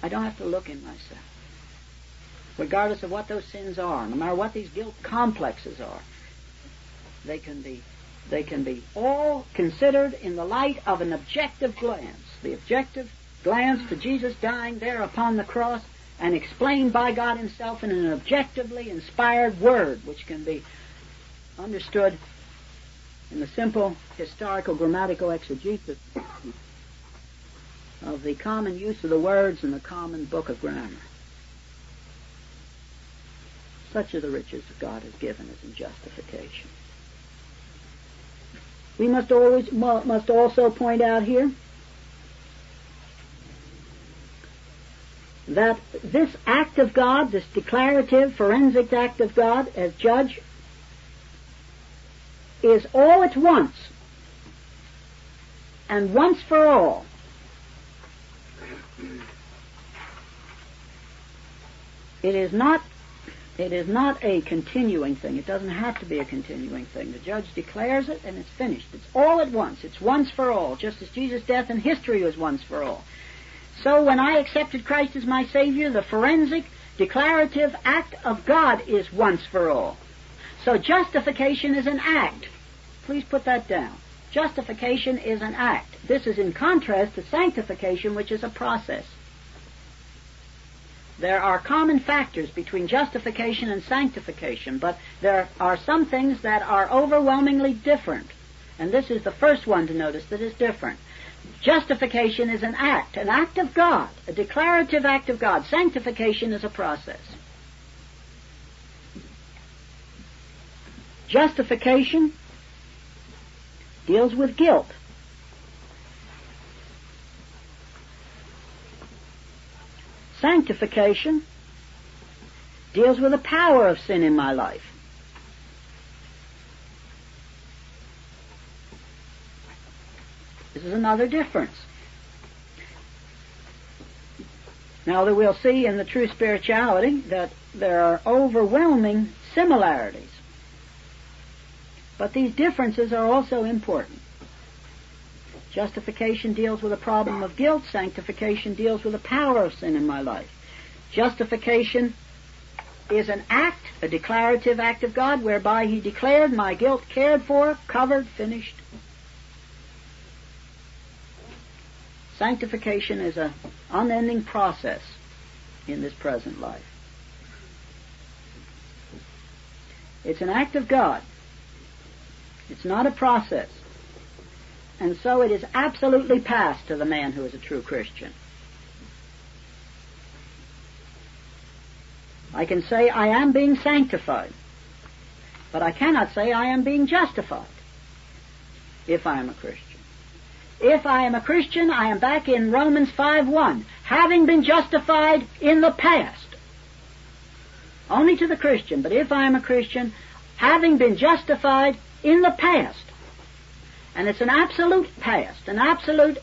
I 0.01 0.10
don't 0.10 0.24
have 0.24 0.38
to 0.38 0.45
look 0.45 0.70
in 0.70 0.84
myself 0.84 1.33
regardless 2.58 3.04
of 3.04 3.12
what 3.12 3.28
those 3.28 3.45
sins 3.45 3.80
are, 3.80 4.08
no 4.08 4.16
matter 4.16 4.36
what 4.36 4.54
these 4.54 4.70
guilt 4.70 4.95
complexes 5.01 5.80
are. 5.80 5.99
They 7.26 7.39
can 7.39 7.62
be, 7.62 7.82
they 8.30 8.43
can 8.43 8.64
be 8.64 8.84
all 8.95 9.45
considered 9.54 10.14
in 10.14 10.36
the 10.36 10.45
light 10.45 10.82
of 10.86 11.01
an 11.01 11.14
objective 11.14 11.76
glance. 11.78 12.38
The 12.41 12.54
objective 12.54 13.12
glance 13.43 13.88
to 13.89 13.95
Jesus 13.95 14.36
dying 14.41 14.80
there 14.80 15.01
upon 15.01 15.38
the 15.38 15.43
cross 15.43 15.82
and 16.20 16.36
explained 16.36 16.93
by 16.93 17.12
God 17.12 17.38
Himself 17.38 17.84
in 17.84 17.91
an 17.91 18.12
objectively 18.14 18.89
inspired 18.89 19.60
word, 19.60 20.06
which 20.06 20.26
can 20.28 20.43
be 20.43 20.64
understood 21.58 22.18
in 23.32 23.39
the 23.39 23.47
simple 23.47 23.95
historical 24.18 24.76
grammatical 24.76 25.32
exegesis 25.32 25.97
of 28.06 28.22
the 28.24 28.36
common 28.36 28.78
use 28.78 29.04
of 29.04 29.10
the 29.10 29.20
words 29.20 29.64
in 29.64 29.72
the 29.72 29.80
common 29.80 30.26
book 30.26 30.49
of 30.49 30.62
grammar. 30.62 30.89
Such 33.94 34.16
are 34.16 34.20
the 34.20 34.30
riches 34.32 34.64
that 34.66 34.80
God 34.80 35.04
has 35.04 35.14
given 35.14 35.48
us 35.50 35.64
in 35.64 35.76
justification. 35.76 36.68
We 38.98 39.08
must 39.08 39.32
always 39.32 39.72
must 39.72 40.32
also 40.32 40.72
point 40.72 41.02
out 41.02 41.24
here 41.24 41.52
that 45.48 45.80
this 46.04 46.36
act 46.48 46.80
of 46.80 46.94
God, 46.94 47.32
this 47.32 47.46
declarative, 47.54 48.34
forensic 48.34 48.91
act 48.94 49.22
of 49.22 49.36
God 49.36 49.72
as 49.76 49.94
judge, 49.94 50.41
is 52.64 52.88
all 52.94 53.24
at 53.24 53.38
once 53.38 53.76
and 55.88 56.14
once 56.16 56.41
for 56.41 56.66
all. 56.66 57.06
It 62.24 62.36
is 62.36 62.54
not 62.54 62.82
it 63.58 63.72
is 63.72 63.88
not 63.88 64.24
a 64.24 64.41
continuing 64.41 65.16
thing. 65.16 65.38
It 65.38 65.45
doesn't 65.45 65.70
have 65.70 65.99
to 65.99 66.06
be 66.06 66.20
a 66.20 66.26
continuing 66.26 66.86
thing. 66.86 67.12
The 67.12 67.20
judge 67.20 67.54
declares 67.54 68.10
it 68.10 68.22
and 68.26 68.38
it's 68.38 68.49
finished. 68.49 68.88
It's 68.93 69.08
all 69.14 69.41
at 69.41 69.51
once. 69.51 69.84
It's 69.84 70.01
once 70.01 70.32
for 70.32 70.51
all, 70.51 70.76
just 70.76 71.01
as 71.04 71.10
Jesus' 71.10 71.43
death 71.43 71.70
in 71.70 71.78
history 71.78 72.24
was 72.24 72.36
once 72.36 72.64
for 72.64 72.84
all. 72.84 73.04
So 73.84 74.04
when 74.04 74.20
I 74.20 74.38
accepted 74.38 74.86
Christ 74.86 75.16
as 75.16 75.26
my 75.26 75.45
Savior, 75.45 75.91
the 75.91 76.01
forensic, 76.01 76.66
declarative 76.97 77.76
act 77.86 78.16
of 78.26 78.45
God 78.45 78.82
is 78.88 79.14
once 79.14 79.45
for 79.45 79.70
all. 79.70 79.97
So 80.64 80.78
justification 80.78 81.76
is 81.76 81.86
an 81.86 81.99
act. 81.99 82.47
Please 83.06 83.24
put 83.24 83.45
that 83.45 83.68
down. 83.68 83.95
Justification 84.32 85.20
is 85.20 85.41
an 85.41 85.54
act. 85.54 85.95
This 86.08 86.26
is 86.26 86.39
in 86.39 86.54
contrast 86.54 87.16
to 87.16 87.24
sanctification, 87.24 88.16
which 88.16 88.32
is 88.32 88.43
a 88.43 88.49
process. 88.49 89.06
There 91.20 91.41
are 91.41 91.59
common 91.59 91.99
factors 91.99 92.49
between 92.49 92.88
justification 92.88 93.70
and 93.70 93.84
sanctification, 93.84 94.80
but 94.80 94.97
there 95.22 95.47
are 95.59 95.78
some 95.78 96.05
things 96.05 96.41
that 96.41 96.61
are 96.64 96.89
overwhelmingly 96.89 97.74
different. 97.74 98.28
And 98.80 98.91
this 98.91 99.11
is 99.11 99.24
the 99.24 99.32
first 99.32 99.68
one 99.68 99.88
to 99.88 99.93
notice 99.93 100.26
that 100.26 100.41
is 100.41 100.53
different. 100.55 100.99
Justification 101.61 102.49
is 102.49 102.64
an 102.64 102.76
act, 102.76 103.16
an 103.16 103.30
act 103.30 103.57
of 103.57 103.74
God, 103.74 104.09
a 104.28 104.34
declarative 104.34 105.05
act 105.05 105.30
of 105.30 105.39
God. 105.39 105.66
Sanctification 105.66 106.51
is 106.51 106.64
a 106.64 106.70
process. 106.70 107.22
Justification 111.28 112.34
deals 114.05 114.36
with 114.36 114.57
guilt. 114.57 114.88
Sanctification 120.44 121.41
deals 122.94 123.18
with 123.18 123.32
the 123.32 123.38
power 123.38 123.88
of 123.88 123.98
sin 123.98 124.24
in 124.24 124.36
my 124.36 124.52
life. 124.52 124.84
This 130.74 130.84
is 130.84 130.91
another 130.91 131.30
difference. 131.30 131.78
Now 135.06 135.24
that 135.24 135.34
we'll 135.34 135.54
see 135.54 135.86
in 135.86 135.96
the 135.96 136.04
true 136.04 136.28
spirituality 136.28 137.22
that 137.30 137.52
there 137.74 138.04
are 138.04 138.20
overwhelming 138.26 139.30
similarities. 139.56 140.32
But 142.18 142.34
these 142.34 142.54
differences 142.54 143.14
are 143.14 143.32
also 143.32 143.64
important. 143.64 144.20
Justification 145.74 146.53
deals 146.53 146.84
with 146.84 146.93
a 146.93 146.97
problem 146.97 147.41
of 147.41 147.55
guilt. 147.55 147.84
Sanctification 147.91 148.76
deals 148.76 149.03
with 149.03 149.13
the 149.13 149.19
power 149.19 149.65
of 149.65 149.74
sin 149.74 149.95
in 149.95 150.05
my 150.05 150.21
life. 150.21 150.49
Justification 151.11 152.13
is 153.09 153.28
an 153.28 153.43
act, 153.49 153.82
a 154.01 154.07
declarative 154.07 154.80
act 154.80 155.03
of 155.03 155.13
God, 155.13 155.43
whereby 155.43 155.88
He 155.88 155.99
declared 155.99 156.53
my 156.53 156.76
guilt 156.76 157.03
cared 157.09 157.41
for, 157.43 157.78
covered, 157.88 158.28
finished. 158.28 158.76
Sanctification 162.38 163.19
is 163.19 163.38
an 163.38 163.53
unending 163.91 164.43
process 164.43 165.01
in 165.88 166.01
this 166.01 166.13
present 166.13 166.59
life. 166.61 166.86
It's 170.24 170.41
an 170.41 170.49
act 170.49 170.76
of 170.76 170.88
God. 170.88 171.21
It's 172.69 172.86
not 172.86 173.07
a 173.07 173.11
process. 173.11 173.69
And 175.00 175.18
so 175.18 175.41
it 175.41 175.52
is 175.52 175.66
absolutely 175.74 176.39
past 176.39 176.88
to 176.88 176.96
the 176.96 177.06
man 177.06 177.32
who 177.32 177.44
is 177.46 177.54
a 177.54 177.58
true 177.58 177.82
Christian. 177.82 178.34
I 182.54 182.66
can 182.66 182.84
say 182.84 183.10
I 183.10 183.28
am 183.28 183.52
being 183.52 183.76
sanctified, 183.78 184.54
but 185.72 185.82
I 185.82 185.91
cannot 185.91 186.34
say 186.34 186.52
I 186.52 186.66
am 186.66 186.84
being 186.84 187.08
justified 187.08 187.66
if 189.08 189.26
I 189.26 189.39
am 189.39 189.50
a 189.50 189.54
Christian. 189.54 190.00
If 190.80 191.06
I 191.06 191.24
am 191.24 191.34
a 191.34 191.41
Christian, 191.41 191.89
I 191.89 192.10
am 192.10 192.20
back 192.20 192.48
in 192.48 192.72
Romans 192.72 193.10
5.1, 193.10 193.84
having 194.04 194.46
been 194.46 194.64
justified 194.64 195.48
in 195.62 195.82
the 195.82 195.91
past. 195.91 196.46
Only 198.10 198.36
to 198.38 198.48
the 198.48 198.58
Christian, 198.58 199.02
but 199.02 199.12
if 199.12 199.32
I 199.32 199.46
am 199.46 199.56
a 199.56 199.62
Christian, 199.62 200.14
having 200.58 200.98
been 200.98 201.18
justified 201.18 201.98
in 202.22 202.41
the 202.41 202.52
past. 202.52 203.03
And 204.16 204.28
it's 204.28 204.41
an 204.41 204.49
absolute 204.49 205.09
past, 205.20 205.68
an 205.68 205.80
absolute 205.80 206.38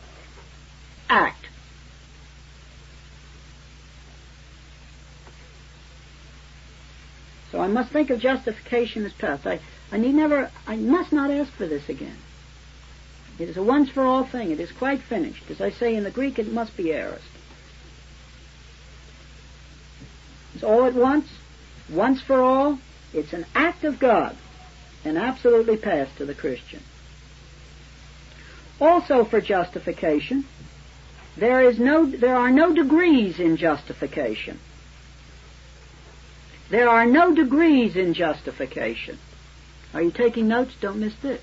act. 1.09 1.47
So 7.53 7.61
I 7.61 7.67
must 7.67 7.91
think 7.91 8.11
of 8.11 8.21
justification 8.21 9.05
as 9.05 9.13
past. 9.13 9.47
I, 9.47 9.61
I 9.91 9.99
need 9.99 10.15
never, 10.15 10.51
I 10.67 10.77
must 10.77 11.13
not 11.13 11.31
ask 11.31 11.53
for 11.53 11.67
this 11.67 11.89
again. 11.89 12.17
It 13.39 13.49
is 13.49 13.57
a 13.57 13.63
once 13.63 13.91
for 13.91 14.03
all 14.03 14.25
thing. 14.25 14.51
It 14.51 14.61
is 14.61 14.71
quite 14.71 15.01
finished. 15.01 15.51
As 15.51 15.61
I 15.61 15.71
say 15.71 15.95
in 15.97 16.05
the 16.05 16.11
Greek, 16.11 16.39
it 16.39 16.53
must 16.53 16.77
be 16.77 16.93
aorist. 16.93 17.25
It's 20.55 20.63
all 20.63 20.85
at 20.85 20.95
once, 20.95 21.29
once 21.89 22.21
for 22.21 22.43
all. 22.43 22.79
It's 23.13 23.33
an 23.33 23.47
act 23.55 23.85
of 23.85 23.99
God, 23.99 24.37
and 25.05 25.17
absolutely 25.17 25.77
past 25.77 26.17
to 26.19 26.27
the 26.27 26.35
Christian. 26.35 26.83
Also 28.81 29.25
for 29.25 29.41
justification, 29.41 30.45
there 31.37 31.63
is 31.63 31.79
no, 31.79 32.07
there 32.07 32.37
are 32.37 32.51
no 32.51 32.75
degrees 32.75 33.39
in 33.39 33.57
justification. 33.57 34.59
There 36.71 36.89
are 36.89 37.05
no 37.05 37.35
degrees 37.35 37.97
in 37.97 38.15
justification. 38.15 39.19
Are 39.93 40.03
you 40.03 40.11
taking 40.11 40.49
notes? 40.49 40.75
Don't 40.81 41.01
miss 41.01 41.15
this. 41.17 41.43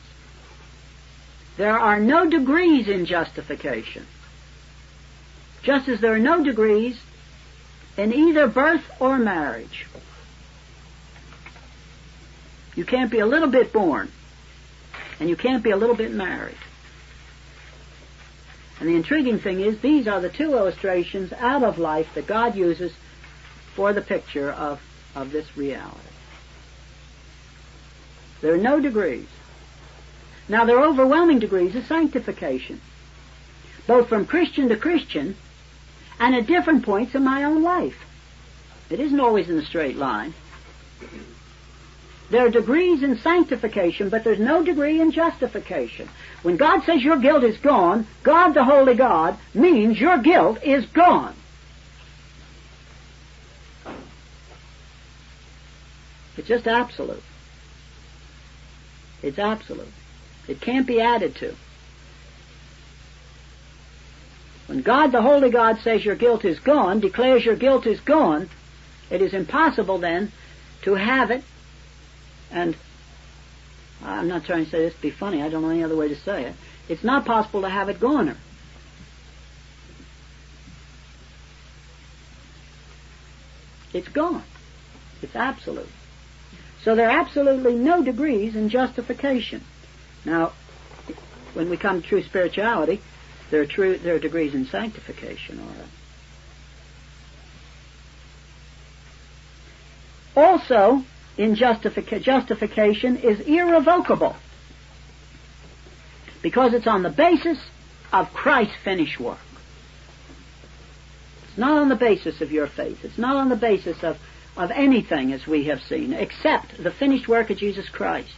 There 1.57 1.77
are 1.77 1.99
no 1.99 2.29
degrees 2.29 2.87
in 2.87 3.05
justification. 3.05 4.07
Just 5.63 5.89
as 5.89 5.99
there 5.99 6.13
are 6.13 6.19
no 6.19 6.43
degrees 6.43 6.97
in 7.97 8.13
either 8.13 8.47
birth 8.47 8.83
or 8.99 9.17
marriage. 9.17 9.85
You 12.75 12.85
can't 12.85 13.11
be 13.11 13.19
a 13.19 13.25
little 13.25 13.49
bit 13.49 13.73
born, 13.73 14.11
and 15.19 15.27
you 15.27 15.35
can't 15.35 15.63
be 15.63 15.71
a 15.71 15.75
little 15.77 15.95
bit 15.95 16.11
married. 16.11 16.55
And 18.79 18.89
the 18.89 18.95
intriguing 18.95 19.39
thing 19.39 19.59
is, 19.59 19.79
these 19.79 20.07
are 20.07 20.21
the 20.21 20.29
two 20.29 20.53
illustrations 20.53 21.33
out 21.33 21.63
of 21.63 21.79
life 21.79 22.13
that 22.13 22.27
God 22.27 22.55
uses 22.55 22.93
for 23.73 23.93
the 23.93 24.01
picture 24.01 24.51
of, 24.51 24.81
of 25.15 25.31
this 25.31 25.57
reality. 25.57 25.97
There 28.41 28.53
are 28.53 28.57
no 28.57 28.79
degrees. 28.79 29.27
Now, 30.47 30.65
there 30.65 30.77
are 30.77 30.85
overwhelming 30.85 31.39
degrees 31.39 31.75
of 31.75 31.85
sanctification, 31.87 32.79
both 33.87 34.07
from 34.07 34.25
Christian 34.25 34.69
to 34.69 34.77
Christian 34.77 35.35
and 36.19 36.35
at 36.35 36.47
different 36.47 36.85
points 36.85 37.15
in 37.15 37.23
my 37.23 37.43
own 37.43 37.63
life. 37.63 38.05
It 38.89 38.99
isn't 38.99 39.19
always 39.19 39.49
in 39.49 39.57
a 39.57 39.65
straight 39.65 39.97
line. 39.97 40.33
There 42.29 42.45
are 42.45 42.49
degrees 42.49 43.03
in 43.03 43.17
sanctification, 43.19 44.09
but 44.09 44.23
there's 44.23 44.39
no 44.39 44.63
degree 44.63 44.99
in 44.99 45.11
justification. 45.11 46.09
When 46.43 46.57
God 46.57 46.83
says 46.83 47.01
your 47.01 47.17
guilt 47.17 47.43
is 47.43 47.57
gone, 47.57 48.05
God 48.23 48.49
the 48.53 48.65
Holy 48.65 48.95
God 48.95 49.37
means 49.53 49.99
your 49.99 50.17
guilt 50.17 50.61
is 50.61 50.85
gone. 50.87 51.35
It's 56.35 56.47
just 56.47 56.67
absolute. 56.67 57.23
It's 59.23 59.39
absolute. 59.39 59.87
It 60.47 60.61
can't 60.61 60.85
be 60.85 61.01
added 61.01 61.35
to. 61.37 61.55
When 64.67 64.81
God 64.81 65.13
the 65.13 65.21
Holy 65.21 65.49
God 65.49 65.79
says 65.79 66.03
your 66.03 66.15
guilt 66.15 66.43
is 66.43 66.59
gone, 66.59 66.99
declares 66.99 67.45
your 67.45 67.55
guilt 67.55 67.87
is 67.87 68.01
gone, 68.01 68.49
it 69.09 69.21
is 69.21 69.33
impossible 69.33 69.97
then 69.97 70.33
to 70.81 70.95
have 70.95 71.31
it 71.31 71.43
and 72.51 72.75
I'm 74.03 74.27
not 74.27 74.45
trying 74.45 74.65
to 74.65 74.71
say 74.71 74.79
this 74.79 74.93
to 74.93 75.01
be 75.01 75.11
funny. 75.11 75.41
I 75.41 75.49
don't 75.49 75.61
know 75.61 75.69
any 75.69 75.83
other 75.83 75.95
way 75.95 76.07
to 76.07 76.15
say 76.15 76.45
it. 76.45 76.55
It's 76.87 77.03
not 77.03 77.25
possible 77.25 77.61
to 77.61 77.69
have 77.69 77.89
it 77.89 77.99
goner. 77.99 78.37
It's 83.93 84.07
gone. 84.09 84.43
It's 85.21 85.35
absolute. 85.35 85.89
So 86.83 86.95
there 86.95 87.09
are 87.09 87.19
absolutely 87.19 87.75
no 87.75 88.03
degrees 88.03 88.55
in 88.55 88.69
justification. 88.69 89.63
Now, 90.25 90.53
when 91.53 91.69
we 91.69 91.77
come 91.77 92.01
to 92.01 92.07
true 92.07 92.23
spirituality, 92.23 93.01
there 93.49 93.61
are 93.61 93.65
true 93.65 93.97
there 93.97 94.15
are 94.15 94.19
degrees 94.19 94.53
in 94.53 94.65
sanctification. 94.65 95.59
All 95.59 95.65
right. 95.65 95.87
Also, 100.35 101.03
in 101.37 101.55
justifica- 101.55 102.21
justification 102.21 103.17
is 103.17 103.39
irrevocable 103.41 104.35
because 106.41 106.73
it's 106.73 106.87
on 106.87 107.03
the 107.03 107.09
basis 107.09 107.59
of 108.11 108.33
Christ's 108.33 108.75
finished 108.83 109.19
work. 109.19 109.39
It's 111.47 111.57
not 111.57 111.77
on 111.77 111.89
the 111.89 111.95
basis 111.95 112.41
of 112.41 112.51
your 112.51 112.67
faith. 112.67 113.03
It's 113.03 113.17
not 113.17 113.35
on 113.35 113.49
the 113.49 113.55
basis 113.55 114.03
of, 114.03 114.17
of 114.55 114.71
anything 114.71 115.33
as 115.33 115.45
we 115.45 115.65
have 115.65 115.81
seen, 115.81 116.13
except 116.13 116.81
the 116.81 116.91
finished 116.91 117.27
work 117.27 117.49
of 117.49 117.57
Jesus 117.57 117.89
Christ. 117.89 118.35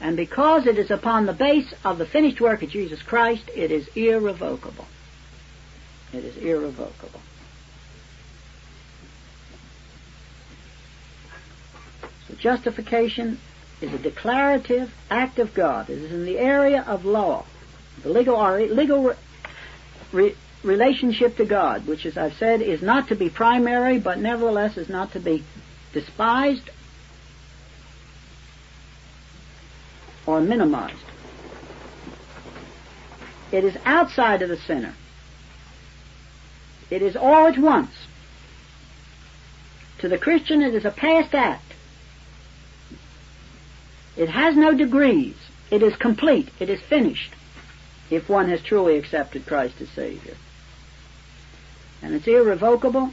And 0.00 0.16
because 0.16 0.66
it 0.66 0.78
is 0.78 0.90
upon 0.90 1.26
the 1.26 1.32
base 1.32 1.72
of 1.84 1.98
the 1.98 2.06
finished 2.06 2.40
work 2.40 2.62
of 2.62 2.70
Jesus 2.70 3.02
Christ, 3.02 3.48
it 3.54 3.70
is 3.70 3.88
irrevocable. 3.96 4.86
It 6.12 6.24
is 6.24 6.36
irrevocable. 6.36 7.20
Justification 12.38 13.38
is 13.80 13.92
a 13.92 13.98
declarative 13.98 14.92
act 15.10 15.38
of 15.38 15.54
God. 15.54 15.90
It 15.90 15.98
is 15.98 16.12
in 16.12 16.24
the 16.24 16.38
area 16.38 16.82
of 16.86 17.04
law, 17.04 17.44
the 18.02 18.08
legal, 18.08 18.40
legal 18.56 19.14
re, 20.12 20.34
relationship 20.62 21.36
to 21.36 21.44
God, 21.44 21.86
which, 21.86 22.06
as 22.06 22.16
I've 22.16 22.34
said, 22.34 22.62
is 22.62 22.82
not 22.82 23.08
to 23.08 23.14
be 23.14 23.28
primary, 23.28 23.98
but 23.98 24.18
nevertheless 24.18 24.76
is 24.76 24.88
not 24.88 25.12
to 25.12 25.20
be 25.20 25.44
despised 25.92 26.70
or 30.26 30.40
minimized. 30.40 30.96
It 33.52 33.64
is 33.64 33.76
outside 33.84 34.42
of 34.42 34.48
the 34.48 34.56
sinner. 34.56 34.94
It 36.90 37.02
is 37.02 37.16
all 37.16 37.46
at 37.46 37.58
once. 37.58 37.92
To 39.98 40.08
the 40.08 40.18
Christian, 40.18 40.62
it 40.62 40.74
is 40.74 40.84
a 40.84 40.90
past 40.90 41.34
act. 41.34 41.73
It 44.16 44.28
has 44.28 44.56
no 44.56 44.74
degrees. 44.74 45.34
It 45.70 45.82
is 45.82 45.96
complete. 45.96 46.48
It 46.60 46.70
is 46.70 46.80
finished 46.80 47.32
if 48.10 48.28
one 48.28 48.48
has 48.48 48.62
truly 48.62 48.96
accepted 48.96 49.46
Christ 49.46 49.80
as 49.80 49.88
Savior. 49.90 50.36
And 52.02 52.14
it's 52.14 52.26
irrevocable 52.26 53.12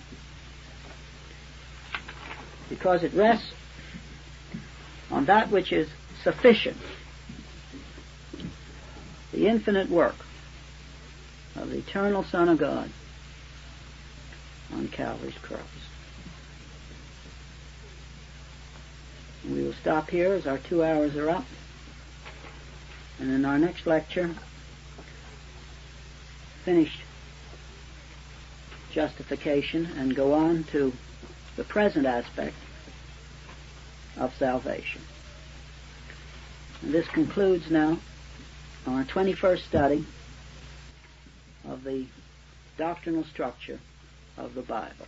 because 2.70 3.04
it 3.04 3.14
rests 3.14 3.52
on 5.10 5.26
that 5.26 5.49
which 5.49 5.72
is 5.72 5.89
sufficient. 6.24 6.78
The 9.32 9.47
infinite 9.47 9.89
work 9.89 10.16
of 11.56 11.70
the 11.70 11.78
eternal 11.78 12.24
Son 12.24 12.49
of 12.49 12.58
God 12.58 12.89
on 14.74 14.88
Calvary's 14.89 15.38
cross. 15.38 15.81
We 19.48 19.64
will 19.64 19.74
stop 19.74 20.10
here 20.10 20.34
as 20.34 20.46
our 20.46 20.58
two 20.58 20.84
hours 20.84 21.16
are 21.16 21.30
up. 21.30 21.46
And 23.20 23.32
in 23.32 23.46
our 23.46 23.58
next 23.58 23.88
lecture, 23.88 24.36
finish 26.64 27.00
justification 28.92 29.86
and 29.98 30.16
go 30.16 30.34
on 30.34 30.64
to 30.66 30.94
the 31.56 31.64
present 31.64 32.06
aspect 32.06 32.56
of 34.18 34.36
salvation. 34.38 35.02
And 36.82 36.94
this 36.94 37.08
concludes 37.08 37.70
now 37.70 38.00
our 38.88 39.04
21st 39.04 39.60
study 39.68 40.06
of 41.68 41.84
the 41.84 42.06
doctrinal 42.78 43.24
structure 43.24 43.80
of 44.38 44.56
the 44.56 44.62
Bible. 44.62 45.06